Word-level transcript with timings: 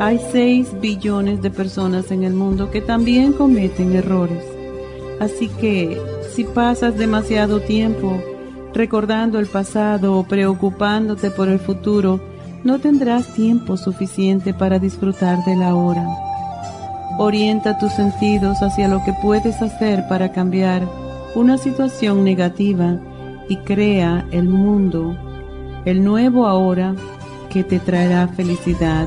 hay 0.00 0.18
6 0.32 0.80
billones 0.80 1.42
de 1.42 1.50
personas 1.50 2.10
en 2.10 2.24
el 2.24 2.34
mundo 2.34 2.70
que 2.70 2.80
también 2.80 3.32
cometen 3.32 3.94
errores. 3.94 4.44
Así 5.20 5.48
que 5.48 6.00
si 6.32 6.44
pasas 6.44 6.96
demasiado 6.96 7.60
tiempo 7.60 8.20
recordando 8.74 9.38
el 9.38 9.46
pasado 9.46 10.18
o 10.18 10.24
preocupándote 10.24 11.30
por 11.30 11.48
el 11.48 11.58
futuro, 11.58 12.20
no 12.64 12.78
tendrás 12.78 13.34
tiempo 13.34 13.76
suficiente 13.76 14.54
para 14.54 14.78
disfrutar 14.78 15.44
de 15.44 15.56
la 15.56 15.74
hora. 15.74 16.06
Orienta 17.18 17.78
tus 17.78 17.92
sentidos 17.92 18.62
hacia 18.62 18.88
lo 18.88 19.04
que 19.04 19.12
puedes 19.20 19.60
hacer 19.60 20.06
para 20.08 20.32
cambiar 20.32 20.88
una 21.34 21.58
situación 21.58 22.24
negativa 22.24 22.98
y 23.48 23.56
crea 23.58 24.26
el 24.32 24.48
mundo, 24.48 25.16
el 25.84 26.02
nuevo 26.02 26.46
ahora 26.46 26.94
que 27.50 27.62
te 27.64 27.78
traerá 27.78 28.28
felicidad 28.28 29.06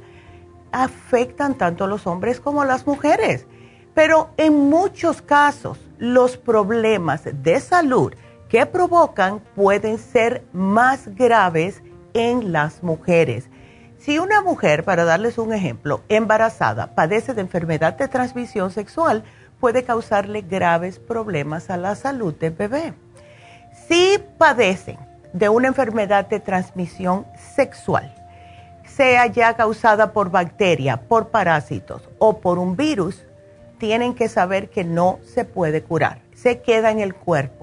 afectan 0.71 1.55
tanto 1.55 1.83
a 1.83 1.87
los 1.87 2.07
hombres 2.07 2.39
como 2.39 2.61
a 2.61 2.65
las 2.65 2.87
mujeres, 2.87 3.45
pero 3.93 4.29
en 4.37 4.69
muchos 4.69 5.21
casos 5.21 5.79
los 5.97 6.37
problemas 6.37 7.23
de 7.43 7.59
salud 7.59 8.13
que 8.53 8.67
provocan 8.67 9.39
pueden 9.55 9.97
ser 9.97 10.43
más 10.53 11.07
graves 11.15 11.81
en 12.13 12.51
las 12.51 12.83
mujeres. 12.83 13.49
Si 13.97 14.19
una 14.19 14.43
mujer, 14.43 14.83
para 14.83 15.05
darles 15.05 15.39
un 15.39 15.53
ejemplo, 15.53 16.01
embarazada, 16.07 16.93
padece 16.93 17.33
de 17.33 17.41
enfermedad 17.41 17.97
de 17.97 18.07
transmisión 18.07 18.69
sexual, 18.69 19.23
puede 19.59 19.83
causarle 19.83 20.41
graves 20.41 20.99
problemas 20.99 21.71
a 21.71 21.77
la 21.77 21.95
salud 21.95 22.35
del 22.35 22.53
bebé. 22.53 22.93
Si 23.87 24.19
padecen 24.37 24.99
de 25.33 25.49
una 25.49 25.69
enfermedad 25.69 26.27
de 26.27 26.39
transmisión 26.39 27.25
sexual, 27.55 28.13
sea 28.85 29.25
ya 29.25 29.55
causada 29.55 30.13
por 30.13 30.29
bacteria, 30.29 30.97
por 30.97 31.29
parásitos 31.29 32.07
o 32.19 32.37
por 32.37 32.59
un 32.59 32.75
virus, 32.75 33.25
tienen 33.79 34.13
que 34.13 34.29
saber 34.29 34.69
que 34.69 34.83
no 34.83 35.17
se 35.23 35.43
puede 35.43 35.81
curar, 35.81 36.21
se 36.35 36.61
queda 36.61 36.91
en 36.91 36.99
el 36.99 37.15
cuerpo. 37.15 37.62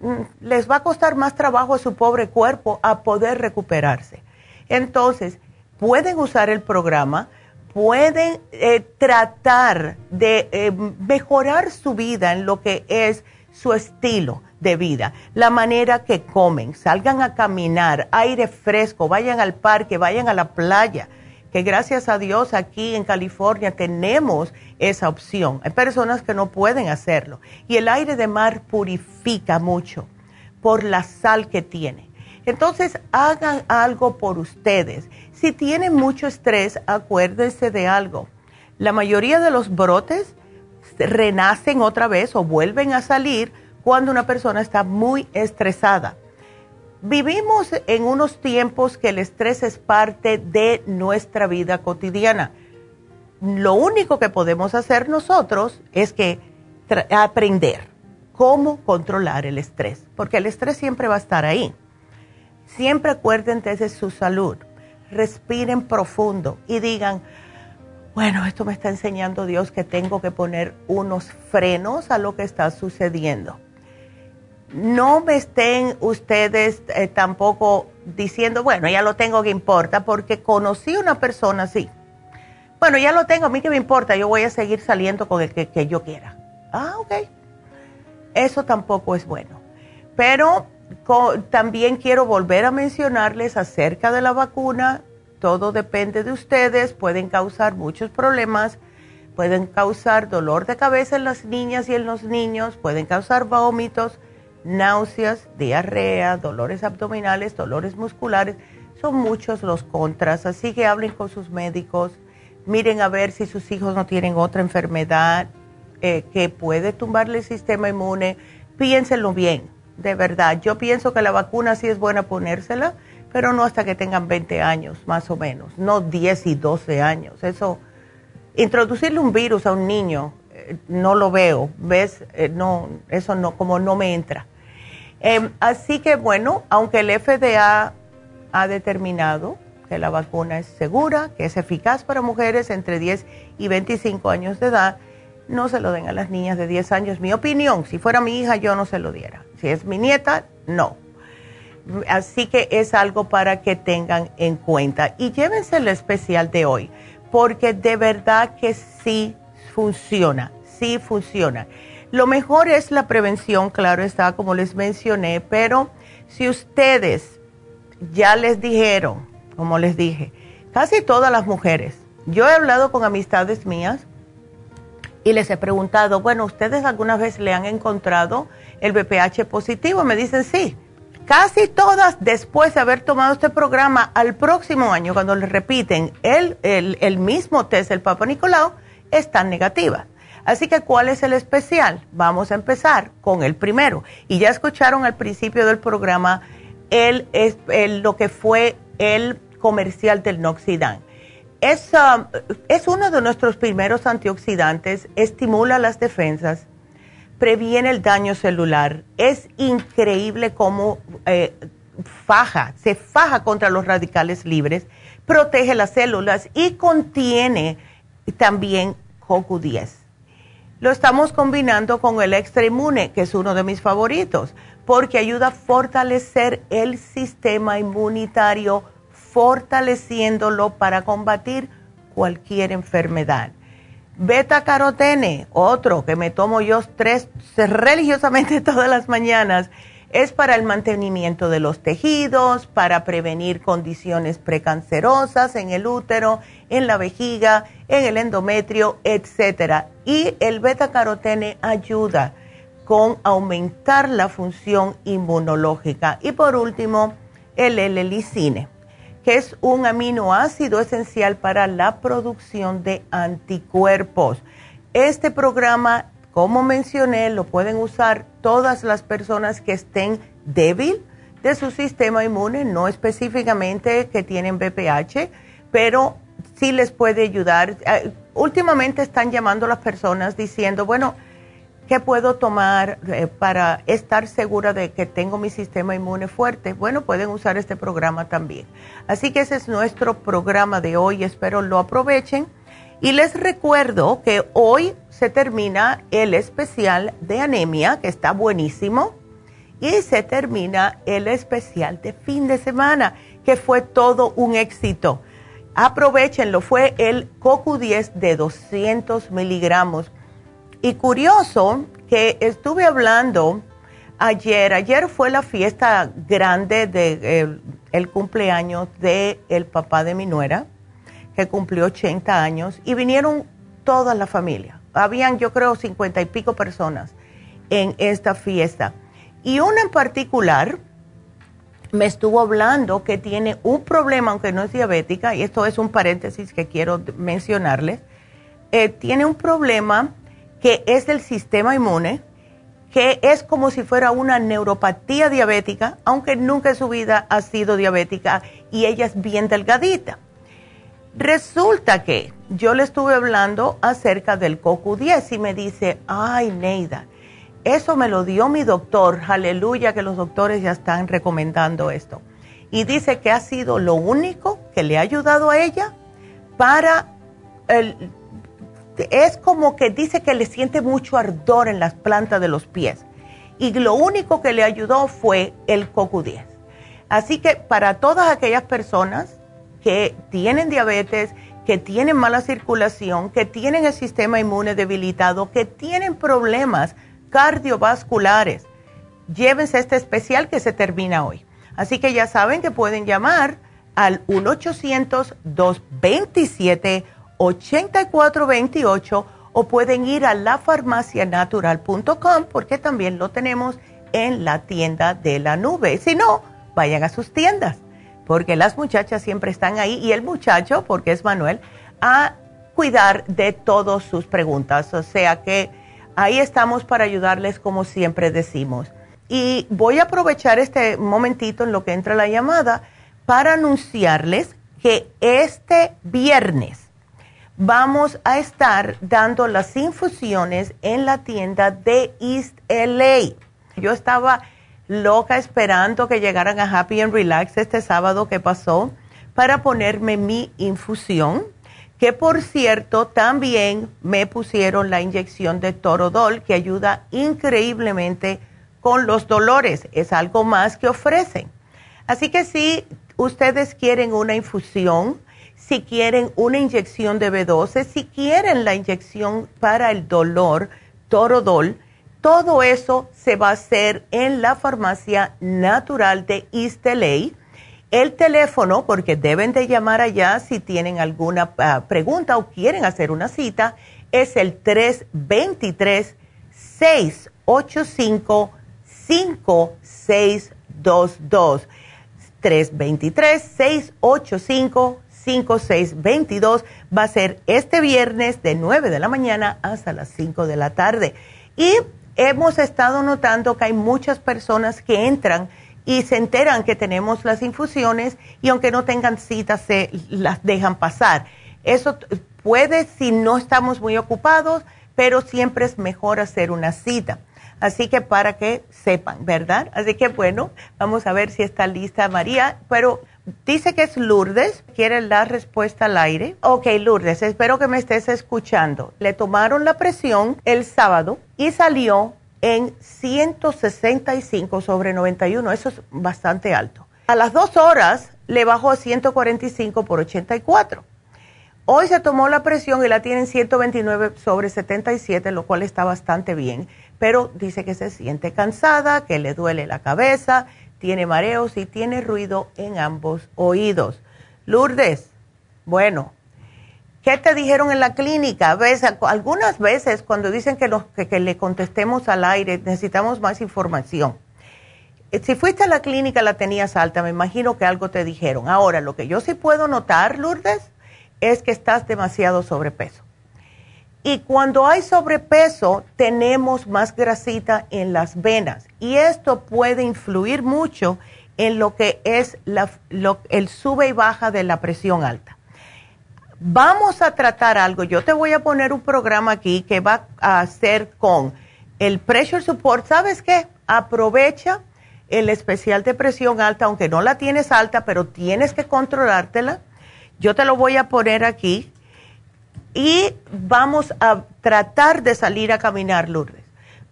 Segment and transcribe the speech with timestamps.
[0.00, 4.22] Mm, les va a costar más trabajo a su pobre cuerpo a poder recuperarse.
[4.68, 5.38] Entonces,
[5.78, 7.28] pueden usar el programa,
[7.72, 14.76] pueden eh, tratar de eh, mejorar su vida en lo que es su estilo de
[14.76, 20.34] vida, la manera que comen, salgan a caminar, aire fresco, vayan al parque, vayan a
[20.34, 21.08] la playa
[21.52, 25.60] que gracias a Dios aquí en California tenemos esa opción.
[25.64, 27.40] Hay personas que no pueden hacerlo.
[27.66, 30.06] Y el aire de mar purifica mucho
[30.62, 32.10] por la sal que tiene.
[32.46, 35.08] Entonces, hagan algo por ustedes.
[35.40, 38.28] Si tienen mucho estrés, acuérdense de algo.
[38.76, 40.34] La mayoría de los brotes
[40.98, 43.50] renacen otra vez o vuelven a salir
[43.82, 46.18] cuando una persona está muy estresada.
[47.00, 52.50] Vivimos en unos tiempos que el estrés es parte de nuestra vida cotidiana.
[53.40, 56.38] Lo único que podemos hacer nosotros es que
[57.10, 57.88] aprender
[58.34, 61.74] cómo controlar el estrés, porque el estrés siempre va a estar ahí.
[62.66, 64.58] Siempre acuérdense de su salud,
[65.10, 67.22] respiren profundo y digan,
[68.14, 72.42] bueno, esto me está enseñando Dios que tengo que poner unos frenos a lo que
[72.42, 73.58] está sucediendo
[74.72, 80.96] no me estén ustedes eh, tampoco diciendo, bueno, ya lo tengo que importa, porque conocí
[80.96, 81.90] una persona así.
[82.78, 85.42] Bueno, ya lo tengo, a mí que me importa, yo voy a seguir saliendo con
[85.42, 86.36] el que, que yo quiera.
[86.72, 87.28] Ah, ok.
[88.34, 89.60] Eso tampoco es bueno.
[90.16, 90.66] Pero
[91.50, 95.02] también quiero volver a mencionarles acerca de la vacuna.
[95.40, 96.92] Todo depende de ustedes.
[96.92, 98.78] Pueden causar muchos problemas.
[99.34, 102.76] Pueden causar dolor de cabeza en las niñas y en los niños.
[102.76, 104.18] Pueden causar vómitos,
[104.62, 108.56] náuseas, diarrea, dolores abdominales, dolores musculares.
[109.00, 110.46] Son muchos los contras.
[110.46, 112.12] Así que hablen con sus médicos.
[112.66, 115.48] Miren a ver si sus hijos no tienen otra enfermedad
[116.02, 118.36] eh, que puede tumbarle el sistema inmune.
[118.76, 120.60] Piénsenlo bien de verdad.
[120.60, 122.94] Yo pienso que la vacuna sí es buena ponérsela,
[123.32, 127.42] pero no hasta que tengan 20 años, más o menos, no 10 y 12 años.
[127.44, 127.78] Eso,
[128.56, 132.24] introducirle un virus a un niño, eh, no lo veo, ¿ves?
[132.34, 134.46] Eh, no, eso no, como no me entra.
[135.20, 137.92] Em, así que bueno, aunque el FDA
[138.52, 139.58] ha determinado
[139.88, 143.26] que la vacuna es segura, que es eficaz para mujeres entre 10
[143.58, 144.98] y 25 años de edad,
[145.50, 147.20] no se lo den a las niñas de 10 años.
[147.20, 149.44] Mi opinión, si fuera mi hija, yo no se lo diera.
[149.60, 150.96] Si es mi nieta, no.
[152.08, 155.14] Así que es algo para que tengan en cuenta.
[155.18, 156.90] Y llévense el especial de hoy,
[157.32, 159.36] porque de verdad que sí
[159.74, 161.66] funciona, sí funciona.
[162.12, 165.90] Lo mejor es la prevención, claro está, como les mencioné, pero
[166.28, 167.40] si ustedes
[168.12, 170.32] ya les dijeron, como les dije,
[170.72, 174.06] casi todas las mujeres, yo he hablado con amistades mías
[175.24, 178.48] y les he preguntado, bueno, ¿ustedes alguna vez le han encontrado
[178.80, 180.04] el BPH positivo?
[180.04, 180.76] Me dicen sí.
[181.26, 186.58] Casi todas, después de haber tomado este programa, al próximo año, cuando les repiten el,
[186.62, 188.72] el, mismo test del Papa Nicolau,
[189.10, 190.06] están negativas.
[190.44, 192.00] Así que, ¿cuál es el especial?
[192.10, 194.02] Vamos a empezar con el primero.
[194.26, 196.42] Y ya escucharon al principio del programa
[196.88, 201.00] el, el, lo que fue el comercial del Noxidan
[201.60, 206.66] es, uno de nuestros primeros antioxidantes, estimula las defensas,
[207.38, 209.04] previene el daño celular.
[209.16, 211.54] Es increíble cómo eh,
[212.26, 214.86] faja, se faja contra los radicales libres,
[215.26, 217.78] protege las células y contiene
[218.36, 218.96] también
[219.26, 219.90] CoQ10.
[220.80, 224.54] Lo estamos combinando con el extra inmune, que es uno de mis favoritos,
[224.86, 228.82] porque ayuda a fortalecer el sistema inmunitario
[229.32, 231.68] fortaleciéndolo para combatir
[232.14, 233.52] cualquier enfermedad.
[234.16, 239.70] Beta carotene, otro que me tomo yo tres religiosamente todas las mañanas,
[240.12, 246.88] es para el mantenimiento de los tejidos, para prevenir condiciones precancerosas en el útero, en
[246.88, 249.84] la vejiga, en el endometrio, etc.
[250.04, 252.34] Y el beta carotene ayuda
[252.84, 256.18] con aumentar la función inmunológica.
[256.20, 257.14] Y por último,
[257.54, 258.79] el L-licine
[259.24, 264.42] que es un aminoácido esencial para la producción de anticuerpos.
[264.92, 271.04] Este programa, como mencioné, lo pueden usar todas las personas que estén débil
[271.42, 275.30] de su sistema inmune, no específicamente que tienen BPH,
[275.70, 276.16] pero
[276.56, 277.76] sí les puede ayudar.
[277.86, 281.14] Eh, últimamente están llamando a las personas diciendo, bueno,
[281.90, 286.72] ¿Qué puedo tomar eh, para estar segura de que tengo mi sistema inmune fuerte?
[286.72, 288.64] Bueno, pueden usar este programa también.
[289.08, 291.24] Así que ese es nuestro programa de hoy.
[291.24, 292.46] Espero lo aprovechen.
[293.00, 299.16] Y les recuerdo que hoy se termina el especial de anemia, que está buenísimo.
[299.80, 305.22] Y se termina el especial de fin de semana, que fue todo un éxito.
[305.74, 310.12] Aprovechenlo, fue el CoQ10 de 200 miligramos
[310.82, 313.62] y curioso que estuve hablando
[314.18, 317.58] ayer, ayer fue la fiesta grande del de,
[317.92, 320.66] el cumpleaños del el papá de mi nuera,
[321.34, 323.44] que cumplió 80 años, y vinieron
[323.84, 324.80] toda la familia.
[324.92, 327.14] Habían, yo creo, cincuenta y pico personas
[327.70, 328.92] en esta fiesta.
[329.42, 330.78] Y una en particular
[331.92, 335.88] me estuvo hablando que tiene un problema, aunque no es diabética, y esto es un
[335.88, 338.00] paréntesis que quiero mencionarles,
[338.72, 340.14] eh, tiene un problema
[340.60, 342.22] que es del sistema inmune,
[342.92, 347.76] que es como si fuera una neuropatía diabética, aunque nunca en su vida ha sido
[347.76, 350.18] diabética y ella es bien delgadita.
[351.16, 357.06] Resulta que yo le estuve hablando acerca del CoQ10 y me dice, ay Neida,
[357.64, 362.22] eso me lo dio mi doctor, aleluya que los doctores ya están recomendando esto.
[362.70, 365.94] Y dice que ha sido lo único que le ha ayudado a ella
[366.56, 367.08] para
[367.68, 368.10] el,
[369.10, 373.04] es como que dice que le siente mucho ardor en las plantas de los pies.
[373.58, 376.44] Y lo único que le ayudó fue el CoQ10.
[377.08, 379.40] Así que para todas aquellas personas
[379.82, 381.30] que tienen diabetes,
[381.66, 386.96] que tienen mala circulación, que tienen el sistema inmune debilitado, que tienen problemas
[387.30, 388.66] cardiovasculares,
[389.32, 391.44] llévense este especial que se termina hoy.
[391.76, 393.58] Así que ya saben que pueden llamar
[393.94, 394.22] al
[397.40, 403.80] 1-800-227-8428 o pueden ir a lafarmacianatural.com porque también lo tenemos
[404.12, 405.98] en la tienda de la nube.
[405.98, 406.42] Si no,
[406.76, 407.78] vayan a sus tiendas
[408.30, 411.58] porque las muchachas siempre están ahí y el muchacho, porque es Manuel,
[412.00, 412.34] a
[412.76, 414.94] cuidar de todas sus preguntas.
[414.94, 415.68] O sea que
[416.14, 418.92] ahí estamos para ayudarles como siempre decimos.
[419.28, 422.82] Y voy a aprovechar este momentito en lo que entra la llamada
[423.26, 426.89] para anunciarles que este viernes
[427.62, 433.36] vamos a estar dando las infusiones en la tienda de East LA.
[433.76, 434.40] Yo estaba
[434.88, 438.92] loca esperando que llegaran a Happy and Relax este sábado que pasó
[439.34, 441.42] para ponerme mi infusión,
[441.98, 448.40] que por cierto también me pusieron la inyección de Torodol que ayuda increíblemente
[448.80, 449.86] con los dolores.
[449.92, 451.50] Es algo más que ofrecen.
[452.06, 452.86] Así que si
[453.18, 455.20] ustedes quieren una infusión,
[455.70, 460.68] si quieren una inyección de B12, si quieren la inyección para el dolor,
[461.08, 461.78] Torodol,
[462.20, 466.84] todo eso se va a hacer en la farmacia natural de East
[467.92, 473.12] El teléfono, porque deben de llamar allá si tienen alguna ah, pregunta o quieren hacer
[473.12, 473.76] una cita,
[474.10, 476.16] es el 323
[476.52, 478.50] 685
[485.24, 486.64] 5622 323-685-5622.
[486.96, 490.70] Va a ser este viernes de 9 de la mañana hasta las 5 de la
[490.70, 491.14] tarde.
[491.56, 491.72] Y
[492.16, 495.48] hemos estado notando que hay muchas personas que entran
[495.84, 500.76] y se enteran que tenemos las infusiones y aunque no tengan citas se las dejan
[500.76, 501.26] pasar.
[501.64, 501.98] Eso
[502.42, 504.62] puede si no estamos muy ocupados,
[504.94, 507.18] pero siempre es mejor hacer una cita.
[507.60, 509.70] Así que para que sepan, ¿verdad?
[509.74, 513.02] Así que bueno, vamos a ver si está lista María, pero
[513.46, 516.36] dice que es Lourdes, quiere la respuesta al aire.
[516.40, 518.92] Ok, Lourdes, espero que me estés escuchando.
[518.98, 526.54] Le tomaron la presión el sábado y salió en 165 sobre 91, eso es bastante
[526.54, 526.86] alto.
[527.06, 530.84] A las dos horas le bajó a 145 por 84.
[531.66, 535.84] Hoy se tomó la presión y la tiene en 129 sobre 77, lo cual está
[535.84, 536.68] bastante bien
[537.00, 540.46] pero dice que se siente cansada, que le duele la cabeza,
[540.80, 544.00] tiene mareos y tiene ruido en ambos oídos.
[544.46, 545.10] Lourdes,
[545.66, 546.12] bueno,
[547.02, 548.58] ¿qué te dijeron en la clínica?
[549.02, 554.16] Algunas veces cuando dicen que, que, le contestemos al aire necesitamos más información.
[555.12, 558.48] Eh, si fuiste a la clínica la tenías alta, me imagino que algo te dijeron.
[558.48, 560.70] Ahora, lo que yo sí puedo notar, Lourdes,
[561.20, 563.02] es que estás demasiado sobrepeso.
[564.02, 568.66] Y cuando hay sobrepeso, tenemos más grasita en las venas.
[568.78, 570.98] Y esto puede influir mucho
[571.36, 575.36] en lo que es el sube y baja de la presión alta.
[576.38, 577.84] Vamos a tratar algo.
[577.84, 581.34] Yo te voy a poner un programa aquí que va a hacer con
[581.78, 582.86] el pressure support.
[582.86, 583.46] ¿Sabes qué?
[583.66, 584.62] Aprovecha
[585.08, 589.60] el especial de presión alta, aunque no la tienes alta, pero tienes que controlártela.
[590.18, 591.70] Yo te lo voy a poner aquí
[592.74, 596.44] y vamos a tratar de salir a caminar, Lourdes,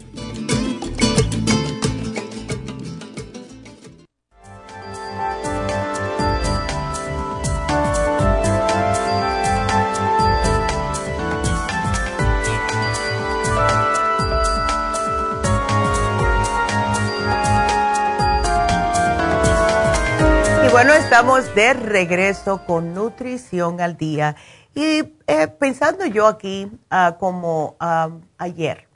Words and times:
Estamos 21.11 21.53
de 21.55 21.73
regreso 21.73 22.65
con 22.65 22.93
Nutrición 22.93 23.81
al 23.81 23.97
Día. 23.97 24.37
Y 24.73 25.13
eh, 25.27 25.47
pensando 25.59 26.05
yo 26.05 26.25
aquí, 26.25 26.71
ah, 26.89 27.17
como 27.19 27.75
ah, 27.81 28.11
ayer, 28.37 28.87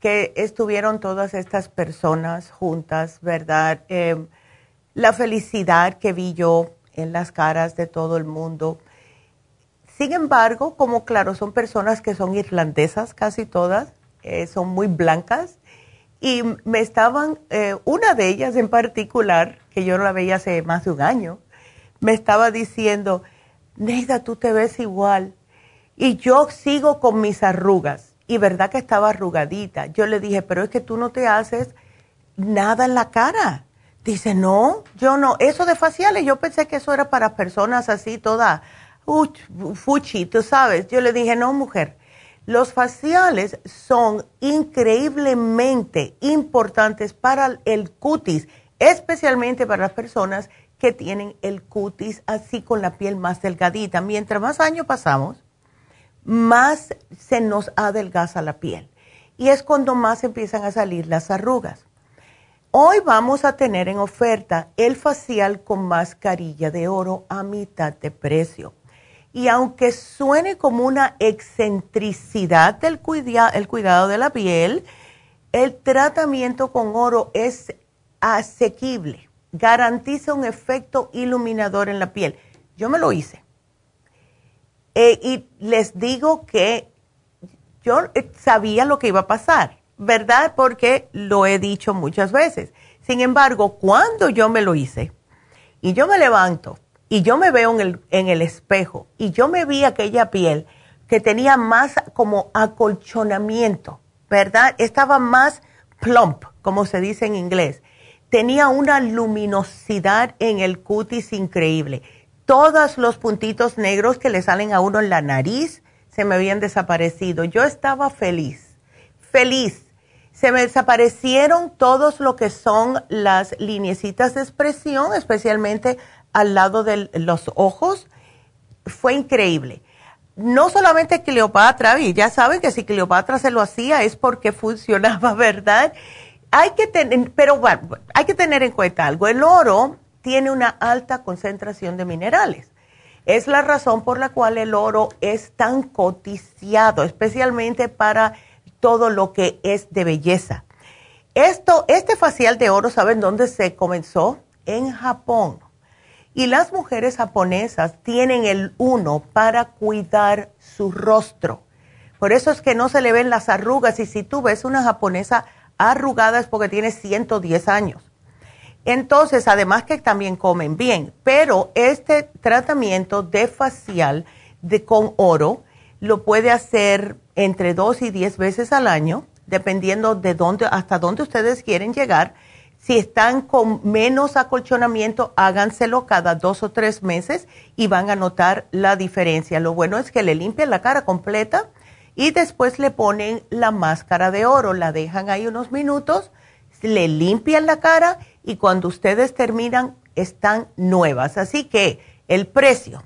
que 0.00 0.32
estuvieron 0.34 0.98
todas 0.98 1.34
estas 1.34 1.68
personas 1.68 2.50
juntas, 2.50 3.20
¿verdad? 3.22 3.84
Eh, 3.88 4.26
la 4.94 5.12
felicidad 5.12 5.98
que 5.98 6.12
vi 6.12 6.34
yo 6.34 6.74
en 6.94 7.12
las 7.12 7.30
caras 7.30 7.76
de 7.76 7.86
todo 7.86 8.16
el 8.16 8.24
mundo. 8.24 8.80
Sin 9.96 10.12
embargo, 10.12 10.74
como 10.74 11.04
claro, 11.04 11.36
son 11.36 11.52
personas 11.52 12.00
que 12.00 12.16
son 12.16 12.34
irlandesas 12.34 13.14
casi 13.14 13.46
todas, 13.46 13.92
eh, 14.24 14.48
son 14.48 14.70
muy 14.70 14.88
blancas 14.88 15.57
y 16.20 16.42
me 16.64 16.80
estaban, 16.80 17.38
una 17.84 18.14
de 18.14 18.28
ellas 18.28 18.56
en 18.56 18.68
particular, 18.68 19.58
que 19.70 19.84
yo 19.84 19.98
no 19.98 20.04
la 20.04 20.12
veía 20.12 20.36
hace 20.36 20.62
más 20.62 20.84
de 20.84 20.90
un 20.92 21.02
año, 21.02 21.38
me 22.00 22.12
estaba 22.12 22.50
diciendo, 22.50 23.22
Neida, 23.76 24.24
tú 24.24 24.36
te 24.36 24.52
ves 24.52 24.78
igual. 24.80 25.34
Y 25.96 26.16
yo 26.16 26.48
sigo 26.48 27.00
con 27.00 27.20
mis 27.20 27.42
arrugas. 27.42 28.14
Y 28.26 28.38
verdad 28.38 28.70
que 28.70 28.78
estaba 28.78 29.10
arrugadita. 29.10 29.86
Yo 29.86 30.06
le 30.06 30.20
dije, 30.20 30.42
pero 30.42 30.62
es 30.62 30.70
que 30.70 30.80
tú 30.80 30.96
no 30.96 31.10
te 31.10 31.26
haces 31.26 31.74
nada 32.36 32.84
en 32.84 32.94
la 32.94 33.10
cara. 33.10 33.64
Dice, 34.04 34.34
no, 34.34 34.84
yo 34.96 35.16
no. 35.16 35.34
Eso 35.40 35.66
de 35.66 35.74
faciales, 35.74 36.24
yo 36.24 36.36
pensé 36.36 36.68
que 36.68 36.76
eso 36.76 36.94
era 36.94 37.10
para 37.10 37.34
personas 37.36 37.88
así, 37.88 38.18
toda 38.18 38.62
fuchi, 39.74 40.26
tú 40.26 40.42
sabes. 40.42 40.86
Yo 40.88 41.00
le 41.00 41.12
dije, 41.12 41.34
no, 41.34 41.52
mujer. 41.52 41.97
Los 42.48 42.72
faciales 42.72 43.58
son 43.66 44.24
increíblemente 44.40 46.16
importantes 46.20 47.12
para 47.12 47.60
el 47.66 47.90
cutis 47.90 48.48
especialmente 48.78 49.66
para 49.66 49.82
las 49.82 49.92
personas 49.92 50.48
que 50.78 50.92
tienen 50.92 51.36
el 51.42 51.62
cutis 51.62 52.22
así 52.24 52.62
con 52.62 52.80
la 52.80 52.96
piel 52.96 53.16
más 53.16 53.42
delgadita. 53.42 54.00
Mientras 54.00 54.40
más 54.40 54.60
años 54.60 54.86
pasamos, 54.86 55.44
más 56.24 56.94
se 57.18 57.42
nos 57.42 57.70
adelgaza 57.76 58.40
la 58.40 58.60
piel 58.60 58.88
y 59.36 59.50
es 59.50 59.62
cuando 59.62 59.94
más 59.94 60.24
empiezan 60.24 60.64
a 60.64 60.72
salir 60.72 61.06
las 61.06 61.30
arrugas. 61.30 61.84
Hoy 62.70 63.00
vamos 63.04 63.44
a 63.44 63.58
tener 63.58 63.90
en 63.90 63.98
oferta 63.98 64.68
el 64.78 64.96
facial 64.96 65.64
con 65.64 65.82
mascarilla 65.82 66.70
de 66.70 66.88
oro 66.88 67.26
a 67.28 67.42
mitad 67.42 67.92
de 67.92 68.10
precio. 68.10 68.72
Y 69.32 69.48
aunque 69.48 69.92
suene 69.92 70.56
como 70.56 70.84
una 70.84 71.16
excentricidad 71.18 72.74
del 72.74 73.00
el 73.54 73.68
cuidado 73.68 74.08
de 74.08 74.18
la 74.18 74.30
piel, 74.30 74.84
el 75.52 75.76
tratamiento 75.76 76.72
con 76.72 76.94
oro 76.94 77.30
es 77.34 77.74
asequible, 78.20 79.28
garantiza 79.52 80.34
un 80.34 80.44
efecto 80.44 81.10
iluminador 81.12 81.88
en 81.88 81.98
la 81.98 82.12
piel. 82.12 82.38
Yo 82.76 82.88
me 82.88 82.98
lo 82.98 83.12
hice. 83.12 83.44
Eh, 84.94 85.18
y 85.22 85.48
les 85.60 85.98
digo 85.98 86.44
que 86.44 86.92
yo 87.82 88.10
eh, 88.14 88.30
sabía 88.36 88.84
lo 88.84 88.98
que 88.98 89.08
iba 89.08 89.20
a 89.20 89.26
pasar, 89.26 89.78
¿verdad? 89.96 90.54
Porque 90.56 91.08
lo 91.12 91.46
he 91.46 91.58
dicho 91.58 91.94
muchas 91.94 92.32
veces. 92.32 92.72
Sin 93.02 93.20
embargo, 93.20 93.78
cuando 93.78 94.28
yo 94.28 94.48
me 94.48 94.60
lo 94.60 94.74
hice 94.74 95.12
y 95.80 95.92
yo 95.92 96.06
me 96.06 96.18
levanto 96.18 96.78
y 97.08 97.22
yo 97.22 97.36
me 97.36 97.50
veo 97.50 97.72
en 97.72 97.80
el, 97.80 98.00
en 98.10 98.28
el 98.28 98.42
espejo 98.42 99.06
y 99.18 99.30
yo 99.30 99.48
me 99.48 99.64
vi 99.64 99.84
aquella 99.84 100.30
piel 100.30 100.66
que 101.06 101.20
tenía 101.20 101.56
más 101.56 101.94
como 102.12 102.50
acolchonamiento, 102.54 104.00
¿verdad? 104.28 104.74
Estaba 104.78 105.18
más 105.18 105.62
plump, 106.00 106.44
como 106.62 106.84
se 106.84 107.00
dice 107.00 107.26
en 107.26 107.34
inglés 107.34 107.82
tenía 108.30 108.68
una 108.68 109.00
luminosidad 109.00 110.34
en 110.38 110.60
el 110.60 110.80
cutis 110.80 111.32
increíble. 111.32 112.02
Todos 112.44 112.98
los 112.98 113.18
puntitos 113.18 113.78
negros 113.78 114.18
que 114.18 114.30
le 114.30 114.42
salen 114.42 114.72
a 114.72 114.80
uno 114.80 115.00
en 115.00 115.10
la 115.10 115.22
nariz 115.22 115.82
se 116.10 116.24
me 116.24 116.34
habían 116.34 116.60
desaparecido. 116.60 117.44
Yo 117.44 117.64
estaba 117.64 118.10
feliz, 118.10 118.76
feliz. 119.20 119.84
Se 120.32 120.52
me 120.52 120.60
desaparecieron 120.60 121.70
todos 121.76 122.20
lo 122.20 122.36
que 122.36 122.48
son 122.48 123.02
las 123.08 123.56
lineecitas 123.58 124.34
de 124.34 124.42
expresión, 124.42 125.12
especialmente 125.14 125.98
al 126.32 126.54
lado 126.54 126.84
de 126.84 127.10
los 127.14 127.50
ojos. 127.54 128.06
Fue 128.86 129.14
increíble. 129.14 129.82
No 130.36 130.70
solamente 130.70 131.22
Cleopatra, 131.22 131.98
y 131.98 132.12
ya 132.12 132.30
saben 132.30 132.60
que 132.60 132.70
si 132.70 132.84
Cleopatra 132.84 133.38
se 133.38 133.50
lo 133.50 133.60
hacía 133.60 134.02
es 134.02 134.16
porque 134.16 134.52
funcionaba, 134.52 135.34
¿verdad? 135.34 135.92
hay 136.50 136.70
que 136.70 136.86
tener, 136.86 137.32
pero 137.32 137.58
bueno, 137.58 137.98
hay 138.14 138.24
que 138.24 138.34
tener 138.34 138.62
en 138.62 138.72
cuenta 138.72 139.06
algo. 139.06 139.28
El 139.28 139.42
oro 139.42 139.96
tiene 140.22 140.50
una 140.50 140.68
alta 140.68 141.22
concentración 141.22 141.96
de 141.96 142.04
minerales. 142.04 142.70
Es 143.26 143.46
la 143.46 143.62
razón 143.62 144.04
por 144.04 144.18
la 144.18 144.30
cual 144.30 144.56
el 144.56 144.74
oro 144.74 145.10
es 145.20 145.52
tan 145.52 145.82
coticiado, 145.82 147.02
especialmente 147.02 147.88
para 147.88 148.34
todo 148.80 149.10
lo 149.10 149.32
que 149.32 149.60
es 149.62 149.90
de 149.90 150.04
belleza. 150.04 150.64
Esto, 151.34 151.84
este 151.88 152.16
facial 152.16 152.58
de 152.58 152.70
oro, 152.70 152.90
¿saben 152.90 153.20
dónde 153.20 153.46
se 153.48 153.76
comenzó? 153.76 154.38
En 154.64 154.92
Japón. 154.92 155.60
Y 156.38 156.46
las 156.46 156.72
mujeres 156.72 157.16
japonesas 157.16 157.94
tienen 158.04 158.44
el 158.44 158.72
uno 158.78 159.24
para 159.32 159.70
cuidar 159.72 160.50
su 160.60 160.92
rostro. 160.92 161.64
Por 162.20 162.30
eso 162.30 162.52
es 162.52 162.62
que 162.62 162.76
no 162.76 162.88
se 162.88 163.00
le 163.00 163.10
ven 163.10 163.28
las 163.28 163.48
arrugas. 163.48 163.98
Y 163.98 164.06
si 164.06 164.22
tú 164.22 164.40
ves 164.40 164.64
una 164.64 164.84
japonesa 164.84 165.46
arrugada 165.78 166.38
es 166.38 166.46
porque 166.46 166.68
tiene 166.68 166.92
110 166.92 167.66
años. 167.66 168.04
Entonces, 168.84 169.48
además 169.48 169.82
que 169.82 169.98
también 169.98 170.36
comen 170.36 170.76
bien, 170.76 171.12
pero 171.24 171.72
este 171.74 172.30
tratamiento 172.40 173.24
de 173.24 173.48
facial 173.48 174.24
de, 174.62 174.84
con 174.84 175.14
oro 175.16 175.64
lo 175.98 176.22
puede 176.22 176.52
hacer 176.52 177.16
entre 177.34 177.74
2 177.74 178.02
y 178.02 178.10
10 178.10 178.36
veces 178.36 178.72
al 178.72 178.86
año, 178.86 179.26
dependiendo 179.46 180.14
de 180.14 180.34
dónde, 180.34 180.66
hasta 180.70 181.00
dónde 181.00 181.24
ustedes 181.24 181.64
quieren 181.64 181.92
llegar. 181.92 182.34
Si 182.88 182.96
están 182.96 183.42
con 183.42 183.82
menos 183.84 184.38
acolchonamiento, 184.38 185.34
háganselo 185.36 186.06
cada 186.06 186.36
dos 186.36 186.62
o 186.62 186.70
tres 186.70 187.02
meses 187.02 187.46
y 187.76 187.86
van 187.86 188.08
a 188.08 188.16
notar 188.16 188.66
la 188.70 188.96
diferencia. 188.96 189.60
Lo 189.60 189.74
bueno 189.74 189.98
es 189.98 190.10
que 190.10 190.22
le 190.22 190.34
limpian 190.34 190.70
la 190.70 190.80
cara 190.80 191.04
completa 191.04 191.68
y 192.14 192.30
después 192.30 192.78
le 192.78 192.90
ponen 192.90 193.42
la 193.50 193.72
máscara 193.72 194.30
de 194.30 194.46
oro, 194.46 194.72
la 194.72 194.92
dejan 194.92 195.28
ahí 195.28 195.46
unos 195.46 195.70
minutos, 195.70 196.30
le 196.80 197.08
limpian 197.08 197.66
la 197.66 197.78
cara 197.78 198.20
y 198.42 198.56
cuando 198.56 198.88
ustedes 198.88 199.34
terminan 199.34 199.94
están 200.14 200.68
nuevas. 200.78 201.36
Así 201.36 201.64
que 201.64 202.00
el 202.26 202.46
precio, 202.46 203.02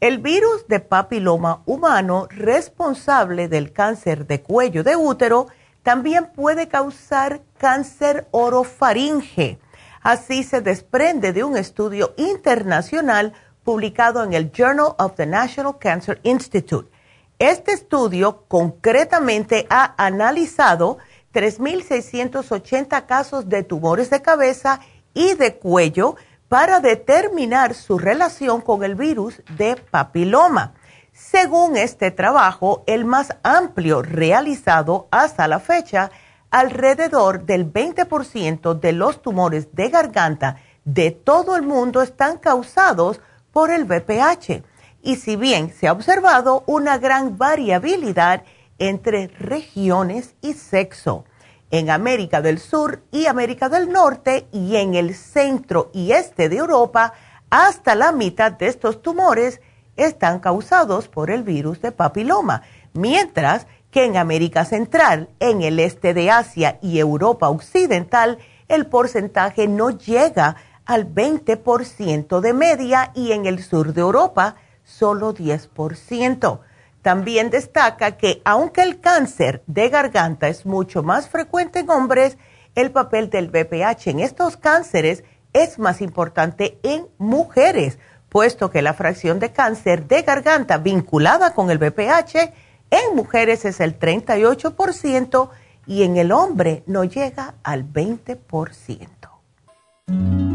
El 0.02 0.20
virus 0.20 0.68
de 0.68 0.82
papiloma 0.82 1.64
humano 1.66 2.28
responsable 2.30 3.48
del 3.48 3.72
cáncer 3.72 4.28
de 4.28 4.42
cuello 4.42 4.84
de 4.84 4.98
útero 4.98 5.48
también 5.82 6.28
puede 6.36 6.68
causar 6.68 7.42
cáncer 7.58 8.28
orofaringe. 8.32 9.60
Así 10.02 10.44
se 10.44 10.60
desprende 10.60 11.32
de 11.32 11.44
un 11.44 11.56
estudio 11.56 12.14
internacional 12.18 13.34
publicado 13.64 14.24
en 14.24 14.34
el 14.34 14.52
Journal 14.52 14.94
of 14.98 15.16
the 15.16 15.26
National 15.26 15.78
Cancer 15.80 16.20
Institute. 16.24 16.95
Este 17.40 17.74
estudio 17.74 18.46
concretamente 18.48 19.68
ha 19.70 19.94
analizado 19.98 21.00
3.680 21.34 23.06
casos 23.06 23.50
de 23.50 23.64
tumores 23.64 24.10
de 24.10 24.22
cabeza 24.22 24.80
y 25.14 25.34
de 25.34 25.56
cuello 25.58 26.16
para 26.48 26.80
determinar 26.80 27.74
su 27.74 27.98
relación 27.98 28.62
con 28.62 28.86
el 28.86 28.96
virus 28.96 29.42
de 29.58 29.76
papiloma. 29.76 30.76
Según 31.12 31.76
este 31.76 32.10
trabajo, 32.10 32.84
el 32.88 33.04
más 33.04 33.36
amplio 33.44 34.02
realizado 34.02 35.10
hasta 35.12 35.50
la 35.50 35.60
fecha, 35.60 36.12
alrededor 36.52 37.44
del 37.44 37.72
20% 37.72 38.80
de 38.80 38.94
los 38.94 39.22
tumores 39.22 39.76
de 39.76 39.90
garganta 39.90 40.56
de 40.86 41.12
todo 41.12 41.58
el 41.58 41.64
mundo 41.64 42.02
están 42.02 42.38
causados 42.38 43.20
por 43.52 43.72
el 43.72 43.84
VPH 43.84 44.64
y 45.06 45.18
si 45.18 45.36
bien 45.36 45.72
se 45.72 45.88
ha 45.88 45.94
observado 45.94 46.64
una 46.66 46.98
gran 46.98 47.38
variabilidad 47.38 48.44
entre 48.80 49.28
regiones 49.28 50.34
y 50.42 50.54
sexo, 50.54 51.26
en 51.70 51.92
América 51.92 52.42
del 52.42 52.60
Sur 52.60 53.04
y 53.12 53.28
América 53.28 53.70
del 53.70 53.90
Norte 53.90 54.48
y 54.52 54.76
en 54.78 54.96
el 54.96 55.14
centro 55.14 55.92
y 55.94 56.12
este 56.12 56.50
de 56.50 56.58
Europa, 56.58 57.14
hasta 57.52 57.94
la 57.94 58.12
mitad 58.12 58.52
de 58.52 58.68
estos 58.68 59.04
tumores 59.04 59.62
están 59.96 60.40
causados 60.40 61.08
por 61.08 61.30
el 61.30 61.44
virus 61.44 61.82
de 61.82 61.92
papiloma, 61.92 62.64
mientras 62.94 63.68
que 63.92 64.06
en 64.06 64.18
América 64.18 64.66
Central, 64.66 65.30
en 65.40 65.62
el 65.62 65.80
este 65.80 66.16
de 66.16 66.32
Asia 66.32 66.80
y 66.82 66.98
Europa 66.98 67.50
Occidental, 67.50 68.40
el 68.68 68.88
porcentaje 68.88 69.68
no 69.68 69.92
llega 69.92 70.56
al 70.86 71.14
20% 71.14 72.40
de 72.40 72.54
media 72.54 73.12
y 73.14 73.34
en 73.34 73.46
el 73.46 73.64
sur 73.64 73.94
de 73.94 74.02
Europa 74.02 74.56
solo 74.86 75.34
10%. 75.34 76.60
También 77.02 77.50
destaca 77.50 78.18
que 78.18 78.42
aunque 78.46 78.82
el 78.82 79.02
cáncer 79.02 79.62
de 79.68 79.90
garganta 79.90 80.48
es 80.48 80.66
mucho 80.66 81.04
más 81.04 81.28
frecuente 81.28 81.80
en 81.80 81.90
hombres, 81.90 82.38
el 82.76 82.92
papel 82.92 83.30
del 83.30 83.50
BPH 83.50 84.08
en 84.08 84.20
estos 84.22 84.58
cánceres 84.58 85.24
es 85.54 85.80
más 85.80 86.02
importante 86.02 86.80
en 86.84 87.08
mujeres, 87.18 88.00
puesto 88.30 88.70
que 88.70 88.82
la 88.82 88.94
fracción 88.94 89.40
de 89.40 89.52
cáncer 89.52 90.08
de 90.08 90.22
garganta 90.22 90.78
vinculada 90.78 91.54
con 91.54 91.70
el 91.70 91.78
BPH 91.78 92.54
en 92.90 93.16
mujeres 93.16 93.66
es 93.66 93.80
el 93.80 93.98
38% 93.98 95.50
y 95.88 96.04
en 96.04 96.18
el 96.18 96.32
hombre 96.32 96.84
no 96.86 97.04
llega 97.04 97.56
al 97.64 97.86
20%. 97.86 100.55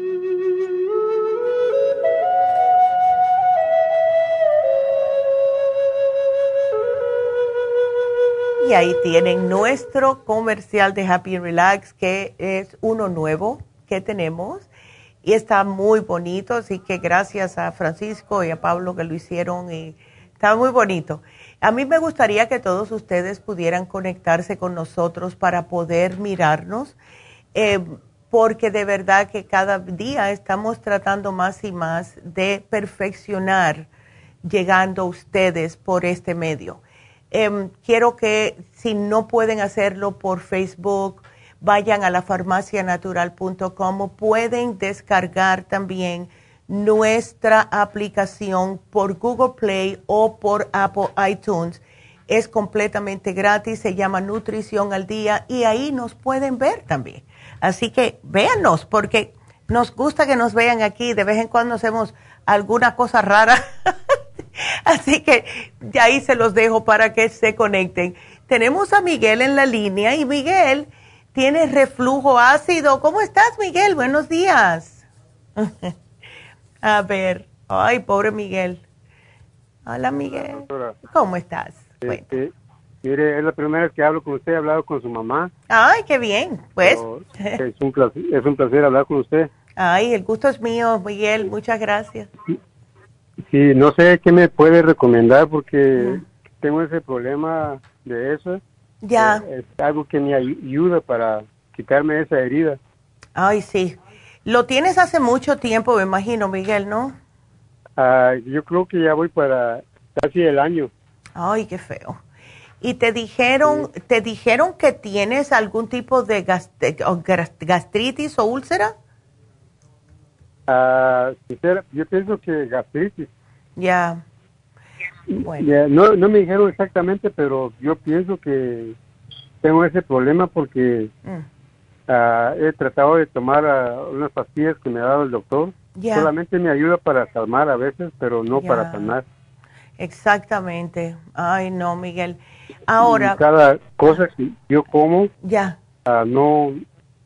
Y 8.71 8.73
ahí 8.73 8.95
tienen 9.03 9.49
nuestro 9.49 10.23
comercial 10.23 10.93
de 10.93 11.05
Happy 11.05 11.37
Relax, 11.37 11.91
que 11.93 12.35
es 12.37 12.77
uno 12.79 13.09
nuevo 13.09 13.61
que 13.85 13.99
tenemos 13.99 14.69
y 15.21 15.33
está 15.33 15.65
muy 15.65 15.99
bonito, 15.99 16.53
así 16.53 16.79
que 16.79 16.97
gracias 16.97 17.57
a 17.57 17.73
Francisco 17.73 18.45
y 18.45 18.49
a 18.49 18.61
Pablo 18.61 18.95
que 18.95 19.03
lo 19.03 19.13
hicieron 19.13 19.69
y 19.73 19.97
está 20.31 20.55
muy 20.55 20.69
bonito. 20.69 21.21
A 21.59 21.71
mí 21.71 21.83
me 21.83 21.97
gustaría 21.97 22.47
que 22.47 22.59
todos 22.59 22.93
ustedes 22.93 23.41
pudieran 23.41 23.85
conectarse 23.85 24.57
con 24.57 24.73
nosotros 24.73 25.35
para 25.35 25.67
poder 25.67 26.17
mirarnos, 26.17 26.95
eh, 27.53 27.81
porque 28.29 28.71
de 28.71 28.85
verdad 28.85 29.29
que 29.29 29.45
cada 29.45 29.79
día 29.79 30.31
estamos 30.31 30.79
tratando 30.79 31.33
más 31.33 31.65
y 31.65 31.73
más 31.73 32.15
de 32.23 32.63
perfeccionar 32.69 33.89
llegando 34.49 35.01
a 35.01 35.05
ustedes 35.07 35.75
por 35.75 36.05
este 36.05 36.35
medio. 36.35 36.81
Em, 37.31 37.69
quiero 37.85 38.17
que 38.17 38.57
si 38.73 38.93
no 38.93 39.27
pueden 39.27 39.61
hacerlo 39.61 40.19
por 40.19 40.41
Facebook, 40.41 41.21
vayan 41.61 42.03
a 42.03 42.09
la 42.09 42.21
farmacianatural.com 42.21 44.09
pueden 44.09 44.77
descargar 44.77 45.63
también 45.63 46.27
nuestra 46.67 47.61
aplicación 47.71 48.79
por 48.89 49.17
Google 49.17 49.53
Play 49.57 50.03
o 50.07 50.39
por 50.39 50.69
Apple 50.73 51.09
iTunes. 51.29 51.81
Es 52.27 52.47
completamente 52.47 53.33
gratis, 53.33 53.79
se 53.79 53.95
llama 53.95 54.21
Nutrición 54.21 54.93
al 54.93 55.07
Día 55.07 55.45
y 55.47 55.63
ahí 55.63 55.91
nos 55.91 56.15
pueden 56.15 56.57
ver 56.57 56.83
también. 56.83 57.23
Así 57.59 57.91
que 57.91 58.19
véanos 58.23 58.85
porque 58.85 59.33
nos 59.71 59.95
gusta 59.95 60.27
que 60.27 60.35
nos 60.35 60.53
vean 60.53 60.81
aquí. 60.81 61.13
De 61.13 61.23
vez 61.23 61.37
en 61.37 61.47
cuando 61.47 61.75
hacemos 61.75 62.13
alguna 62.45 62.95
cosa 62.95 63.21
rara. 63.21 63.55
Así 64.85 65.23
que 65.23 65.45
de 65.79 65.99
ahí 65.99 66.21
se 66.21 66.35
los 66.35 66.53
dejo 66.53 66.83
para 66.83 67.13
que 67.13 67.29
se 67.29 67.55
conecten. 67.55 68.15
Tenemos 68.47 68.93
a 68.93 69.01
Miguel 69.01 69.41
en 69.41 69.55
la 69.55 69.65
línea 69.65 70.15
y 70.15 70.25
Miguel 70.25 70.87
tienes 71.33 71.71
reflujo 71.71 72.37
ácido. 72.37 72.99
¿Cómo 72.99 73.21
estás, 73.21 73.57
Miguel? 73.59 73.95
Buenos 73.95 74.29
días. 74.29 75.07
A 76.81 77.01
ver, 77.03 77.47
ay, 77.67 77.99
pobre 77.99 78.31
Miguel. 78.31 78.85
Hola, 79.85 80.11
Miguel. 80.11 80.65
¿Cómo 81.13 81.35
estás? 81.35 81.75
Este, 82.01 82.51
mire, 83.03 83.37
es 83.37 83.43
la 83.43 83.51
primera 83.51 83.83
vez 83.83 83.93
que 83.93 84.03
hablo 84.03 84.23
con 84.23 84.33
usted, 84.33 84.53
he 84.53 84.57
hablado 84.57 84.83
con 84.83 85.01
su 85.01 85.09
mamá. 85.09 85.51
Ay, 85.69 86.01
qué 86.07 86.17
bien, 86.17 86.61
pues. 86.73 86.99
es, 87.39 87.81
un 87.81 87.91
placer, 87.91 88.23
es 88.31 88.45
un 88.45 88.55
placer 88.55 88.83
hablar 88.83 89.05
con 89.05 89.17
usted. 89.17 89.49
Ay, 89.75 90.13
el 90.13 90.23
gusto 90.23 90.49
es 90.49 90.59
mío, 90.61 91.01
Miguel, 91.05 91.45
muchas 91.45 91.79
gracias. 91.79 92.29
Sí, 93.49 93.73
no 93.75 93.91
sé 93.93 94.19
qué 94.23 94.31
me 94.31 94.47
puede 94.49 94.81
recomendar 94.81 95.47
porque 95.47 96.19
tengo 96.59 96.81
ese 96.81 97.01
problema 97.01 97.79
de 98.05 98.35
eso 98.35 98.61
ya. 99.01 99.43
Eh, 99.47 99.59
es 99.59 99.83
algo 99.83 100.05
que 100.05 100.19
me 100.19 100.33
ayuda 100.33 101.01
para 101.01 101.43
quitarme 101.75 102.21
esa 102.21 102.39
herida. 102.39 102.77
Ay, 103.33 103.61
sí. 103.61 103.97
Lo 104.43 104.65
tienes 104.65 104.97
hace 104.97 105.19
mucho 105.19 105.57
tiempo, 105.57 105.97
me 105.97 106.03
imagino, 106.03 106.47
Miguel, 106.47 106.87
¿no? 106.87 107.13
Ah, 107.97 108.33
yo 108.45 108.63
creo 108.63 108.87
que 108.87 109.03
ya 109.03 109.13
voy 109.13 109.27
para 109.27 109.81
casi 110.21 110.41
el 110.41 110.59
año. 110.59 110.89
Ay, 111.33 111.65
qué 111.65 111.77
feo. 111.77 112.21
¿Y 112.79 112.95
te 112.95 113.11
dijeron, 113.11 113.91
te 114.07 114.21
dijeron 114.21 114.73
que 114.73 114.91
tienes 114.91 115.51
algún 115.51 115.87
tipo 115.87 116.23
de 116.23 116.43
gastritis 116.43 118.39
o 118.39 118.45
úlcera? 118.45 118.95
Ah, 120.71 121.31
yo 121.91 122.05
pienso 122.05 122.37
que 122.39 122.67
gastritis. 122.67 123.27
Ya 123.75 124.23
no, 125.27 126.15
no 126.15 126.29
me 126.29 126.39
dijeron 126.39 126.69
exactamente, 126.69 127.29
pero 127.29 127.73
yo 127.79 127.95
pienso 127.95 128.37
que 128.37 128.93
tengo 129.61 129.85
ese 129.85 130.01
problema 130.01 130.47
porque 130.47 131.09
mm. 131.23 131.39
ah, 132.07 132.53
he 132.57 132.73
tratado 132.73 133.15
de 133.15 133.25
tomar 133.25 133.65
ah, 133.65 134.03
unas 134.11 134.31
pastillas 134.31 134.77
que 134.83 134.89
me 134.89 134.99
ha 134.99 135.05
dado 135.05 135.23
el 135.23 135.31
doctor. 135.31 135.71
Solamente 136.01 136.57
me 136.57 136.69
ayuda 136.69 136.97
para 136.97 137.25
calmar 137.25 137.69
a 137.69 137.75
veces, 137.75 138.11
pero 138.17 138.43
no 138.43 138.61
para 138.61 138.91
sanar. 138.91 139.25
Exactamente. 139.97 141.17
Ay, 141.33 141.69
no, 141.69 141.97
Miguel. 141.97 142.37
Ahora. 142.87 143.35
cada 143.35 143.77
cosa 143.97 144.27
que 144.29 144.51
yo 144.69 144.83
como, 144.83 145.27
ya. 145.43 145.79
Ah, 146.05 146.23
no, 146.25 146.73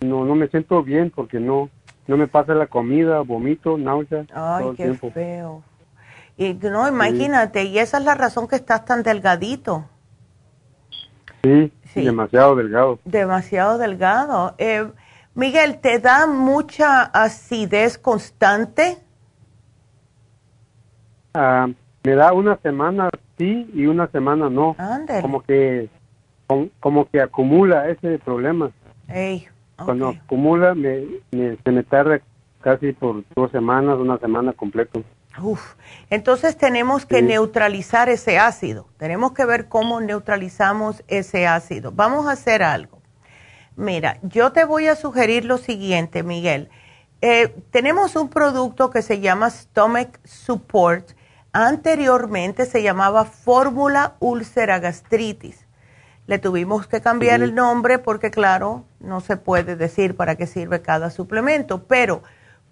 no, 0.01 0.25
no 0.25 0.35
me 0.35 0.47
siento 0.47 0.81
bien 0.83 1.11
porque 1.15 1.39
no, 1.39 1.69
no 2.07 2.17
me 2.17 2.27
pasa 2.27 2.53
la 2.53 2.67
comida, 2.67 3.21
vomito, 3.21 3.77
náusea. 3.77 4.25
Ay, 4.33 4.65
qué 4.75 4.93
feo. 4.93 5.63
Y 6.37 6.53
no, 6.53 6.87
imagínate, 6.87 7.63
y 7.63 7.79
esa 7.79 7.97
es 7.97 8.03
la 8.03 8.15
razón 8.15 8.47
que 8.47 8.57
estás 8.57 8.85
tan 8.85 9.03
delgadito. 9.03 9.85
Sí, 11.43 11.71
demasiado 11.95 12.55
delgado. 12.55 12.99
Demasiado 13.05 13.77
delgado. 13.77 14.55
Eh, 14.57 14.87
Miguel, 15.33 15.79
¿te 15.79 15.99
da 15.99 16.27
mucha 16.27 17.03
acidez 17.03 17.97
constante? 17.97 18.97
Ah, 21.33 21.67
me 22.03 22.15
da 22.15 22.33
una 22.33 22.57
semana 22.57 23.09
sí 23.37 23.69
y 23.73 23.85
una 23.85 24.07
semana 24.07 24.49
no. 24.49 24.75
Como 25.21 25.41
que 25.41 25.89
como, 26.79 27.09
que 27.09 27.21
acumula 27.21 27.89
ese 27.89 28.19
problema. 28.19 28.71
Cuando 29.83 30.09
acumula 30.09 30.73
me, 30.73 31.05
se 31.31 31.71
me 31.71 31.83
tarda 31.83 32.21
casi 32.61 32.93
por 32.93 33.23
dos 33.35 33.51
semanas, 33.51 33.97
una 33.99 34.17
semana 34.17 34.53
completo. 34.53 35.03
Uf. 35.41 35.75
Entonces 36.09 36.57
tenemos 36.57 37.05
que 37.05 37.21
neutralizar 37.21 38.09
ese 38.09 38.39
ácido. 38.39 38.87
Tenemos 38.97 39.33
que 39.33 39.45
ver 39.45 39.67
cómo 39.67 39.99
neutralizamos 39.99 41.03
ese 41.07 41.45
ácido. 41.45 41.91
Vamos 41.91 42.27
a 42.27 42.31
hacer 42.31 42.63
algo. 42.63 43.01
Mira, 43.75 44.17
yo 44.21 44.53
te 44.53 44.63
voy 44.63 44.87
a 44.87 44.95
sugerir 44.95 45.43
lo 45.43 45.57
siguiente, 45.57 46.23
Miguel. 46.23 46.69
Eh, 47.21 47.53
tenemos 47.71 48.15
un 48.15 48.29
producto 48.29 48.89
que 48.89 49.01
se 49.01 49.19
llama 49.19 49.49
Stomach 49.49 50.19
Support. 50.23 51.11
Anteriormente 51.51 52.65
se 52.65 52.81
llamaba 52.81 53.25
Fórmula 53.25 54.15
Úlcera 54.19 54.79
Gastritis. 54.79 55.65
Le 56.27 56.39
tuvimos 56.39 56.87
que 56.87 57.01
cambiar 57.01 57.43
el 57.43 57.53
nombre 57.53 57.99
porque, 57.99 58.31
claro, 58.31 58.85
no 59.05 59.21
se 59.21 59.37
puede 59.37 59.75
decir 59.75 60.15
para 60.15 60.35
qué 60.35 60.47
sirve 60.47 60.81
cada 60.81 61.09
suplemento, 61.09 61.83
pero 61.83 62.23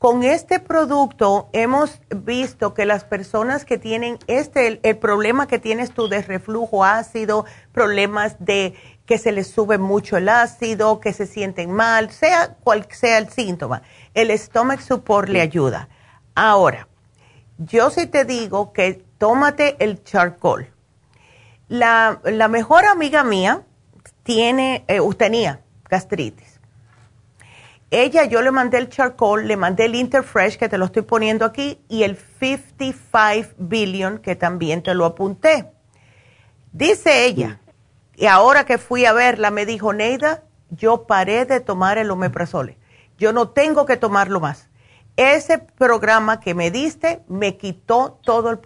con 0.03 0.23
este 0.23 0.59
producto 0.59 1.47
hemos 1.53 2.01
visto 2.09 2.73
que 2.73 2.85
las 2.85 3.05
personas 3.05 3.63
que 3.63 3.77
tienen 3.77 4.19
este, 4.27 4.81
el, 4.83 4.97
problema 4.97 5.47
que 5.47 5.59
tienes 5.59 5.93
tú 5.93 6.09
de 6.09 6.21
reflujo 6.21 6.83
ácido, 6.83 7.45
problemas 7.71 8.35
de 8.39 8.75
que 9.05 9.17
se 9.17 9.31
les 9.31 9.47
sube 9.47 9.77
mucho 9.77 10.17
el 10.17 10.27
ácido, 10.27 10.99
que 10.99 11.13
se 11.13 11.25
sienten 11.25 11.71
mal, 11.71 12.11
sea 12.11 12.55
cual 12.65 12.85
sea 12.91 13.17
el 13.17 13.29
síntoma, 13.29 13.81
el 14.13 14.37
stomach 14.37 14.81
support 14.81 15.29
le 15.29 15.39
ayuda. 15.39 15.87
Ahora, 16.35 16.89
yo 17.57 17.89
sí 17.89 18.05
te 18.05 18.25
digo 18.25 18.73
que 18.73 19.05
tómate 19.17 19.77
el 19.79 20.03
charcoal. 20.03 20.69
La, 21.69 22.19
mejor 22.49 22.83
amiga 22.83 23.23
mía 23.23 23.61
tiene, 24.23 24.83
eh, 24.89 24.99
tenía 25.17 25.62
gastritis 25.93 26.53
ella, 27.93 28.25
yo 28.25 28.41
le 28.41 28.49
mandé 28.49 28.79
el 28.79 28.89
charcoal, 28.89 29.47
le 29.47 29.55
mandé 29.55 29.85
el 29.85 29.93
Interfresh, 29.93 30.57
que 30.57 30.67
te 30.67 30.79
lo 30.79 30.85
estoy 30.85 31.03
poniendo 31.03 31.45
aquí, 31.45 31.79
y 31.87 32.01
el 32.01 32.17
55 32.39 33.53
billion, 33.59 34.17
que 34.17 34.35
también 34.35 34.81
te 34.81 34.95
lo 34.95 35.05
apunté. 35.05 35.71
Dice 36.71 37.25
ella, 37.25 37.59
y 38.15 38.25
ahora 38.25 38.65
que 38.65 38.79
fui 38.79 39.05
a 39.05 39.13
verla, 39.13 39.51
me 39.51 39.67
dijo, 39.67 39.93
Neida, 39.93 40.43
yo 40.71 41.05
paré 41.05 41.45
de 41.45 41.59
tomar 41.59 41.99
el 41.99 42.09
omeprazole. 42.09 42.79
Yo 43.19 43.31
no 43.31 43.49
tengo 43.49 43.85
que 43.85 43.95
tomarlo 43.95 44.39
más. 44.39 44.69
ese 45.15 45.59
programa 45.59 46.39
que 46.39 46.55
me 46.55 46.71
diste 46.71 47.21
me 47.27 47.57
quitó 47.57 48.17
todo 48.23 48.49
el, 48.49 48.59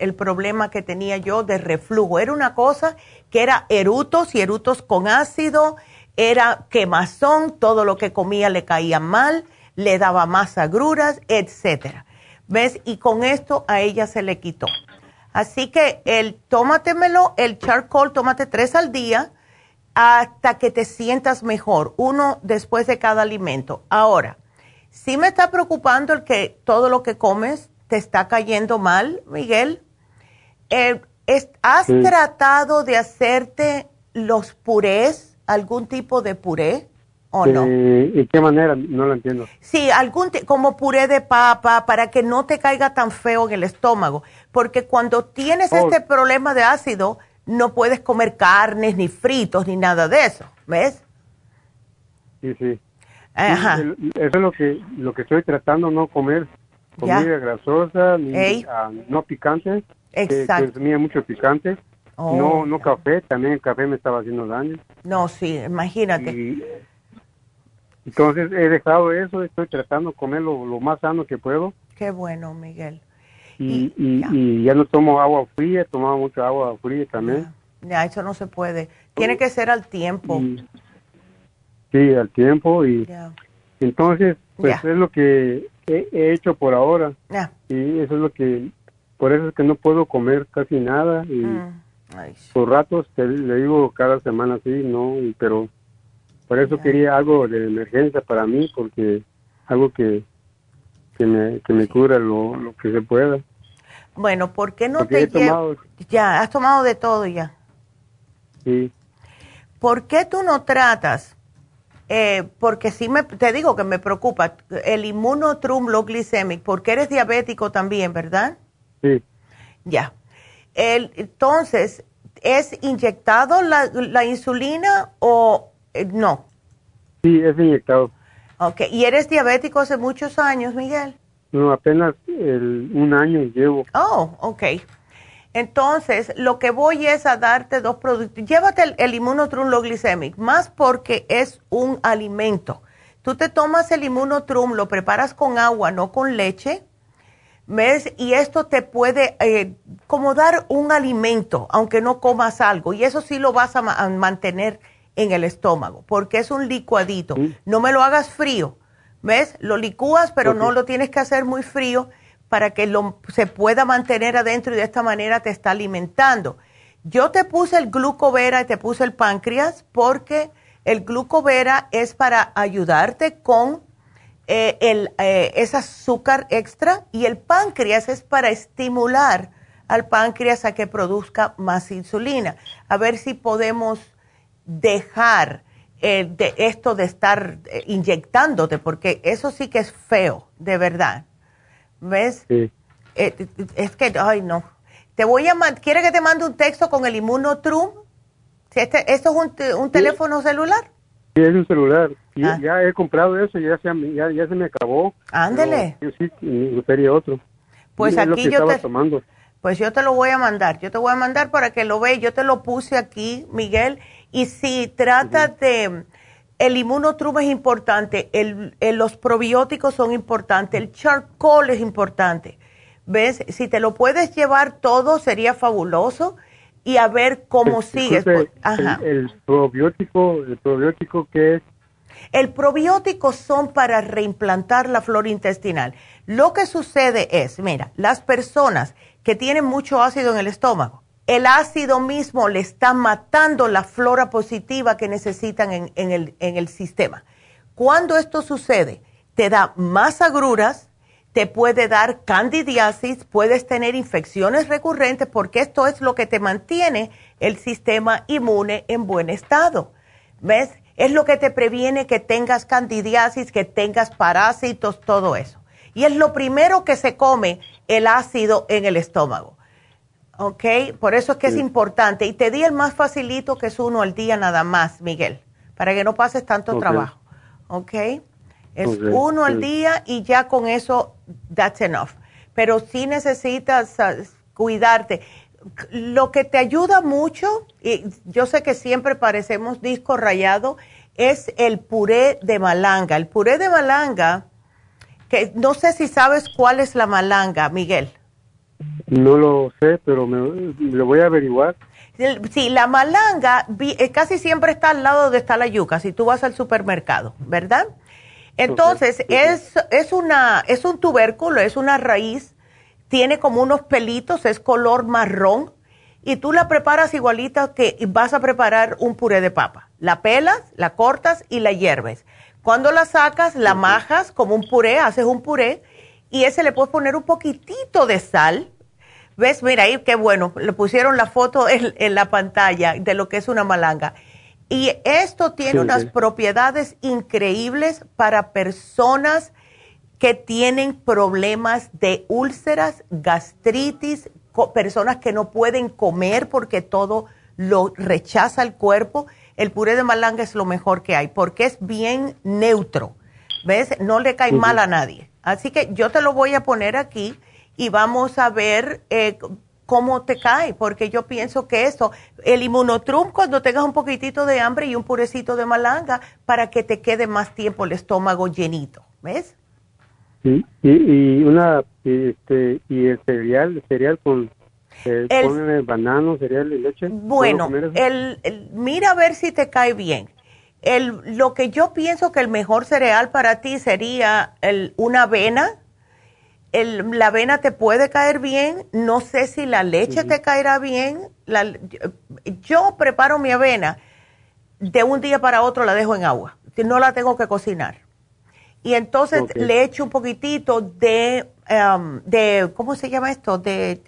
el 0.00 0.14
problema 0.16 0.68
que 0.68 0.82
tenía 0.82 1.18
yo 1.18 1.44
de 1.44 1.58
reflujo. 1.58 2.18
Era 2.18 2.32
una 2.32 2.56
cosa 2.56 2.96
que 3.30 3.44
era 3.44 3.66
erutos 3.68 4.34
y 4.34 4.40
erutos 4.40 4.82
con 4.82 5.06
ácido, 5.06 5.76
era 6.16 6.66
quemazón, 6.68 7.58
todo 7.58 7.84
lo 7.84 7.96
que 7.96 8.12
comía 8.12 8.48
le 8.48 8.64
caía 8.64 9.00
mal, 9.00 9.44
le 9.74 9.98
daba 9.98 10.26
más 10.26 10.58
agruras, 10.58 11.20
etcétera. 11.28 12.06
¿Ves? 12.48 12.80
Y 12.84 12.98
con 12.98 13.24
esto 13.24 13.64
a 13.68 13.80
ella 13.80 14.06
se 14.06 14.22
le 14.22 14.38
quitó. 14.38 14.66
Así 15.32 15.68
que 15.70 16.02
el 16.04 16.34
tómatemelo, 16.48 17.34
el 17.38 17.58
charcoal, 17.58 18.12
tómate 18.12 18.46
tres 18.46 18.74
al 18.74 18.92
día 18.92 19.32
hasta 19.94 20.58
que 20.58 20.70
te 20.70 20.84
sientas 20.84 21.42
mejor, 21.42 21.94
uno 21.96 22.40
después 22.42 22.86
de 22.86 22.98
cada 22.98 23.22
alimento. 23.22 23.84
Ahora, 23.88 24.38
si 24.90 25.16
me 25.16 25.28
está 25.28 25.50
preocupando 25.50 26.12
el 26.12 26.24
que 26.24 26.60
todo 26.64 26.88
lo 26.88 27.02
que 27.02 27.16
comes 27.16 27.70
te 27.92 27.98
está 27.98 28.26
cayendo 28.26 28.78
mal, 28.78 29.22
Miguel. 29.26 29.82
Eh, 30.70 31.02
¿Has 31.60 31.86
tratado 31.86 32.84
de 32.84 32.96
hacerte 32.96 33.86
los 34.14 34.54
purés, 34.54 35.31
algún 35.46 35.86
tipo 35.86 36.22
de 36.22 36.34
puré 36.34 36.88
o 37.30 37.46
no? 37.46 37.66
¿Y 37.66 38.28
qué 38.30 38.40
manera? 38.40 38.76
No 38.76 39.06
lo 39.06 39.14
entiendo. 39.14 39.46
Sí, 39.60 39.90
algún 39.90 40.30
como 40.46 40.76
puré 40.76 41.08
de 41.08 41.20
papa 41.20 41.86
para 41.86 42.10
que 42.10 42.22
no 42.22 42.44
te 42.46 42.58
caiga 42.58 42.94
tan 42.94 43.10
feo 43.10 43.48
en 43.48 43.54
el 43.54 43.64
estómago, 43.64 44.22
porque 44.50 44.86
cuando 44.86 45.24
tienes 45.24 45.72
oh. 45.72 45.76
este 45.76 46.00
problema 46.00 46.54
de 46.54 46.62
ácido 46.62 47.18
no 47.46 47.74
puedes 47.74 48.00
comer 48.00 48.36
carnes 48.36 48.96
ni 48.96 49.08
fritos 49.08 49.66
ni 49.66 49.76
nada 49.76 50.08
de 50.08 50.26
eso, 50.26 50.44
¿ves? 50.66 51.02
Sí, 52.40 52.54
sí. 52.58 52.78
Ajá. 53.34 53.78
Eso 54.14 54.26
es 54.26 54.34
lo 54.34 54.52
que 54.52 54.80
lo 54.98 55.14
que 55.14 55.22
estoy 55.22 55.42
tratando 55.42 55.90
no 55.90 56.06
comer 56.06 56.46
comida 56.98 57.38
grasosa 57.38 58.18
ni 58.18 58.64
ah, 58.68 58.90
no 59.08 59.22
picante. 59.22 59.82
Exacto. 60.12 60.78
Que, 60.78 60.98
mucho 60.98 61.24
picante. 61.24 61.76
No, 62.18 62.24
oh. 62.24 62.66
no 62.66 62.78
café, 62.78 63.20
también 63.22 63.54
el 63.54 63.60
café 63.60 63.86
me 63.86 63.96
estaba 63.96 64.20
haciendo 64.20 64.46
daño. 64.46 64.76
No, 65.04 65.28
sí, 65.28 65.56
imagínate. 65.56 66.58
entonces 68.04 68.52
he 68.52 68.68
dejado 68.68 69.12
eso, 69.12 69.42
estoy 69.42 69.66
tratando 69.66 70.10
de 70.10 70.16
comer 70.16 70.42
lo, 70.42 70.80
más 70.80 71.00
sano 71.00 71.24
que 71.24 71.38
puedo. 71.38 71.72
Qué 71.96 72.10
bueno, 72.10 72.54
Miguel. 72.54 73.00
Y, 73.58 73.92
y, 73.96 74.64
ya. 74.64 74.74
no 74.74 74.84
tomo 74.84 75.20
agua 75.20 75.46
fría, 75.54 75.84
tomaba 75.84 76.16
mucha 76.16 76.46
agua 76.46 76.76
fría 76.78 77.06
también. 77.06 77.46
Ya, 77.82 78.04
eso 78.04 78.22
no 78.22 78.34
se 78.34 78.46
puede. 78.46 78.88
Tiene 79.14 79.36
que 79.36 79.48
ser 79.48 79.70
al 79.70 79.86
tiempo. 79.86 80.40
Sí, 81.92 82.14
al 82.14 82.28
tiempo 82.30 82.86
y 82.86 83.06
entonces 83.80 84.36
pues 84.56 84.82
es 84.84 84.96
lo 84.96 85.10
que 85.10 85.66
he, 85.86 86.32
hecho 86.32 86.54
por 86.54 86.74
ahora 86.74 87.12
y 87.68 87.98
eso 88.00 88.14
es 88.14 88.20
lo 88.20 88.32
que 88.32 88.70
por 89.18 89.32
eso 89.32 89.48
es 89.48 89.54
que 89.54 89.62
no 89.62 89.74
puedo 89.74 90.06
comer 90.06 90.46
casi 90.50 90.80
nada 90.80 91.24
y 91.26 91.44
mm. 91.44 91.82
Por 92.52 92.68
ratos 92.68 93.06
te, 93.14 93.26
le 93.26 93.56
digo 93.56 93.90
cada 93.92 94.20
semana 94.20 94.58
sí 94.64 94.82
no 94.84 95.14
pero 95.38 95.68
por 96.48 96.58
eso 96.58 96.78
quería 96.78 97.16
algo 97.16 97.48
de 97.48 97.66
emergencia 97.66 98.20
para 98.20 98.46
mí 98.46 98.70
porque 98.74 99.22
algo 99.66 99.90
que 99.90 100.22
que 101.16 101.26
me 101.26 101.60
que 101.60 101.72
me 101.72 101.88
cura 101.88 102.18
lo, 102.18 102.56
lo 102.56 102.74
que 102.76 102.90
se 102.92 103.02
pueda. 103.02 103.38
Bueno 104.14 104.52
¿por 104.52 104.74
qué 104.74 104.88
no 104.88 105.06
te 105.06 105.26
llevas 105.26 105.78
ya 106.08 106.40
has 106.40 106.50
tomado 106.50 106.82
de 106.82 106.94
todo 106.94 107.26
ya 107.26 107.54
sí. 108.64 108.92
¿por 109.78 110.06
qué 110.06 110.24
tú 110.24 110.42
no 110.42 110.62
tratas 110.62 111.36
eh, 112.14 112.46
porque 112.58 112.90
sí 112.90 113.08
me, 113.08 113.22
te 113.22 113.54
digo 113.54 113.74
que 113.74 113.84
me 113.84 113.98
preocupa, 113.98 114.56
el 114.84 115.06
inmunotrum 115.06 115.88
low 115.88 116.04
glycemic, 116.04 116.62
porque 116.62 116.92
eres 116.92 117.08
diabético 117.08 117.72
también, 117.72 118.12
¿verdad? 118.12 118.58
Sí. 119.00 119.22
Ya. 119.84 120.12
El, 120.74 121.12
entonces, 121.16 122.04
¿es 122.42 122.78
inyectado 122.82 123.62
la, 123.62 124.24
insulina 124.24 125.10
o 125.18 125.72
eh, 125.94 126.04
no? 126.04 126.46
Sí, 127.22 127.40
es 127.40 127.58
inyectado. 127.58 128.10
Ok, 128.58 128.82
¿y 128.90 129.04
eres 129.04 129.28
diabético 129.28 129.80
hace 129.80 129.96
muchos 129.96 130.38
años, 130.38 130.74
Miguel? 130.74 131.16
No, 131.50 131.72
apenas 131.72 132.14
un 132.28 133.12
año 133.12 133.42
llevo. 133.54 133.84
Oh, 133.94 134.36
ok. 134.40 134.62
Entonces, 135.54 136.32
lo 136.36 136.58
que 136.58 136.70
voy 136.70 137.06
es 137.06 137.26
a 137.26 137.36
darte 137.36 137.82
dos 137.82 137.96
productos. 137.96 138.44
Llévate 138.44 138.82
el, 138.82 138.94
el 138.98 139.14
Immunotrum 139.14 139.68
Low 139.68 139.82
Glycemic, 139.82 140.38
más 140.38 140.70
porque 140.70 141.26
es 141.28 141.60
un 141.68 142.00
alimento. 142.02 142.82
Tú 143.20 143.36
te 143.36 143.48
tomas 143.48 143.92
el 143.92 144.04
Immunotrum, 144.04 144.72
lo 144.72 144.88
preparas 144.88 145.34
con 145.34 145.58
agua, 145.58 145.92
no 145.92 146.10
con 146.10 146.36
leche, 146.36 146.82
¿ves? 147.66 148.12
Y 148.16 148.34
esto 148.34 148.66
te 148.66 148.82
puede 148.82 149.36
eh, 149.40 149.74
como 150.06 150.34
dar 150.34 150.66
un 150.68 150.92
alimento, 150.92 151.66
aunque 151.70 152.00
no 152.00 152.20
comas 152.20 152.60
algo. 152.60 152.92
Y 152.92 153.04
eso 153.04 153.20
sí 153.20 153.38
lo 153.38 153.52
vas 153.52 153.76
a, 153.76 153.82
mantener 153.82 154.80
en 155.16 155.32
el 155.32 155.44
estómago, 155.44 156.04
porque 156.06 156.38
es 156.38 156.50
un 156.50 156.68
licuadito. 156.68 157.36
No 157.64 157.80
me 157.80 157.92
lo 157.92 158.02
hagas 158.02 158.30
frío, 158.30 158.78
¿ves? 159.20 159.56
Lo 159.60 159.76
licúas, 159.76 160.32
pero 160.32 160.54
no 160.54 160.72
lo 160.72 160.84
tienes 160.84 161.10
que 161.10 161.20
hacer 161.20 161.44
muy 161.44 161.62
frío 161.62 162.08
para 162.48 162.70
que 162.70 162.86
lo, 162.86 163.20
se 163.28 163.46
pueda 163.46 163.84
mantener 163.84 164.36
adentro 164.36 164.74
y 164.74 164.76
de 164.76 164.82
esta 164.82 165.02
manera 165.02 165.40
te 165.40 165.50
está 165.50 165.70
alimentando. 165.70 166.58
Yo 167.04 167.30
te 167.30 167.44
puse 167.44 167.78
el 167.78 167.90
glucovera 167.90 168.60
y 168.60 168.64
te 168.66 168.76
puse 168.76 169.04
el 169.04 169.14
páncreas 169.14 169.84
porque 169.90 170.50
el 170.84 171.04
glucovera 171.04 171.88
es 171.92 172.14
para 172.14 172.52
ayudarte 172.54 173.40
con 173.40 173.82
eh, 174.54 174.76
el, 174.82 175.10
eh, 175.16 175.50
ese 175.56 175.78
azúcar 175.78 176.46
extra 176.50 177.06
y 177.10 177.24
el 177.24 177.38
páncreas 177.38 178.10
es 178.10 178.20
para 178.20 178.50
estimular 178.50 179.50
al 179.88 180.08
páncreas 180.08 180.66
a 180.66 180.74
que 180.74 180.86
produzca 180.86 181.54
más 181.56 181.90
insulina. 181.90 182.56
A 182.86 182.98
ver 182.98 183.16
si 183.16 183.32
podemos 183.32 183.98
dejar 184.66 185.62
eh, 186.02 186.28
de 186.30 186.52
esto 186.58 186.94
de 186.94 187.04
estar 187.04 187.60
inyectándote, 187.86 188.76
porque 188.76 189.22
eso 189.24 189.50
sí 189.52 189.68
que 189.68 189.78
es 189.78 189.90
feo, 189.90 190.48
de 190.58 190.76
verdad. 190.76 191.24
¿Ves? 192.02 192.44
Sí. 192.46 192.70
Eh, 193.14 193.46
es 193.74 193.96
que, 193.96 194.12
ay, 194.20 194.42
no. 194.42 194.64
Te 195.14 195.24
voy 195.24 195.48
a 195.48 195.54
¿Quiere 195.80 196.02
que 196.02 196.12
te 196.12 196.20
mande 196.20 196.44
un 196.44 196.58
texto 196.58 196.90
con 196.90 197.06
el 197.06 197.16
Immunotrum? 197.16 197.88
Este, 198.74 199.10
¿Esto 199.14 199.30
es 199.30 199.74
un, 199.76 199.90
teléfono 199.90 200.42
celular? 200.42 200.90
Sí, 201.36 201.40
es 201.40 201.54
un 201.54 201.66
celular. 201.66 202.10
Ah. 202.36 202.58
Ya 202.62 202.82
he 202.82 202.92
comprado 202.92 203.38
eso, 203.38 203.58
ya 203.58 203.78
se, 203.78 204.14
ya, 204.14 204.30
ya 204.30 204.46
se 204.48 204.54
me 204.54 204.66
acabó. 204.66 205.14
Ándele. 205.32 205.96
Yo 206.00 206.10
sí, 206.18 206.30
me 206.40 206.70
gustaría 206.76 207.12
otro. 207.12 207.40
Pues 207.94 208.16
aquí 208.16 208.50
yo 208.50 208.66
te... 208.66 208.78
Tomando. 208.78 209.22
Pues 209.60 209.78
yo 209.78 209.92
te 209.92 210.02
lo 210.02 210.14
voy 210.14 210.30
a 210.30 210.38
mandar. 210.38 210.80
Yo 210.80 210.90
te 210.90 210.98
voy 210.98 211.12
a 211.12 211.16
mandar 211.16 211.50
para 211.50 211.70
que 211.70 211.84
lo 211.84 212.00
veas. 212.00 212.18
Yo 212.18 212.32
te 212.32 212.42
lo 212.42 212.62
puse 212.62 212.96
aquí, 212.96 213.46
Miguel. 213.52 214.00
Y 214.32 214.46
si 214.46 214.88
trata 214.88 215.48
de 215.48 216.04
el 216.58 216.76
inmunotrum 216.76 217.38
es 217.38 217.46
importante, 217.46 218.30
el, 218.32 218.74
los 218.80 219.16
probióticos 219.16 219.94
son 219.94 220.12
importantes, 220.12 220.80
el 220.80 220.92
charcoal 220.92 221.70
es 221.70 221.80
importante. 221.80 222.58
¿Ves? 223.04 223.44
Si 223.48 223.66
te 223.66 223.80
lo 223.80 223.94
puedes 223.94 224.34
llevar 224.34 224.80
todo 224.80 225.18
sería 225.18 225.54
fabuloso 225.54 226.36
y 226.84 226.98
a 226.98 227.08
ver 227.08 227.46
cómo 227.48 227.82
sigues. 227.82 228.22
Pues, 228.22 228.48
el, 229.02 229.32
probiótico, 229.44 230.34
el 230.46 230.56
probiótico 230.56 231.26
qué 231.32 231.56
es? 231.56 231.62
El 232.30 232.52
probiótico 232.52 233.32
son 233.32 233.72
para 233.72 234.00
reimplantar 234.00 234.88
la 234.88 235.00
flora 235.00 235.28
intestinal. 235.28 235.94
Lo 236.26 236.52
que 236.52 236.66
sucede 236.66 237.42
es, 237.42 237.58
mira, 237.58 237.92
las 237.96 238.20
personas 238.20 238.94
que 239.22 239.34
tienen 239.34 239.64
mucho 239.64 240.02
ácido 240.02 240.32
en 240.32 240.38
el 240.38 240.46
estómago, 240.46 241.02
el 241.26 241.46
ácido 241.46 242.00
mismo 242.00 242.48
le 242.48 242.60
está 242.60 242.94
matando 242.94 243.68
la 243.68 243.84
flora 243.84 244.30
positiva 244.30 244.96
que 244.96 245.08
necesitan 245.08 245.72
en, 245.72 246.12
el, 246.12 246.34
el, 246.40 246.68
sistema. 246.68 247.24
Cuando 247.74 248.16
esto 248.16 248.42
sucede, 248.42 249.02
te 249.34 249.48
da 249.48 249.72
más 249.76 250.20
agruras, 250.20 250.90
te 251.32 251.46
puede 251.46 251.88
dar 251.88 252.24
candidiasis, 252.24 253.24
puedes 253.24 253.66
tener 253.66 253.94
infecciones 253.94 254.68
recurrentes 254.68 255.28
porque 255.28 255.60
esto 255.60 255.86
es 255.86 256.00
lo 256.00 256.14
que 256.14 256.26
te 256.26 256.40
mantiene 256.40 257.10
el 257.40 257.56
sistema 257.56 258.24
inmune 258.26 258.84
en 258.88 259.06
buen 259.06 259.30
estado. 259.30 259.92
¿Ves? 260.40 260.70
Es 260.96 261.10
lo 261.10 261.24
que 261.24 261.36
te 261.36 261.50
previene 261.50 262.06
que 262.06 262.20
tengas 262.20 262.66
candidiasis, 262.66 263.52
que 263.52 263.64
tengas 263.64 264.10
parásitos, 264.10 265.00
todo 265.00 265.36
eso. 265.36 265.58
Y 265.94 266.04
es 266.04 266.16
lo 266.16 266.32
primero 266.32 266.84
que 266.84 266.96
se 266.96 267.16
come 267.16 267.60
el 267.88 268.06
ácido 268.06 268.66
en 268.68 268.84
el 268.84 268.96
estómago. 268.96 269.56
Ok, 270.38 270.64
por 270.98 271.14
eso 271.14 271.32
es 271.32 271.38
que 271.38 271.46
es 271.48 271.56
importante. 271.56 272.26
Y 272.26 272.32
te 272.32 272.50
di 272.50 272.64
el 272.64 272.72
más 272.72 272.94
facilito 272.94 273.58
que 273.58 273.66
es 273.66 273.78
uno 273.78 274.02
al 274.02 274.14
día 274.14 274.36
nada 274.36 274.64
más, 274.64 275.00
Miguel, 275.00 275.40
para 275.76 275.94
que 275.94 276.04
no 276.04 276.14
pases 276.14 276.44
tanto 276.46 276.78
trabajo. 276.78 277.18
Ok, 277.68 277.92
es 278.74 278.98
uno 279.00 279.44
al 279.44 279.60
día 279.60 280.02
y 280.06 280.22
ya 280.22 280.48
con 280.48 280.66
eso, 280.66 281.14
that's 281.54 281.80
enough. 281.80 282.10
Pero 282.54 282.80
sí 282.80 283.06
necesitas 283.06 284.00
ah, 284.00 284.14
cuidarte. 284.54 285.20
Lo 285.90 286.32
que 286.32 286.44
te 286.44 286.58
ayuda 286.58 287.00
mucho, 287.00 287.66
y 287.82 288.04
yo 288.24 288.46
sé 288.46 288.62
que 288.62 288.74
siempre 288.74 289.14
parecemos 289.14 289.80
disco 289.80 290.16
rayado, 290.16 290.76
es 291.14 291.52
el 291.56 291.78
puré 291.78 292.38
de 292.42 292.58
malanga. 292.58 293.16
El 293.16 293.28
puré 293.28 293.58
de 293.58 293.68
malanga 293.68 294.46
que 295.28 295.50
no 295.54 295.72
sé 295.72 295.94
si 295.94 296.08
sabes 296.08 296.50
cuál 296.50 296.78
es 296.78 296.94
la 296.94 297.06
malanga, 297.06 297.70
Miguel. 297.70 298.10
No 299.06 299.38
lo 299.38 299.72
sé, 299.80 299.98
pero 300.04 300.26
me, 300.26 300.74
lo 300.78 301.06
voy 301.06 301.20
a 301.20 301.26
averiguar. 301.26 301.76
Sí, 302.50 302.68
la 302.68 302.86
malanga 302.86 303.66
eh, 303.80 304.10
casi 304.10 304.38
siempre 304.38 304.72
está 304.72 304.90
al 304.90 305.02
lado 305.02 305.30
de 305.30 305.38
está 305.38 305.56
la 305.56 305.66
yuca, 305.66 306.00
si 306.00 306.12
tú 306.12 306.26
vas 306.26 306.44
al 306.44 306.54
supermercado, 306.54 307.34
¿verdad? 307.38 307.88
Entonces, 308.58 309.24
es, 309.28 309.74
es, 309.90 310.12
una, 310.12 310.62
es 310.68 310.84
un 310.84 310.98
tubérculo, 310.98 311.60
es 311.60 311.78
una 311.78 311.96
raíz, 311.96 312.54
tiene 313.12 313.38
como 313.38 313.60
unos 313.60 313.82
pelitos, 313.82 314.46
es 314.46 314.58
color 314.58 315.04
marrón, 315.04 315.74
y 316.22 316.36
tú 316.36 316.50
la 316.50 316.66
preparas 316.66 317.12
igualita 317.12 317.74
que 317.74 317.98
vas 318.08 318.32
a 318.32 318.40
preparar 318.40 318.96
un 319.00 319.16
puré 319.16 319.42
de 319.42 319.50
papa. 319.50 319.90
La 319.98 320.22
pelas, 320.22 320.62
la 320.76 320.94
cortas 320.94 321.44
y 321.50 321.60
la 321.60 321.72
hierves. 321.72 322.24
Cuando 322.62 322.90
la 322.90 323.04
sacas, 323.04 323.54
la 323.54 323.74
majas 323.74 324.32
como 324.32 324.54
un 324.54 324.66
puré, 324.66 324.98
haces 324.98 325.26
un 325.26 325.42
puré, 325.42 325.82
y 326.30 326.44
ese 326.44 326.62
le 326.62 326.72
puedes 326.72 326.90
poner 326.90 327.14
un 327.14 327.24
poquitito 327.24 328.06
de 328.06 328.18
sal. 328.18 328.72
¿Ves? 329.36 329.62
Mira 329.62 329.82
ahí, 329.82 329.98
qué 329.98 330.14
bueno. 330.14 330.54
Le 330.56 330.72
pusieron 330.72 331.18
la 331.18 331.26
foto 331.26 331.66
en 331.68 332.14
la 332.14 332.30
pantalla 332.30 332.94
de 332.98 333.12
lo 333.12 333.28
que 333.28 333.36
es 333.36 333.46
una 333.46 333.62
malanga 333.62 334.14
y 334.72 334.90
esto 335.04 335.52
tiene 335.52 335.80
unas 335.80 336.06
propiedades 336.06 336.96
increíbles 337.02 338.06
para 338.16 338.54
personas 338.54 339.52
que 340.22 340.34
tienen 340.34 340.94
problemas 340.94 341.90
de 341.94 342.26
úlceras, 342.28 343.02
gastritis, 343.10 344.30
personas 344.72 345.16
que 345.16 345.32
no 345.32 345.50
pueden 345.50 345.88
comer 345.88 346.48
porque 346.48 346.80
todo 346.80 347.26
lo 347.56 347.92
rechaza 347.96 348.62
el 348.62 348.74
cuerpo. 348.74 349.26
El 349.56 349.72
puré 349.72 349.96
de 349.96 350.04
malanga 350.04 350.44
es 350.44 350.54
lo 350.54 350.64
mejor 350.64 351.02
que 351.02 351.16
hay 351.16 351.26
porque 351.26 351.64
es 351.64 351.78
bien 351.80 352.36
neutro. 352.44 353.16
¿Ves? 353.64 353.98
No 353.98 354.20
le 354.20 354.36
cae 354.36 354.52
mal 354.52 354.78
a 354.78 354.86
nadie. 354.86 355.28
Así 355.42 355.72
que 355.72 355.90
yo 355.92 356.10
te 356.10 356.22
lo 356.22 356.34
voy 356.34 356.54
a 356.54 356.62
poner 356.62 356.96
aquí 356.96 357.36
y 357.76 357.88
vamos 357.88 358.38
a 358.38 358.48
ver 358.48 359.02
eh, 359.10 359.40
cómo 359.86 360.22
te 360.22 360.38
cae, 360.38 360.72
porque 360.72 361.10
yo 361.10 361.26
pienso 361.26 361.66
que 361.66 361.86
eso, 361.86 362.12
el 362.44 362.62
inmunotrum 362.62 363.32
cuando 363.32 363.60
tengas 363.60 363.82
un 363.82 363.92
poquitito 363.92 364.46
de 364.46 364.60
hambre 364.60 364.86
y 364.86 364.94
un 364.94 365.02
purecito 365.02 365.56
de 365.56 365.66
malanga 365.66 366.20
para 366.46 366.70
que 366.70 366.84
te 366.84 367.00
quede 367.00 367.26
más 367.26 367.56
tiempo 367.56 367.86
el 367.86 367.90
estómago 367.90 368.46
llenito, 368.46 369.04
¿ves? 369.20 369.56
Sí, 370.42 370.64
y, 370.82 371.44
una, 371.44 371.84
este, 372.04 372.80
y 372.88 373.06
el 373.06 373.20
cereal, 373.24 373.76
el 373.76 373.82
cereal 373.88 374.18
con, 374.18 374.50
eh, 375.04 375.26
el, 375.28 375.82
banano, 375.82 376.36
cereal 376.36 376.72
y 376.72 376.78
leche. 376.78 377.08
Bueno, 377.08 377.70
el, 377.94 378.70
mira 378.72 379.12
a 379.12 379.14
ver 379.14 379.34
si 379.34 379.52
te 379.52 379.70
cae 379.70 379.94
bien. 379.94 380.30
El, 380.82 381.36
lo 381.36 381.54
que 381.54 381.70
yo 381.70 381.92
pienso 381.92 382.32
que 382.32 382.40
el 382.40 382.48
mejor 382.48 382.84
cereal 382.84 383.30
para 383.30 383.60
ti 383.60 383.78
sería 383.78 384.54
el, 384.62 384.94
una 384.96 385.24
avena, 385.24 385.78
la 386.72 387.26
avena 387.26 387.58
te 387.58 387.70
puede 387.70 388.10
caer 388.10 388.40
bien, 388.40 388.86
no 388.92 389.20
sé 389.20 389.46
si 389.46 389.66
la 389.66 389.84
leche 389.84 390.24
te 390.24 390.40
caerá 390.40 390.78
bien. 390.80 391.28
yo, 392.62 392.96
preparo 392.98 393.38
mi 393.38 393.52
avena, 393.52 393.98
de 394.80 395.04
un 395.04 395.20
día 395.20 395.40
para 395.40 395.62
otro 395.62 395.84
la 395.84 395.94
dejo 395.94 396.16
en 396.16 396.24
agua, 396.24 396.56
no 396.84 396.98
la 396.98 397.12
tengo 397.12 397.36
que 397.36 397.46
cocinar. 397.46 398.01
Y 398.82 398.94
entonces 398.94 399.42
le 399.54 399.84
echo 399.84 400.04
un 400.04 400.10
poquitito 400.10 400.80
de, 400.80 401.48
um, 401.70 402.20
de, 402.24 402.72
¿cómo 402.74 402.96
se 402.96 403.10
llama 403.10 403.30
esto? 403.30 403.58
De, 403.58 404.02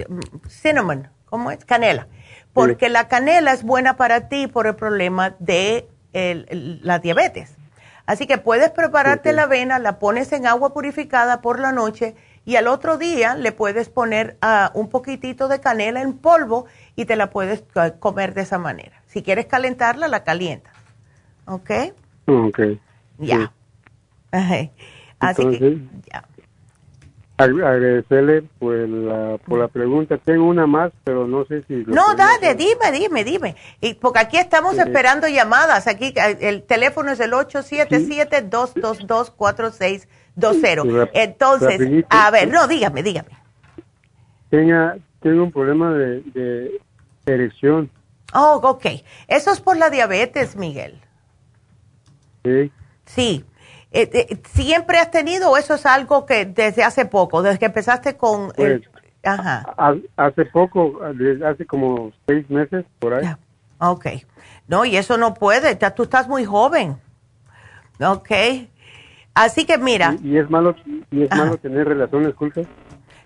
cinnamon, 0.48 1.08
¿cómo 1.26 1.50
es? 1.50 1.64
Canela. 1.64 2.08
Porque 2.52 2.88
la 2.88 3.08
canela 3.08 3.52
es 3.52 3.64
buena 3.64 3.96
para 3.96 4.28
ti 4.28 4.46
por 4.46 4.66
el 4.66 4.74
problema 4.74 5.34
de 5.38 5.88
la 6.12 6.98
diabetes. 6.98 7.56
Así 8.06 8.26
que 8.26 8.38
puedes 8.38 8.70
prepararte 8.70 9.32
la 9.32 9.44
avena, 9.44 9.78
la 9.78 9.98
pones 9.98 10.32
en 10.32 10.46
agua 10.46 10.74
purificada 10.74 11.40
por 11.40 11.58
la 11.58 11.72
noche 11.72 12.14
y 12.44 12.56
al 12.56 12.68
otro 12.68 12.98
día 12.98 13.34
le 13.34 13.52
puedes 13.52 13.88
poner 13.88 14.36
uh, 14.42 14.78
un 14.78 14.90
poquitito 14.90 15.48
de 15.48 15.60
canela 15.60 16.02
en 16.02 16.12
polvo 16.12 16.66
y 16.96 17.06
te 17.06 17.16
la 17.16 17.30
puedes 17.30 17.64
comer 18.00 18.34
de 18.34 18.42
esa 18.42 18.58
manera. 18.58 19.02
Si 19.06 19.22
quieres 19.22 19.46
calentarla, 19.46 20.08
la 20.08 20.22
calientas. 20.22 20.74
¿Ok? 21.46 21.70
Ok. 22.26 22.60
Ya. 23.18 23.52
Así 25.20 25.58
que, 25.58 25.78
ya. 26.12 26.24
Agradecerle 27.36 28.44
pues, 28.60 28.88
la, 28.88 29.38
por 29.44 29.58
la 29.58 29.66
pregunta. 29.66 30.18
Tengo 30.18 30.46
una 30.46 30.68
más, 30.68 30.92
pero 31.02 31.26
no 31.26 31.44
sé 31.46 31.62
si... 31.62 31.82
No, 31.86 32.14
dale, 32.14 32.54
dime, 32.54 32.92
dime, 32.92 33.24
dime. 33.24 33.56
Y 33.80 33.94
porque 33.94 34.20
aquí 34.20 34.36
estamos 34.36 34.78
esperando 34.78 35.26
llamadas. 35.26 35.88
Aquí 35.88 36.14
eh, 36.14 36.36
el 36.40 36.62
teléfono 36.62 37.10
es 37.10 37.18
el 37.18 37.32
877-222-46 37.32 40.06
dos 40.36 40.56
cero. 40.60 40.84
Entonces, 41.12 42.04
a 42.08 42.30
ver, 42.30 42.48
no, 42.48 42.66
dígame, 42.66 43.02
dígame. 43.02 43.30
Tenga, 44.50 44.96
tengo 45.20 45.44
un 45.44 45.52
problema 45.52 45.92
de, 45.92 46.80
erección. 47.26 47.90
Oh, 48.34 48.60
ok. 48.62 48.86
Eso 49.28 49.52
es 49.52 49.60
por 49.60 49.76
la 49.76 49.90
diabetes, 49.90 50.56
Miguel. 50.56 51.00
Sí. 52.44 52.72
Sí. 53.06 53.44
Eh, 53.96 54.10
eh, 54.12 54.38
¿Siempre 54.52 54.98
has 54.98 55.12
tenido 55.12 55.52
o 55.52 55.56
eso 55.56 55.74
es 55.74 55.86
algo 55.86 56.26
que 56.26 56.46
desde 56.46 56.82
hace 56.82 57.06
poco, 57.06 57.42
desde 57.42 57.60
que 57.60 57.66
empezaste 57.66 58.16
con... 58.16 58.50
Pues, 58.50 58.82
ajá. 59.22 59.64
hace 60.16 60.44
poco, 60.46 61.00
hace 61.46 61.64
como 61.64 62.12
seis 62.26 62.50
meses, 62.50 62.84
por 62.98 63.14
ahí. 63.14 63.24
Ok. 63.78 64.06
No, 64.66 64.84
y 64.84 64.96
eso 64.96 65.16
no 65.16 65.34
puede, 65.34 65.76
tú 65.76 66.02
estás 66.02 66.26
muy 66.26 66.44
joven. 66.44 66.96
Ok. 68.00 68.30
Así 69.32 69.64
que 69.64 69.78
mira. 69.78 70.16
¿Y, 70.24 70.38
es 70.38 70.50
malo, 70.50 70.74
y 71.12 71.22
es 71.22 71.30
malo 71.30 71.56
tener 71.58 71.86
relaciones 71.86 72.30
ocultas? 72.30 72.66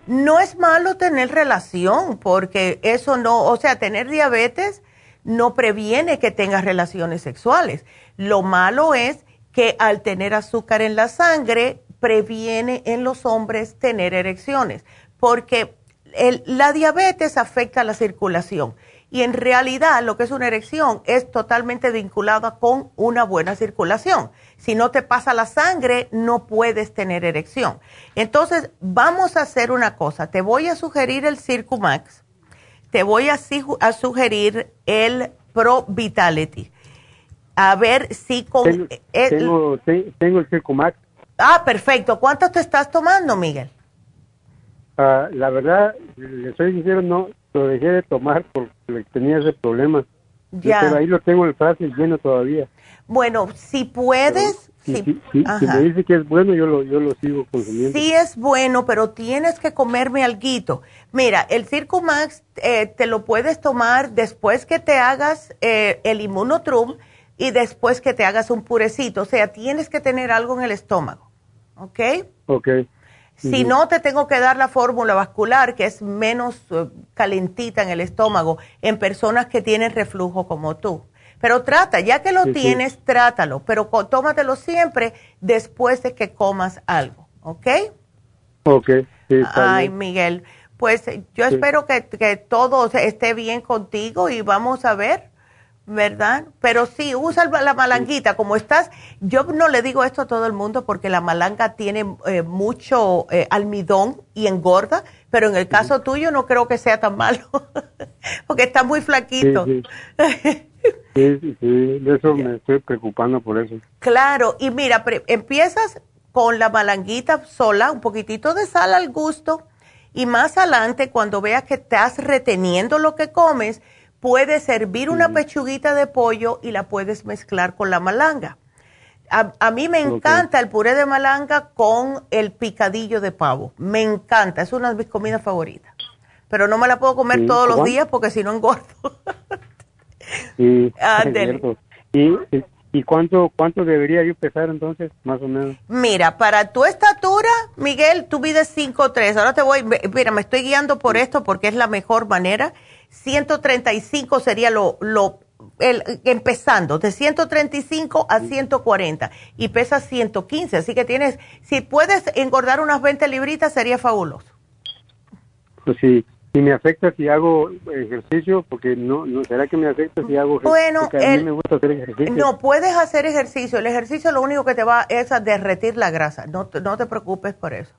No 0.05 0.39
es 0.39 0.55
malo 0.55 0.97
tener 0.97 1.31
relación, 1.31 2.19
porque 2.19 2.79
eso 2.83 3.17
no, 3.17 3.43
o 3.43 3.57
sea, 3.57 3.79
tener 3.79 4.07
diabetes 4.07 4.83
no 5.23 5.55
previene 5.55 6.19
que 6.19 6.29
tengas 6.29 6.63
relaciones 6.63 7.23
sexuales. 7.23 7.85
Lo 8.17 8.43
malo 8.43 8.93
es 8.93 9.25
que 9.51 9.75
al 9.79 10.01
tener 10.01 10.33
azúcar 10.33 10.81
en 10.81 10.95
la 10.95 11.07
sangre, 11.07 11.83
previene 11.99 12.81
en 12.85 13.03
los 13.03 13.25
hombres 13.25 13.77
tener 13.77 14.13
erecciones, 14.13 14.85
porque 15.19 15.77
la 16.45 16.73
diabetes 16.73 17.37
afecta 17.37 17.83
la 17.83 17.93
circulación 17.93 18.75
y 19.11 19.23
en 19.23 19.33
realidad 19.33 20.03
lo 20.03 20.17
que 20.17 20.23
es 20.23 20.31
una 20.31 20.47
erección 20.47 21.01
es 21.05 21.31
totalmente 21.31 21.91
vinculada 21.91 22.59
con 22.59 22.91
una 22.95 23.23
buena 23.23 23.55
circulación. 23.55 24.31
Si 24.57 24.75
no 24.75 24.91
te 24.91 25.01
pasa 25.01 25.33
la 25.33 25.45
sangre, 25.45 26.09
no 26.11 26.45
puedes 26.45 26.93
tener 26.93 27.25
erección. 27.25 27.79
Entonces, 28.15 28.69
vamos 28.79 29.35
a 29.35 29.41
hacer 29.41 29.71
una 29.71 29.95
cosa. 29.95 30.29
Te 30.29 30.41
voy 30.41 30.67
a 30.67 30.75
sugerir 30.75 31.25
el 31.25 31.39
Circumax. 31.39 32.23
Te 32.91 33.03
voy 33.03 33.29
a, 33.29 33.37
sugerir 33.93 34.73
el 34.85 35.31
Pro 35.53 35.85
Vitality. 35.87 36.71
A 37.61 37.75
ver 37.75 38.13
si 38.13 38.45
con... 38.45 38.87
Tengo 39.11 39.77
el, 39.85 40.13
tengo, 40.17 40.39
el 40.39 40.47
Circumax. 40.47 40.97
Ah, 41.37 41.61
perfecto. 41.65 42.17
¿Cuántos 42.17 42.53
te 42.53 42.61
estás 42.61 42.89
tomando, 42.89 43.35
Miguel? 43.35 43.69
Ah, 44.97 45.27
la 45.33 45.49
verdad, 45.49 45.93
le 46.15 46.55
soy 46.55 46.71
sincero, 46.71 47.01
no, 47.01 47.27
lo 47.51 47.67
dejé 47.67 47.87
de 47.87 48.03
tomar 48.03 48.45
porque 48.53 49.03
tenía 49.11 49.39
ese 49.39 49.51
problema. 49.51 50.05
Ya. 50.51 50.79
Pero 50.79 50.99
ahí 50.99 51.05
lo 51.05 51.19
tengo 51.19 51.43
el 51.43 51.53
frasco 51.53 51.83
lleno 51.83 52.17
todavía. 52.17 52.69
Bueno, 53.07 53.49
si 53.53 53.83
puedes... 53.83 54.71
si, 54.85 55.21
me 55.33 55.81
dice 55.81 56.05
que 56.05 56.15
es 56.15 56.29
bueno, 56.29 56.53
yo 56.53 56.65
lo, 56.65 56.83
yo 56.83 57.01
lo 57.01 57.13
sigo 57.15 57.45
consumiendo. 57.51 57.99
Sí 57.99 58.13
es 58.13 58.37
bueno, 58.37 58.85
pero 58.85 59.09
tienes 59.09 59.59
que 59.59 59.73
comerme 59.73 60.23
alguito. 60.23 60.81
Mira, 61.11 61.41
el 61.41 61.65
Circo 61.65 62.01
Max 62.01 62.41
eh, 62.55 62.87
te 62.87 63.05
lo 63.05 63.25
puedes 63.25 63.59
tomar 63.59 64.11
después 64.11 64.65
que 64.65 64.79
te 64.79 64.93
hagas 64.97 65.53
eh, 65.59 65.99
el 66.05 66.21
Immunotrum 66.21 66.95
y 67.39 67.51
después 67.51 68.01
que 68.01 68.13
te 68.13 68.25
hagas 68.25 68.51
un 68.51 68.63
purecito. 68.63 69.23
O 69.23 69.25
sea, 69.25 69.47
tienes 69.47 69.89
que 69.89 70.01
tener 70.01 70.31
algo 70.31 70.57
en 70.57 70.65
el 70.65 70.71
estómago. 70.71 71.31
¿Ok? 71.75 71.99
Ok. 72.45 72.67
Si 73.37 73.63
no, 73.63 73.87
te 73.87 74.01
tengo 74.01 74.27
que 74.27 74.37
dar 74.41 74.57
la 74.57 74.67
fórmula 74.67 75.13
vascular, 75.13 75.73
que 75.73 75.85
es 75.85 76.01
menos 76.01 76.61
eh, 76.71 76.89
calentita 77.13 77.81
en 77.81 77.89
el 77.89 78.01
estómago, 78.01 78.57
en 78.81 78.99
personas 78.99 79.45
que 79.45 79.61
tienen 79.61 79.93
reflujo 79.93 80.45
como 80.45 80.75
tú. 80.75 81.05
Pero 81.39 81.63
trata, 81.63 82.01
ya 82.01 82.21
que 82.21 82.33
lo 82.33 82.47
tienes, 82.47 82.99
trátalo, 83.05 83.63
pero 83.63 83.85
tómatelo 83.85 84.57
siempre 84.57 85.13
después 85.39 86.03
de 86.03 86.13
que 86.13 86.33
comas 86.33 86.81
algo, 86.85 87.29
¿ok? 87.39 87.67
Ok. 88.63 88.89
Ay, 89.53 89.87
Miguel, 89.87 90.43
pues 90.75 91.05
yo 91.33 91.45
espero 91.45 91.85
que, 91.85 92.07
que 92.07 92.35
todo 92.35 92.91
esté 92.91 93.33
bien 93.33 93.61
contigo 93.61 94.29
y 94.29 94.41
vamos 94.41 94.83
a 94.83 94.95
ver, 94.95 95.28
¿verdad? 95.89 96.45
Pero 96.61 96.85
sí, 96.85 97.15
usa 97.15 97.45
la 97.45 97.73
malanguita, 97.73 98.35
como 98.35 98.55
estás, 98.55 98.91
yo 99.19 99.43
no 99.43 99.67
le 99.67 99.81
digo 99.81 100.03
esto 100.03 100.21
a 100.21 100.27
todo 100.27 100.45
el 100.45 100.53
mundo 100.53 100.85
porque 100.85 101.09
la 101.09 101.19
malanga 101.19 101.75
tiene 101.75 102.15
eh, 102.25 102.43
mucho 102.43 103.27
eh, 103.31 103.47
almidón 103.49 104.21
y 104.33 104.47
engorda, 104.47 105.03
pero 105.29 105.49
en 105.49 105.55
el 105.55 105.67
caso 105.67 106.01
tuyo 106.01 106.31
no 106.31 106.45
creo 106.45 106.67
que 106.67 106.77
sea 106.77 106.99
tan 106.99 107.17
malo, 107.17 107.41
porque 108.47 108.63
está 108.63 108.83
muy 108.83 109.01
flaquito. 109.01 109.65
Sí, 111.15 111.39
sí, 111.59 111.99
de 111.99 112.15
eso 112.15 112.35
me 112.35 112.57
estoy 112.57 112.79
preocupando 112.79 113.41
por 113.41 113.59
eso. 113.59 113.75
Claro, 113.99 114.55
y 114.59 114.69
mira, 114.69 115.03
empiezas 115.27 116.01
con 116.31 116.59
la 116.59 116.69
malanguita 116.69 117.45
sola, 117.45 117.91
un 117.91 117.99
poquitito 117.99 118.53
de 118.53 118.65
sal 118.65 118.93
al 118.93 119.09
gusto. 119.09 119.67
Y 120.13 120.25
más 120.25 120.57
adelante, 120.57 121.11
cuando 121.11 121.41
veas 121.41 121.63
que 121.63 121.75
estás 121.75 122.17
reteniendo 122.17 122.97
lo 122.97 123.15
que 123.15 123.31
comes, 123.31 123.81
puedes 124.19 124.63
servir 124.63 125.09
una 125.09 125.29
pechuguita 125.29 125.93
de 125.93 126.07
pollo 126.07 126.59
y 126.61 126.71
la 126.71 126.83
puedes 126.83 127.25
mezclar 127.25 127.75
con 127.75 127.89
la 127.89 127.99
malanga. 127.99 128.57
A, 129.31 129.71
mí 129.71 129.89
me 129.89 129.99
encanta 129.99 130.59
el 130.59 130.69
puré 130.69 130.95
de 130.95 131.05
malanga 131.05 131.69
con 131.75 132.23
el 132.31 132.51
picadillo 132.51 133.21
de 133.21 133.31
pavo. 133.31 133.73
Me 133.77 134.01
encanta, 134.01 134.63
es 134.63 134.73
una 134.73 134.89
de 134.89 134.95
mis 134.95 135.05
comidas 135.05 135.43
favoritas. 135.43 135.93
Pero 136.47 136.67
no 136.67 136.79
me 136.79 136.87
la 136.87 136.97
puedo 136.97 137.15
comer 137.15 137.45
todos 137.45 137.67
los 137.67 137.83
días 137.83 138.07
porque 138.07 138.31
si 138.31 138.43
no 138.43 138.53
engordo. 138.53 138.83
sí, 140.57 140.91
¿Y, 142.11 142.39
¿Y 142.91 143.03
cuánto, 143.03 143.51
cuánto 143.55 143.85
debería 143.85 144.23
yo 144.23 144.33
pesar 144.33 144.69
entonces, 144.69 145.11
más 145.23 145.39
o 145.43 145.47
menos? 145.47 145.77
Mira, 145.87 146.37
para 146.37 146.71
tu 146.71 146.85
estatura, 146.85 147.49
Miguel, 147.75 148.25
tú 148.27 148.39
mides 148.39 148.75
5'3". 148.75 149.37
Ahora 149.37 149.53
te 149.53 149.61
voy, 149.61 149.83
mira, 149.83 150.31
me 150.31 150.41
estoy 150.41 150.63
guiando 150.63 150.97
por 150.97 151.15
esto 151.15 151.43
porque 151.43 151.67
es 151.67 151.75
la 151.75 151.85
mejor 151.85 152.27
manera. 152.27 152.73
135 153.09 154.39
sería 154.39 154.69
lo, 154.69 154.97
lo 155.01 155.39
el, 155.79 156.03
empezando 156.23 156.99
de 156.99 157.11
135 157.11 158.27
a 158.29 158.39
140 158.39 159.31
y 159.57 159.69
pesa 159.69 159.99
115, 159.99 160.77
así 160.77 160.95
que 160.95 161.05
tienes, 161.05 161.39
si 161.61 161.81
puedes 161.81 162.25
engordar 162.35 162.79
unas 162.79 163.01
20 163.01 163.27
libritas 163.27 163.73
sería 163.73 163.97
fabuloso. 163.97 164.53
Pues 165.83 165.97
sí, 165.99 166.25
y 166.53 166.61
me 166.61 166.73
afecta 166.73 167.11
si 167.11 167.27
hago 167.27 167.69
ejercicio, 167.93 168.65
porque 168.67 168.95
no, 168.95 169.25
no 169.25 169.43
será 169.43 169.67
que 169.67 169.77
me 169.77 169.87
afecta 169.87 170.25
si 170.25 170.35
hago 170.35 170.59
bueno, 170.61 171.09
a 171.11 171.37
mí 171.37 171.43
me 171.43 171.51
gusta 171.51 171.75
hacer 171.75 171.91
ejercicio. 171.91 172.35
No, 172.35 172.57
puedes 172.57 172.95
hacer 172.95 173.25
ejercicio, 173.25 173.79
el 173.79 173.87
ejercicio 173.87 174.31
lo 174.31 174.41
único 174.41 174.65
que 174.65 174.75
te 174.75 174.83
va 174.83 175.05
es 175.09 175.31
a 175.31 175.39
derretir 175.39 175.97
la 175.97 176.09
grasa, 176.09 176.47
no, 176.47 176.69
no 176.81 176.97
te 176.97 177.05
preocupes 177.05 177.53
por 177.53 177.73
eso. 177.73 177.93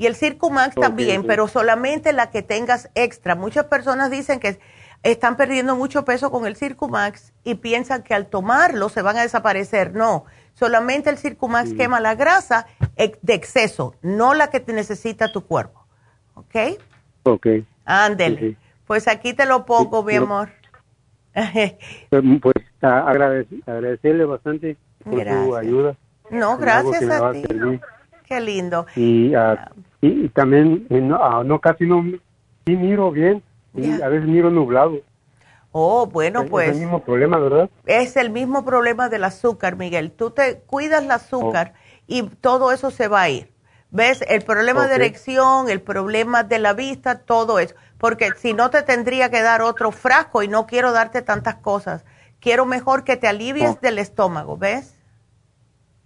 Y 0.00 0.06
el 0.06 0.16
Circumax 0.16 0.76
también, 0.76 1.24
pero 1.26 1.46
solamente 1.46 2.14
la 2.14 2.30
que 2.30 2.40
tengas 2.40 2.88
extra. 2.94 3.34
Muchas 3.34 3.66
personas 3.66 4.10
dicen 4.10 4.40
que 4.40 4.58
están 5.02 5.36
perdiendo 5.36 5.76
mucho 5.76 6.06
peso 6.06 6.30
con 6.30 6.46
el 6.46 6.56
Circumax 6.56 7.34
y 7.44 7.56
piensan 7.56 8.02
que 8.02 8.14
al 8.14 8.28
tomarlo 8.28 8.88
se 8.88 9.02
van 9.02 9.18
a 9.18 9.20
desaparecer. 9.20 9.94
No, 9.94 10.24
solamente 10.54 11.10
el 11.10 11.18
Circumax 11.18 11.74
quema 11.74 12.00
la 12.00 12.14
grasa 12.14 12.66
de 12.96 13.34
exceso, 13.34 13.94
no 14.00 14.32
la 14.32 14.48
que 14.48 14.60
te 14.60 14.72
necesita 14.72 15.32
tu 15.32 15.44
cuerpo. 15.44 15.84
¿Ok? 16.32 16.80
Ok. 17.24 17.46
Ándele. 17.84 18.56
Pues 18.86 19.06
aquí 19.06 19.34
te 19.34 19.44
lo 19.44 19.66
pongo, 19.66 20.02
mi 20.02 20.14
amor. 20.16 20.48
Pues, 22.08 22.24
pues 22.40 22.54
agradecerle 22.80 24.24
bastante 24.24 24.78
por 25.04 25.22
su 25.28 25.56
ayuda. 25.56 25.94
No, 26.30 26.56
gracias 26.56 27.02
a 27.10 27.32
ti. 27.32 27.42
Qué 28.30 28.40
lindo. 28.40 28.86
Y, 28.94 29.34
ah, 29.34 29.72
y, 30.00 30.28
también, 30.30 30.86
no, 30.88 31.16
ah, 31.16 31.42
no, 31.44 31.60
casi 31.60 31.84
no, 31.84 32.02
sí 32.66 32.76
miro 32.76 33.10
bien, 33.10 33.42
y 33.74 34.00
a 34.00 34.08
veces 34.08 34.28
miro 34.28 34.50
nublado. 34.50 35.00
Oh, 35.72 36.06
bueno, 36.06 36.46
pues. 36.46 36.70
Es 36.70 36.74
el 36.74 36.80
mismo 36.80 37.04
problema, 37.04 37.38
¿verdad? 37.38 37.70
Es 37.86 38.16
el 38.16 38.30
mismo 38.30 38.64
problema 38.64 39.08
del 39.08 39.24
azúcar, 39.24 39.76
Miguel. 39.76 40.10
Tú 40.10 40.30
te 40.30 40.60
cuidas 40.66 41.04
el 41.04 41.10
azúcar 41.10 41.74
y 42.06 42.22
todo 42.22 42.72
eso 42.72 42.90
se 42.90 43.06
va 43.06 43.22
a 43.22 43.28
ir. 43.28 43.52
¿Ves? 43.92 44.24
El 44.28 44.42
problema 44.42 44.86
de 44.86 44.96
erección, 44.96 45.68
el 45.68 45.80
problema 45.80 46.44
de 46.44 46.58
la 46.58 46.74
vista, 46.74 47.20
todo 47.20 47.58
eso. 47.58 47.74
Porque 47.98 48.30
si 48.36 48.52
no 48.52 48.70
te 48.70 48.82
tendría 48.82 49.30
que 49.30 49.42
dar 49.42 49.62
otro 49.62 49.90
frasco 49.92 50.42
y 50.42 50.48
no 50.48 50.66
quiero 50.66 50.92
darte 50.92 51.22
tantas 51.22 51.56
cosas. 51.56 52.04
Quiero 52.40 52.66
mejor 52.66 53.04
que 53.04 53.16
te 53.16 53.28
alivies 53.28 53.70
oh. 53.70 53.78
del 53.82 53.98
estómago, 53.98 54.56
¿ves? 54.56 54.96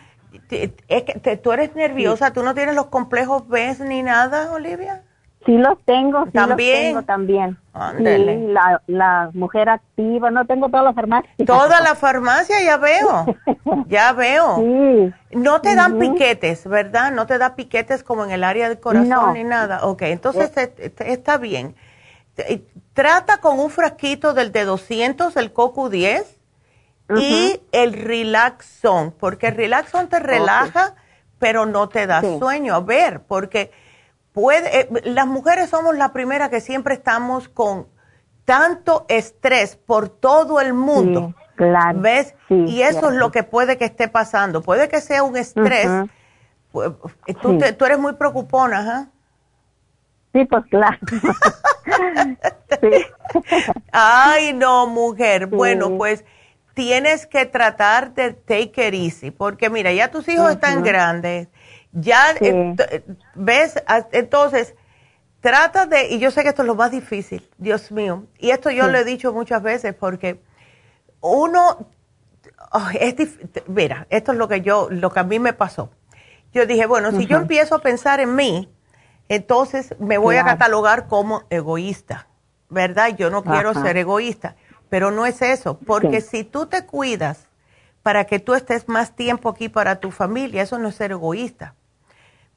Es 0.48 1.02
que 1.02 1.36
tú 1.36 1.52
eres 1.52 1.74
nerviosa, 1.74 2.32
tú 2.32 2.42
no 2.42 2.54
tienes 2.54 2.74
los 2.74 2.86
complejos 2.86 3.46
B 3.48 3.76
ni 3.80 4.02
nada, 4.02 4.52
Olivia. 4.52 5.02
Sí 5.46 5.56
los 5.56 5.82
tengo, 5.86 6.26
sí 6.26 6.32
¿También? 6.32 6.94
los 6.94 7.06
tengo 7.06 7.06
también. 7.06 7.58
la, 7.72 8.82
la, 8.86 9.30
mujer 9.32 9.70
activa, 9.70 10.30
no 10.30 10.44
tengo 10.44 10.68
toda 10.68 10.82
la 10.82 10.92
farmacia. 10.92 11.30
Toda 11.46 11.80
la 11.80 11.94
farmacia, 11.94 12.62
ya 12.62 12.76
veo, 12.76 13.24
ya 13.86 14.12
veo. 14.12 14.56
Sí. 14.56 15.14
No 15.38 15.62
te 15.62 15.74
dan 15.74 15.98
piquetes, 15.98 16.66
¿verdad? 16.66 17.10
No 17.12 17.26
te 17.26 17.38
da 17.38 17.56
piquetes 17.56 18.02
como 18.02 18.24
en 18.24 18.32
el 18.32 18.44
área 18.44 18.68
del 18.68 18.80
corazón 18.80 19.32
ni 19.32 19.44
nada. 19.44 19.86
Ok, 19.86 20.02
entonces 20.02 20.52
eh. 20.56 20.92
está 20.98 21.38
bien. 21.38 21.74
Trata 22.92 23.38
con 23.38 23.58
un 23.58 23.70
frasquito 23.70 24.34
del 24.34 24.52
de 24.52 24.64
200, 24.64 25.36
el 25.36 25.54
CoQ10, 25.54 26.24
y 27.18 27.60
el 27.72 27.94
Relaxon, 27.94 29.12
porque 29.12 29.48
el 29.48 29.56
Relaxon 29.56 30.08
te 30.08 30.20
relaja, 30.20 30.94
pero 31.38 31.66
no 31.66 31.88
te 31.88 32.06
da 32.06 32.20
sueño. 32.20 32.74
A 32.74 32.80
ver, 32.80 33.22
porque 33.22 33.72
puede, 34.32 34.80
eh, 34.80 34.88
las 35.04 35.26
mujeres 35.26 35.70
somos 35.70 35.96
la 35.96 36.12
primera 36.12 36.50
que 36.50 36.60
siempre 36.60 36.94
estamos 36.94 37.48
con 37.48 37.86
tanto 38.44 39.06
estrés 39.08 39.76
por 39.76 40.08
todo 40.08 40.60
el 40.60 40.74
mundo. 40.74 41.34
claro. 41.56 42.00
¿Ves? 42.00 42.34
y 42.48 42.82
eso 42.82 43.10
es 43.10 43.16
lo 43.16 43.30
que 43.30 43.42
puede 43.42 43.78
que 43.78 43.84
esté 43.84 44.08
pasando. 44.08 44.62
Puede 44.62 44.88
que 44.88 45.00
sea 45.00 45.22
un 45.22 45.36
estrés. 45.36 45.88
Pues, 46.72 46.92
tú, 47.42 47.58
tú, 47.76 47.84
eres 47.84 47.98
muy 47.98 48.14
preocupona, 48.14 48.80
¿ah? 48.80 49.08
Sí, 50.32 50.44
pues 50.44 50.64
claro. 50.66 50.98
Ay, 53.92 54.52
no, 54.52 54.86
mujer. 54.86 55.46
Bueno, 55.46 55.96
pues 55.98 56.24
tienes 56.74 57.26
que 57.26 57.46
tratar 57.46 58.14
de 58.14 58.32
take 58.32 58.88
it 58.88 58.94
easy, 58.94 59.30
porque 59.30 59.70
mira, 59.70 59.92
ya 59.92 60.10
tus 60.10 60.28
hijos 60.28 60.50
están 60.50 60.82
grandes 60.82 61.48
ya, 61.92 62.34
eh, 62.40 63.04
¿ves? 63.34 63.82
Entonces, 64.12 64.74
trata 65.40 65.86
de, 65.86 66.08
y 66.08 66.18
yo 66.18 66.30
sé 66.30 66.42
que 66.42 66.50
esto 66.50 66.62
es 66.62 66.68
lo 66.68 66.74
más 66.74 66.90
difícil, 66.90 67.48
Dios 67.58 67.90
mío, 67.90 68.26
y 68.38 68.50
esto 68.50 68.70
yo 68.70 68.88
lo 68.88 68.98
he 68.98 69.04
dicho 69.04 69.32
muchas 69.32 69.62
veces 69.62 69.94
porque 69.94 70.40
uno, 71.20 71.88
oh, 72.72 72.88
es 72.98 73.16
mira, 73.66 74.06
esto 74.10 74.32
es 74.32 74.38
lo 74.38 74.48
que 74.48 74.60
yo, 74.60 74.88
lo 74.90 75.10
que 75.10 75.20
a 75.20 75.24
mí 75.24 75.38
me 75.38 75.52
pasó. 75.52 75.90
Yo 76.52 76.66
dije, 76.66 76.86
bueno, 76.86 77.12
si 77.12 77.26
yo 77.26 77.36
empiezo 77.36 77.76
a 77.76 77.78
pensar 77.78 78.18
en 78.18 78.34
mí, 78.34 78.68
entonces 79.28 79.94
me 80.00 80.18
voy 80.18 80.36
a 80.36 80.44
catalogar 80.44 81.06
como 81.06 81.44
egoísta, 81.48 82.26
¿verdad? 82.68 83.16
Yo 83.16 83.30
no 83.30 83.44
quiero 83.44 83.72
ser 83.74 83.96
egoísta, 83.96 84.56
pero 84.88 85.12
no 85.12 85.26
es 85.26 85.42
eso, 85.42 85.78
porque 85.78 86.20
si 86.20 86.42
tú 86.42 86.66
te 86.66 86.84
cuidas 86.86 87.46
para 88.02 88.24
que 88.24 88.40
tú 88.40 88.54
estés 88.54 88.88
más 88.88 89.14
tiempo 89.14 89.48
aquí 89.48 89.68
para 89.68 90.00
tu 90.00 90.10
familia, 90.10 90.62
eso 90.62 90.78
no 90.78 90.88
es 90.88 90.96
ser 90.96 91.12
egoísta. 91.12 91.74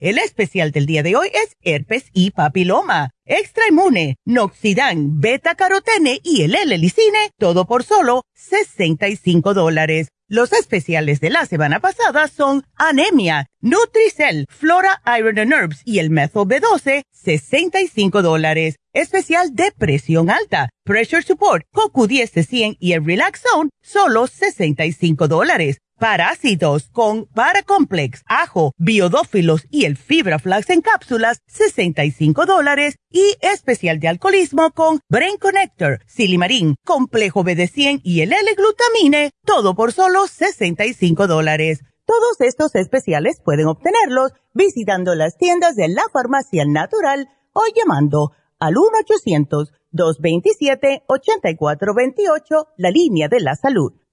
El 0.00 0.16
especial 0.16 0.72
del 0.72 0.86
día 0.86 1.02
de 1.02 1.14
hoy 1.14 1.28
es 1.28 1.56
herpes 1.60 2.06
y 2.14 2.30
papiloma, 2.30 3.10
extra 3.26 3.64
inmune, 3.68 4.16
noxidan, 4.24 5.20
beta 5.20 5.54
carotene 5.56 6.20
y 6.24 6.40
el 6.40 6.54
L-licine, 6.54 7.32
todo 7.38 7.66
por 7.66 7.84
solo 7.84 8.22
65 8.32 9.52
dólares. 9.52 10.08
Los 10.26 10.54
especiales 10.54 11.20
de 11.20 11.28
la 11.28 11.44
semana 11.44 11.80
pasada 11.80 12.28
son 12.28 12.64
anemia, 12.76 13.48
Nutricel, 13.60 14.46
Flora 14.48 15.02
Iron 15.18 15.38
and 15.38 15.52
Herbs 15.52 15.82
y 15.84 15.98
el 15.98 16.08
Methyl 16.08 16.46
B12, 16.46 17.02
65 17.12 18.22
dólares. 18.22 18.76
Especial 18.94 19.54
de 19.54 19.70
presión 19.70 20.30
alta, 20.30 20.70
Pressure 20.84 21.22
Support, 21.22 21.64
CoQ10 21.74 22.32
de 22.32 22.42
100 22.44 22.76
y 22.80 22.92
el 22.94 23.04
Relax 23.04 23.42
Zone, 23.42 23.68
solo 23.82 24.26
65 24.26 25.28
dólares. 25.28 25.78
Parásitos 26.00 26.88
con 26.90 27.26
Paracomplex, 27.26 28.24
ajo, 28.26 28.72
biodófilos 28.78 29.66
y 29.68 29.84
el 29.84 29.98
Fibra 29.98 30.38
Flax 30.38 30.70
en 30.70 30.80
cápsulas, 30.80 31.42
65 31.46 32.46
dólares. 32.46 32.96
Y 33.10 33.36
especial 33.42 34.00
de 34.00 34.08
alcoholismo 34.08 34.70
con 34.70 35.00
Brain 35.10 35.36
Connector, 35.36 36.00
Silimarín, 36.06 36.76
Complejo 36.86 37.44
BD100 37.44 38.00
y 38.02 38.22
el 38.22 38.32
L-Glutamine, 38.32 39.32
todo 39.44 39.74
por 39.74 39.92
solo 39.92 40.26
65 40.26 41.26
dólares. 41.26 41.82
Todos 42.06 42.40
estos 42.40 42.74
especiales 42.76 43.42
pueden 43.44 43.66
obtenerlos 43.66 44.32
visitando 44.54 45.14
las 45.14 45.36
tiendas 45.36 45.76
de 45.76 45.88
la 45.88 46.04
farmacia 46.14 46.64
natural 46.64 47.28
o 47.52 47.60
llamando 47.76 48.32
al 48.58 48.72
1-800-227-8428, 49.92 52.68
la 52.78 52.90
línea 52.90 53.28
de 53.28 53.40
la 53.40 53.54
salud 53.54 53.99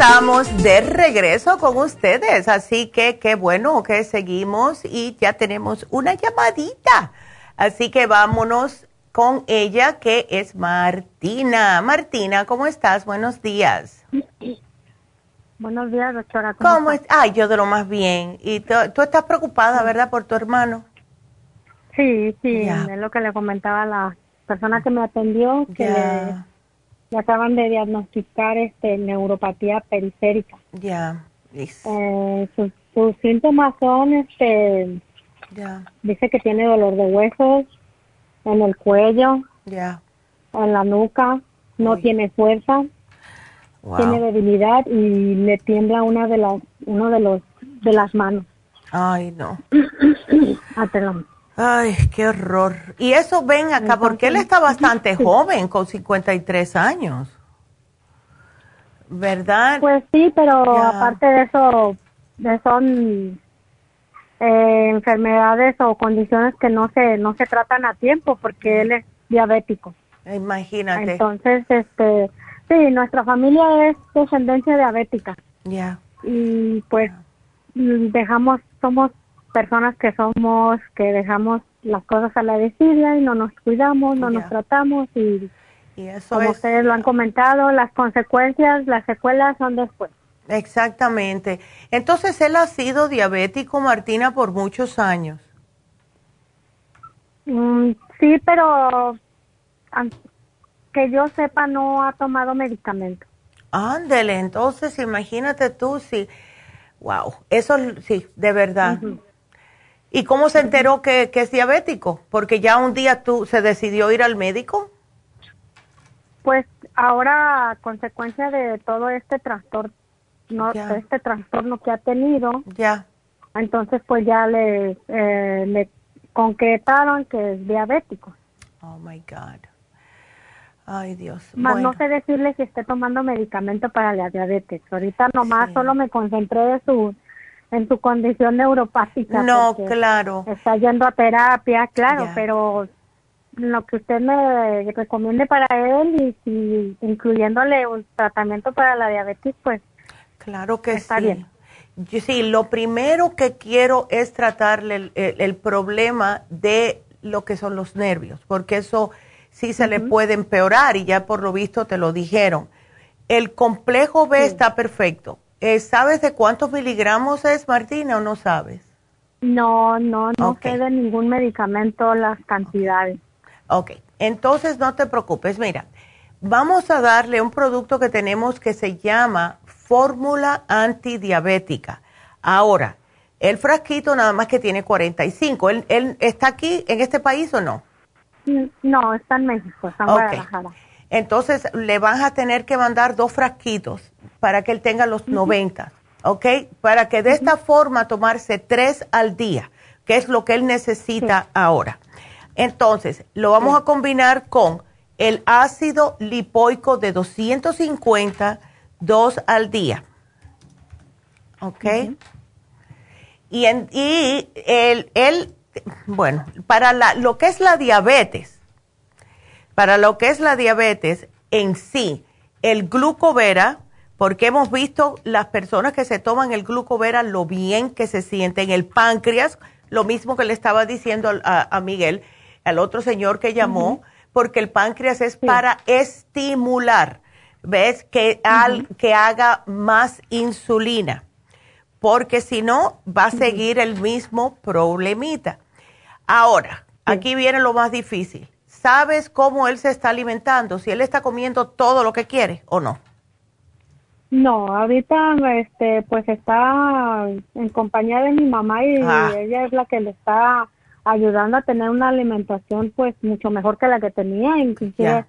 Estamos 0.00 0.62
de 0.62 0.80
regreso 0.80 1.58
con 1.58 1.76
ustedes, 1.76 2.46
así 2.46 2.86
que 2.86 3.18
qué 3.18 3.34
bueno 3.34 3.82
que 3.82 4.04
seguimos 4.04 4.84
y 4.84 5.16
ya 5.20 5.32
tenemos 5.32 5.88
una 5.90 6.14
llamadita. 6.14 7.10
Así 7.56 7.90
que 7.90 8.06
vámonos 8.06 8.86
con 9.10 9.42
ella, 9.48 9.98
que 9.98 10.28
es 10.30 10.54
Martina. 10.54 11.82
Martina, 11.82 12.44
¿cómo 12.44 12.68
estás? 12.68 13.06
Buenos 13.06 13.42
días. 13.42 14.06
Buenos 15.58 15.90
días, 15.90 16.14
doctora. 16.14 16.54
¿Cómo, 16.54 16.92
estás? 16.92 17.18
Ay, 17.20 17.32
yo 17.32 17.48
de 17.48 17.56
lo 17.56 17.66
más 17.66 17.88
bien. 17.88 18.38
Y 18.40 18.60
tú, 18.60 19.02
estás 19.02 19.24
preocupada, 19.24 19.82
¿verdad, 19.82 20.10
por 20.10 20.22
tu 20.22 20.36
hermano? 20.36 20.84
Sí, 21.96 22.36
sí, 22.40 22.68
es 22.68 22.98
lo 22.98 23.10
que 23.10 23.18
le 23.18 23.32
comentaba 23.32 23.82
a 23.82 23.86
la 23.86 24.16
persona 24.46 24.80
que 24.80 24.90
me 24.90 25.02
atendió, 25.02 25.66
que 25.74 25.92
le, 27.10 27.18
acaban 27.18 27.56
de 27.56 27.68
diagnosticar 27.68 28.56
este 28.56 28.98
neuropatía 28.98 29.80
periférica. 29.88 30.56
Ya, 30.72 31.24
eh, 31.54 32.48
sus, 32.54 33.16
síntomas 33.22 33.74
son, 33.78 34.12
este, 34.12 35.00
dice 36.02 36.30
que 36.30 36.40
tiene 36.40 36.64
dolor 36.64 36.96
de 36.96 37.06
huesos, 37.06 37.66
en 38.44 38.62
el 38.62 38.76
cuello, 38.76 39.42
en 39.66 40.72
la 40.72 40.84
nuca, 40.84 41.40
no 41.76 41.96
tiene 41.96 42.30
fuerza, 42.30 42.84
tiene 43.96 44.20
debilidad 44.20 44.86
y 44.86 45.34
le 45.34 45.58
tiembla 45.58 46.02
una 46.02 46.26
de 46.26 46.38
las, 46.38 46.54
uno 46.86 47.10
de 47.10 47.20
los, 47.20 47.42
de 47.60 47.92
las 47.92 48.14
manos. 48.14 48.44
Ay, 48.90 49.32
no. 49.32 49.58
ah, 50.76 50.86
perdón. 50.90 51.26
Ay, 51.60 51.96
qué 52.14 52.28
horror. 52.28 52.76
Y 52.98 53.14
eso 53.14 53.44
ven 53.44 53.74
acá, 53.74 53.98
porque 53.98 54.28
él 54.28 54.36
está 54.36 54.60
bastante 54.60 55.16
joven, 55.16 55.66
con 55.66 55.86
53 55.86 56.76
años. 56.76 57.28
¿Verdad? 59.08 59.80
Pues 59.80 60.04
sí, 60.12 60.32
pero 60.36 60.78
aparte 60.78 61.26
de 61.26 61.42
eso, 61.42 61.96
son 62.62 63.40
eh, 64.38 64.90
enfermedades 64.90 65.74
o 65.80 65.96
condiciones 65.96 66.54
que 66.60 66.68
no 66.68 66.90
se 66.94 67.18
no 67.18 67.34
se 67.34 67.46
tratan 67.46 67.84
a 67.86 67.94
tiempo 67.94 68.36
porque 68.36 68.82
él 68.82 68.92
es 68.92 69.04
diabético. 69.28 69.94
Imagínate. 70.32 71.12
Entonces, 71.12 71.64
este, 71.68 72.30
sí, 72.68 72.90
nuestra 72.92 73.24
familia 73.24 73.88
es 73.88 73.96
descendencia 74.14 74.76
diabética. 74.76 75.34
Ya. 75.64 75.98
Y 76.22 76.82
pues 76.82 77.10
dejamos, 77.74 78.60
somos 78.80 79.10
personas 79.58 79.96
que 79.96 80.12
somos, 80.12 80.80
que 80.94 81.12
dejamos 81.12 81.62
las 81.82 82.04
cosas 82.04 82.30
a 82.36 82.44
la 82.44 82.56
desidia 82.58 83.16
y 83.16 83.22
no 83.22 83.34
nos 83.34 83.50
cuidamos, 83.64 84.16
no 84.16 84.30
nos 84.30 84.48
tratamos 84.48 85.08
y, 85.16 85.50
como 86.28 86.50
ustedes 86.50 86.84
lo 86.84 86.92
han 86.92 87.02
comentado, 87.02 87.72
las 87.72 87.90
consecuencias, 87.92 88.86
las 88.86 89.04
secuelas 89.04 89.58
son 89.58 89.74
después. 89.74 90.12
Exactamente. 90.46 91.58
Entonces, 91.90 92.40
él 92.40 92.54
ha 92.54 92.68
sido 92.68 93.08
diabético, 93.08 93.80
Martina, 93.80 94.32
por 94.32 94.52
muchos 94.52 95.00
años. 95.00 95.40
Mm, 97.44 97.90
sí, 98.20 98.40
pero 98.44 99.18
que 100.94 101.10
yo 101.10 101.26
sepa, 101.34 101.66
no 101.66 102.04
ha 102.04 102.12
tomado 102.12 102.54
medicamento. 102.54 103.26
Ándele, 103.72 104.38
entonces 104.38 104.98
imagínate 105.00 105.68
tú 105.70 105.98
si, 105.98 106.28
wow, 107.00 107.34
eso 107.50 107.76
sí, 108.02 108.28
de 108.36 108.52
verdad. 108.52 109.00
¿Y 110.10 110.24
cómo 110.24 110.48
se 110.48 110.60
enteró 110.60 111.02
que, 111.02 111.30
es 111.32 111.50
diabético? 111.50 112.20
Porque 112.30 112.60
ya 112.60 112.78
un 112.78 112.94
día 112.94 113.22
tú 113.22 113.44
se 113.46 113.60
decidió 113.62 114.10
ir 114.10 114.22
al 114.22 114.36
médico. 114.36 114.90
Pues 116.42 116.66
ahora, 116.94 117.70
a 117.70 117.76
consecuencia 117.76 118.50
de 118.50 118.78
todo 118.78 119.10
este 119.10 119.38
trastorno, 119.38 119.92
no, 120.48 120.72
este 120.72 121.18
trastorno 121.18 121.78
que 121.78 121.90
ha 121.90 121.98
tenido, 121.98 122.62
ya. 122.74 123.04
Entonces, 123.54 124.00
pues 124.06 124.24
ya 124.24 124.46
le, 124.46 124.96
eh, 125.08 125.64
le 125.66 125.90
concretaron 126.32 127.24
que 127.26 127.54
es 127.54 127.66
diabético. 127.66 128.34
Oh 128.80 128.98
my 128.98 129.22
God. 129.28 129.60
Ay, 130.86 131.16
Dios. 131.16 131.50
Más 131.54 131.82
no 131.82 131.92
sé 131.92 132.08
decirle 132.08 132.54
si 132.54 132.62
esté 132.62 132.82
tomando 132.82 133.22
medicamento 133.22 133.90
para 133.90 134.14
la 134.14 134.30
diabetes. 134.30 134.80
Ahorita 134.90 135.28
nomás 135.34 135.70
solo 135.74 135.94
me 135.94 136.08
concentré 136.08 136.60
de 136.60 136.80
su 136.86 137.14
en 137.70 137.88
su 137.88 137.98
condición 138.00 138.56
neuropática. 138.56 139.42
No, 139.42 139.76
claro. 139.86 140.44
Está 140.46 140.76
yendo 140.76 141.06
a 141.06 141.12
terapia, 141.12 141.88
claro, 141.92 142.28
pero 142.34 142.88
lo 143.52 143.84
que 143.84 143.96
usted 143.96 144.20
me 144.20 144.90
recomiende 144.92 145.46
para 145.46 145.66
él 145.70 146.14
y 146.20 146.36
si 146.44 146.96
incluyéndole 147.00 147.86
un 147.86 148.06
tratamiento 148.16 148.72
para 148.72 148.94
la 148.94 149.08
diabetes, 149.08 149.54
pues 149.62 149.82
claro 150.38 150.80
que 150.80 150.92
está 150.92 151.18
bien. 151.18 151.46
sí, 152.06 152.42
lo 152.42 152.70
primero 152.70 153.34
que 153.34 153.56
quiero 153.56 154.06
es 154.10 154.32
tratarle 154.32 155.10
el, 155.14 155.56
problema 155.56 156.42
de 156.50 157.02
lo 157.20 157.44
que 157.44 157.56
son 157.56 157.74
los 157.74 157.96
nervios, 157.96 158.40
porque 158.46 158.76
eso 158.76 159.10
sí 159.50 159.72
se 159.72 159.88
le 159.88 160.00
puede 160.00 160.34
empeorar 160.34 160.96
y 160.96 161.04
ya 161.04 161.26
por 161.26 161.42
lo 161.42 161.52
visto 161.52 161.86
te 161.86 161.98
lo 161.98 162.12
dijeron. 162.12 162.68
El 163.26 163.52
complejo 163.54 164.26
B 164.26 164.46
está 164.46 164.74
perfecto 164.74 165.38
eh, 165.60 165.80
¿Sabes 165.80 166.20
de 166.20 166.32
cuántos 166.32 166.70
miligramos 166.70 167.44
es, 167.44 167.66
Martina, 167.66 168.18
o 168.18 168.20
no 168.20 168.36
sabes? 168.36 168.80
No, 169.40 169.98
no, 169.98 170.32
no 170.38 170.58
sé 170.62 170.78
de 170.78 170.90
ningún 170.90 171.28
medicamento 171.28 172.14
las 172.14 172.38
cantidades. 172.46 173.18
Ok, 173.68 173.92
entonces 174.18 174.78
no 174.78 174.94
te 174.94 175.06
preocupes. 175.06 175.58
Mira, 175.58 175.86
vamos 176.40 176.90
a 176.90 177.00
darle 177.00 177.40
un 177.40 177.50
producto 177.50 177.98
que 177.98 178.08
tenemos 178.08 178.60
que 178.60 178.72
se 178.72 178.96
llama 178.96 179.58
fórmula 179.64 180.64
antidiabética. 180.68 182.02
Ahora, 182.42 182.96
el 183.40 183.58
frasquito 183.58 184.16
nada 184.16 184.32
más 184.32 184.46
que 184.48 184.58
tiene 184.58 184.82
45. 184.82 185.70
¿Él, 185.70 185.84
él 185.88 186.16
está 186.20 186.48
aquí 186.48 186.84
en 186.88 187.00
este 187.00 187.20
país 187.20 187.52
o 187.54 187.60
no? 187.60 187.82
Mm, 188.46 188.64
no, 188.82 189.14
está 189.14 189.36
en 189.36 189.46
México, 189.46 189.88
está 189.88 190.04
en 190.04 190.10
Guadalajara. 190.10 190.70
Entonces 191.10 191.68
le 191.74 191.98
vas 191.98 192.20
a 192.20 192.34
tener 192.34 192.64
que 192.64 192.76
mandar 192.76 193.16
dos 193.16 193.32
frasquitos 193.32 194.12
para 194.40 194.62
que 194.62 194.72
él 194.72 194.80
tenga 194.80 195.06
los 195.06 195.28
90, 195.28 195.92
¿ok? 196.22 196.46
Para 196.80 197.08
que 197.08 197.22
de 197.22 197.32
esta 197.32 197.56
forma 197.56 198.08
tomarse 198.08 198.58
tres 198.58 199.06
al 199.10 199.36
día, 199.36 199.70
que 200.04 200.16
es 200.16 200.28
lo 200.28 200.44
que 200.44 200.54
él 200.54 200.66
necesita 200.66 201.48
ahora. 201.54 201.98
Entonces, 202.54 203.24
lo 203.34 203.52
vamos 203.52 203.76
a 203.76 203.84
combinar 203.84 204.48
con 204.48 204.82
el 205.18 205.42
ácido 205.46 206.16
lipoico 206.20 206.96
de 206.96 207.12
250, 207.12 208.60
dos 209.00 209.40
al 209.46 209.70
día. 209.70 210.04
¿Ok? 211.60 211.84
Y, 213.50 213.64
en, 213.66 213.88
y 213.90 214.48
el, 214.66 215.10
el, 215.14 215.54
bueno, 216.06 216.44
para 216.66 216.92
la, 216.92 217.14
lo 217.14 217.38
que 217.38 217.46
es 217.46 217.60
la 217.60 217.76
diabetes, 217.76 218.58
para 219.74 219.98
lo 219.98 220.18
que 220.18 220.28
es 220.28 220.40
la 220.40 220.56
diabetes 220.56 221.28
en 221.50 221.76
sí, 221.76 222.24
el 222.62 222.88
glucovera, 222.88 223.80
porque 224.18 224.48
hemos 224.48 224.70
visto 224.70 225.14
las 225.24 225.46
personas 225.46 225.94
que 225.94 226.04
se 226.04 226.18
toman 226.18 226.52
el 226.52 226.64
glucovera 226.64 227.22
lo 227.22 227.46
bien 227.46 227.88
que 227.90 228.06
se 228.06 228.20
sienten, 228.20 228.70
el 228.70 228.84
páncreas, 228.84 229.58
lo 229.88 230.04
mismo 230.04 230.36
que 230.36 230.44
le 230.44 230.52
estaba 230.52 230.84
diciendo 230.84 231.30
a, 231.42 231.80
Miguel, 231.80 232.22
al 232.64 232.78
otro 232.78 233.00
señor 233.00 233.38
que 233.38 233.54
llamó, 233.54 234.02
porque 234.34 234.60
el 234.60 234.68
páncreas 234.68 235.22
es 235.22 235.38
para 235.38 235.78
estimular, 235.86 237.22
¿ves? 237.62 238.04
Que, 238.04 238.40
al, 238.44 238.86
que 238.98 239.14
haga 239.14 239.62
más 239.64 240.20
insulina, 240.28 241.24
porque 241.98 242.42
si 242.42 242.60
no, 242.60 243.00
va 243.08 243.26
a 243.26 243.30
seguir 243.30 243.78
el 243.78 243.98
mismo 243.98 244.56
problemita. 244.56 245.60
Ahora, 246.26 246.84
aquí 247.06 247.34
viene 247.34 247.60
lo 247.60 247.72
más 247.72 247.90
difícil 247.90 248.50
¿Sabes 248.68 249.28
cómo 249.28 249.66
él 249.66 249.76
se 249.76 249.90
está 249.90 250.10
alimentando? 250.10 250.78
Si 250.78 250.90
él 250.90 251.00
está 251.00 251.20
comiendo 251.20 251.66
todo 251.66 252.04
lo 252.04 252.12
que 252.12 252.26
quiere 252.26 252.62
o 252.66 252.78
no. 252.78 252.98
No, 254.30 254.66
ahorita 254.66 255.36
este 255.58 256.02
pues 256.02 256.28
está 256.28 257.26
en 257.54 257.68
compañía 257.70 258.20
de 258.20 258.32
mi 258.32 258.44
mamá 258.44 258.84
y 258.84 259.00
ah. 259.02 259.32
ella 259.38 259.64
es 259.64 259.72
la 259.72 259.86
que 259.86 260.00
le 260.00 260.10
está 260.10 260.68
ayudando 261.04 261.56
a 261.56 261.62
tener 261.62 261.88
una 261.88 262.08
alimentación 262.08 262.92
pues 262.94 263.14
mucho 263.22 263.50
mejor 263.50 263.78
que 263.78 263.88
la 263.88 264.00
que 264.00 264.10
tenía, 264.10 264.58
inclusive 264.58 265.24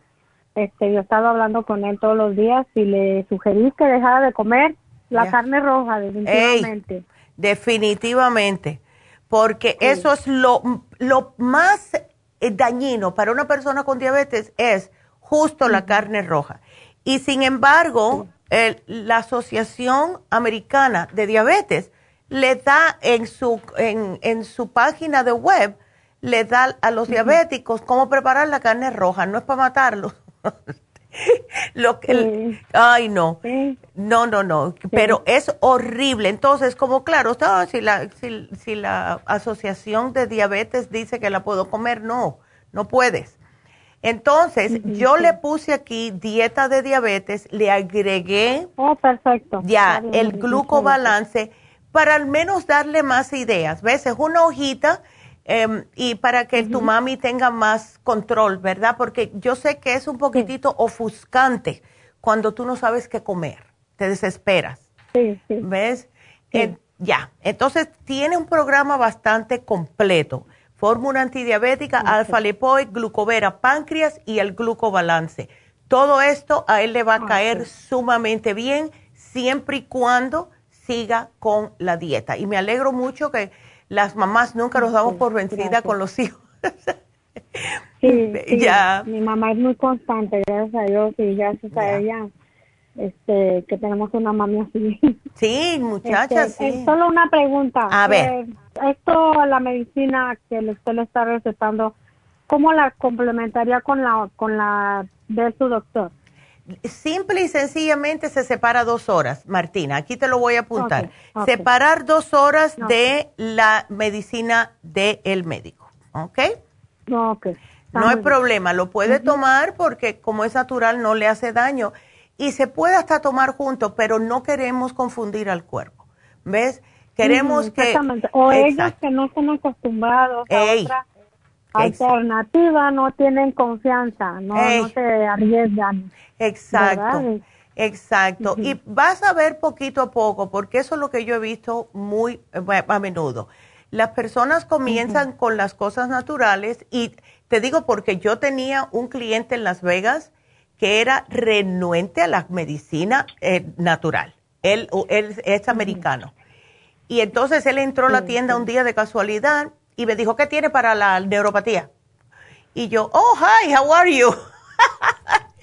este 0.56 0.92
yo 0.92 1.00
estaba 1.00 1.30
hablando 1.30 1.64
con 1.64 1.86
él 1.86 1.98
todos 2.00 2.18
los 2.18 2.36
días 2.36 2.68
y 2.76 2.84
le 2.84 3.26
sugerí 3.30 3.72
que 3.78 3.86
dejara 3.86 4.26
de 4.26 4.34
comer 4.34 4.76
la 5.10 5.32
carne 5.32 5.62
roja 5.62 6.02
definitivamente. 6.02 7.04
definitivamente, 7.38 8.82
porque 9.30 9.78
eso 9.80 10.12
es 10.12 10.28
lo 10.28 10.84
lo 10.98 11.34
más 11.38 11.92
dañino 12.42 13.16
para 13.16 13.32
una 13.32 13.48
persona 13.48 13.86
con 13.86 13.98
diabetes 13.98 14.52
es 14.58 14.92
justo 15.22 15.70
la 15.70 15.86
carne 15.86 16.22
roja. 16.22 16.60
Y 17.06 17.20
sin 17.20 17.44
embargo, 17.44 18.28
la 18.88 19.18
Asociación 19.18 20.22
Americana 20.30 21.08
de 21.14 21.28
Diabetes 21.28 21.92
le 22.30 22.56
da 22.56 22.98
en 23.02 23.28
su, 23.28 23.62
en, 23.78 24.46
su 24.46 24.72
página 24.72 25.24
de 25.24 25.32
web, 25.32 25.76
le 26.22 26.44
da 26.46 26.78
a 26.82 26.92
los 26.92 27.08
diabéticos 27.08 27.82
cómo 27.82 28.10
preparar 28.10 28.48
la 28.48 28.60
carne 28.60 28.90
roja, 28.92 29.26
no 29.26 29.38
es 29.38 29.44
para 29.44 29.64
matarlos. 29.64 30.16
Lo 31.74 32.00
que, 32.00 32.62
ay, 32.74 33.10
no. 33.10 33.40
No, 33.96 34.28
no, 34.28 34.44
no. 34.44 34.76
Pero 34.92 35.24
es 35.26 35.52
horrible. 35.60 36.30
Entonces, 36.30 36.76
como 36.76 37.04
claro, 37.04 37.36
si, 37.70 37.82
la, 37.82 38.10
si, 38.12 38.76
la 38.76 39.22
Asociación 39.26 40.14
de 40.14 40.28
Diabetes 40.28 40.92
dice 40.92 41.20
que 41.20 41.32
la 41.32 41.44
puedo 41.44 41.70
comer, 41.70 42.02
no, 42.02 42.40
no 42.72 42.88
puedes. 42.88 43.39
Entonces, 44.02 44.82
yo 44.84 45.18
le 45.18 45.34
puse 45.34 45.74
aquí 45.74 46.12
dieta 46.12 46.70
de 46.70 46.82
diabetes, 46.82 47.48
le 47.52 47.70
agregué 47.70 48.68
oh, 48.78 48.96
perfecto. 48.96 49.62
ya 49.66 50.02
el 50.14 50.34
glucobalance 50.34 51.52
para 51.92 52.16
al 52.16 52.26
menos 52.26 52.66
darle 52.66 53.04
más 53.04 53.34
ideas. 53.34 53.82
¿Ves? 53.82 54.06
Es 54.06 54.16
una 54.18 54.44
hojita 54.44 55.02
Em, 55.52 55.86
y 55.96 56.14
para 56.14 56.48
que 56.48 56.62
tu 56.62 56.80
mami 56.80 57.18
tenga 57.18 57.50
más 57.50 57.98
control, 58.04 58.60
¿verdad? 58.60 58.98
Porque 59.00 59.32
yo 59.34 59.56
sé 59.56 59.80
que 59.80 59.96
es 59.96 60.08
un 60.08 60.20
poquitito 60.20 60.76
ofuscante 60.78 61.82
cuando 62.22 62.54
tú 62.54 62.68
no 62.68 62.76
sabes 62.76 63.08
qué 63.08 63.24
comer, 63.24 63.58
te 63.96 64.08
desesperas. 64.08 64.92
Sí, 65.12 65.42
sí. 65.48 65.60
¿Ves? 65.64 66.08
ya, 67.00 67.32
entonces 67.42 67.90
tiene 68.04 68.38
un 68.38 68.46
programa 68.46 68.96
bastante 68.96 69.64
completo. 69.64 70.46
Fórmula 70.80 71.22
antidiabética, 71.22 72.00
alfa 72.00 72.40
lipoid, 72.40 72.88
glucovera, 72.92 73.60
páncreas 73.60 74.22
y 74.26 74.40
el 74.40 74.54
glucobalance. 74.54 75.50
Todo 75.90 76.22
esto 76.22 76.64
a 76.70 76.82
él 76.82 76.94
le 76.94 77.04
va 77.04 77.16
a 77.16 77.26
caer 77.26 77.66
sumamente 77.66 78.54
bien 78.54 78.90
siempre 79.14 79.78
y 79.78 79.82
cuando 79.82 80.52
siga 80.70 81.32
con 81.40 81.74
la 81.80 81.98
dieta. 81.98 82.38
Y 82.38 82.48
me 82.48 82.56
alegro 82.56 82.94
mucho 82.94 83.30
que 83.30 83.52
las 83.90 84.16
mamás 84.16 84.56
nunca 84.56 84.80
nos 84.80 84.94
damos 84.94 85.16
por 85.16 85.34
vencida 85.34 85.82
con 85.82 86.00
los 86.00 86.18
hijos. 86.18 86.42
sí, 88.00 88.34
ya. 88.58 89.04
Mi 89.06 89.20
mamá 89.20 89.52
es 89.52 89.58
muy 89.58 89.76
constante, 89.76 90.42
gracias 90.48 90.76
a 90.76 90.86
Dios, 90.86 91.14
y 91.18 91.36
gracias 91.36 91.76
a 91.76 91.98
ella 91.98 92.30
este, 93.00 93.64
que 93.68 93.78
tenemos 93.78 94.10
una 94.14 94.34
mami 94.34 94.60
así. 94.60 95.00
Sí, 95.36 95.78
muchachas, 95.80 96.50
este, 96.50 96.72
sí. 96.72 96.86
solo 96.86 97.08
una 97.08 97.30
pregunta. 97.30 97.88
A 97.90 98.08
ver. 98.08 98.30
Eh, 98.30 98.48
esto, 98.92 99.46
la 99.46 99.60
medicina 99.60 100.38
que 100.50 100.60
usted 100.60 100.94
le 100.94 101.04
está 101.04 101.24
recetando, 101.24 101.96
¿cómo 102.48 102.74
la 102.74 102.92
complementaría 102.92 103.80
con 103.82 104.04
la, 104.04 104.30
con 104.36 104.58
la 104.58 105.06
de 105.30 105.54
su 105.58 105.70
doctor? 105.70 106.12
simple 106.84 107.42
y 107.42 107.48
sencillamente 107.48 108.30
se 108.30 108.44
separa 108.44 108.84
dos 108.84 109.10
horas, 109.10 109.48
Martina. 109.48 109.96
Aquí 109.96 110.18
te 110.18 110.28
lo 110.28 110.38
voy 110.38 110.56
a 110.56 110.62
apuntar. 110.62 111.10
Separar 111.46 112.06
dos 112.06 112.34
horas 112.34 112.76
de 112.88 113.30
la 113.38 113.86
medicina 113.90 114.74
del 114.84 115.46
médico. 115.46 115.90
¿Ok? 116.12 116.40
No, 117.08 117.40
no 117.92 118.08
hay 118.08 118.18
problema. 118.18 118.74
Lo 118.74 118.92
puede 118.92 119.20
tomar 119.20 119.74
porque 119.76 120.20
como 120.20 120.44
es 120.44 120.54
natural 120.54 121.02
no 121.02 121.16
le 121.16 121.28
hace 121.28 121.54
daño. 121.54 121.92
Y 122.40 122.54
se 122.54 122.68
puede 122.68 122.96
hasta 122.96 123.22
tomar 123.22 123.56
junto, 123.56 123.94
pero 123.94 124.18
no 124.18 124.42
queremos 124.42 124.94
confundir 124.94 125.50
al 125.50 125.66
cuerpo. 125.66 126.08
¿Ves? 126.46 126.82
Queremos 127.16 127.70
que... 127.70 127.94
O 128.32 128.52
ellos 128.52 128.94
que 129.02 129.12
no 129.12 129.26
están 129.26 129.50
acostumbrados 129.50 130.48
a 130.50 130.64
otra 130.82 131.06
alternativa, 131.74 132.92
no 132.92 133.12
tienen 133.12 133.52
confianza, 133.52 134.40
no, 134.40 134.56
no 134.56 134.88
se 134.88 135.28
arriesgan. 135.28 136.12
Exacto. 136.40 137.42
Exacto. 137.76 138.56
Y 138.58 138.82
vas 138.86 139.22
a 139.24 139.34
ver 139.34 139.60
poquito 139.60 140.02
a 140.02 140.12
poco, 140.12 140.50
porque 140.50 140.80
eso 140.80 140.96
es 140.96 141.02
lo 141.02 141.10
que 141.10 141.24
yo 141.24 141.36
he 141.36 141.40
visto 141.40 141.90
muy 141.94 142.42
eh, 142.54 142.84
a 142.88 143.00
menudo. 143.00 143.48
Las 143.92 144.10
personas 144.10 144.66
comienzan 144.66 145.34
con 145.34 145.58
las 145.58 145.74
cosas 145.74 146.10
naturales 146.10 146.86
y 146.90 147.16
te 147.48 147.60
digo 147.60 147.86
porque 147.86 148.18
yo 148.18 148.38
tenía 148.38 148.88
un 148.92 149.08
cliente 149.08 149.56
en 149.56 149.64
Las 149.64 149.82
Vegas 149.82 150.32
que 150.80 151.02
era 151.02 151.26
renuente 151.30 152.22
a 152.22 152.28
la 152.28 152.48
medicina 152.50 153.28
eh, 153.42 153.66
natural. 153.78 154.34
Él, 154.64 154.90
él, 155.10 155.40
es 155.44 155.68
americano. 155.68 156.34
Y 157.08 157.20
entonces 157.20 157.66
él 157.66 157.78
entró 157.78 158.08
a 158.08 158.10
la 158.10 158.26
tienda 158.26 158.56
un 158.56 158.66
día 158.66 158.84
de 158.84 158.94
casualidad 158.94 159.72
y 159.96 160.06
me 160.06 160.16
dijo, 160.16 160.36
¿qué 160.36 160.48
tiene 160.48 160.70
para 160.70 160.96
la 160.96 161.20
neuropatía? 161.20 161.90
Y 162.74 162.88
yo, 162.88 163.10
oh, 163.14 163.38
hi, 163.38 163.74
how 163.76 163.94
are 163.94 164.16
you? 164.16 164.34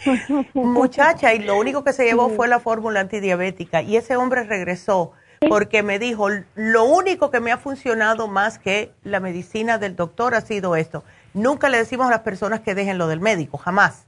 Muchacha, 0.54 1.32
y 1.32 1.38
lo 1.38 1.56
único 1.56 1.82
que 1.82 1.92
se 1.92 2.04
llevó 2.04 2.28
fue 2.28 2.46
la 2.46 2.60
fórmula 2.60 3.00
antidiabética. 3.00 3.80
Y 3.80 3.96
ese 3.96 4.16
hombre 4.16 4.44
regresó 4.44 5.12
porque 5.48 5.82
me 5.82 5.98
dijo, 5.98 6.28
lo 6.54 6.84
único 6.84 7.30
que 7.30 7.40
me 7.40 7.52
ha 7.52 7.58
funcionado 7.58 8.28
más 8.28 8.58
que 8.58 8.92
la 9.02 9.20
medicina 9.20 9.78
del 9.78 9.96
doctor 9.96 10.34
ha 10.34 10.40
sido 10.40 10.76
esto. 10.76 11.04
Nunca 11.32 11.68
le 11.68 11.78
decimos 11.78 12.08
a 12.08 12.10
las 12.10 12.20
personas 12.20 12.60
que 12.60 12.74
dejen 12.74 12.98
lo 12.98 13.06
del 13.06 13.20
médico, 13.20 13.56
jamás. 13.56 14.06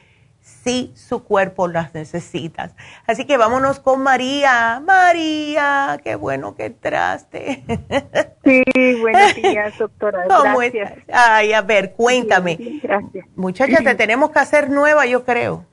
si 0.46 0.94
su 0.96 1.24
cuerpo 1.24 1.68
las 1.68 1.94
necesita. 1.96 2.72
Así 3.08 3.26
que 3.26 3.36
vámonos 3.36 3.80
con 3.80 4.02
María. 4.02 4.80
María, 4.86 6.00
qué 6.04 6.16
bueno 6.16 6.56
que 6.56 6.66
entraste. 6.66 7.64
Sí, 8.44 8.64
buenos 9.02 9.36
días, 9.36 9.76
doctora. 9.78 10.26
Gracias. 10.28 10.94
Ay, 11.12 11.52
a 11.54 11.62
ver, 11.62 11.94
cuéntame. 11.94 12.80
gracias. 12.84 13.26
Muchacha, 13.36 13.78
te 13.84 13.96
tenemos 13.96 14.30
que 14.30 14.40
hacer 14.40 14.70
nueva, 14.70 15.08
yo 15.08 15.26
creo. 15.26 15.66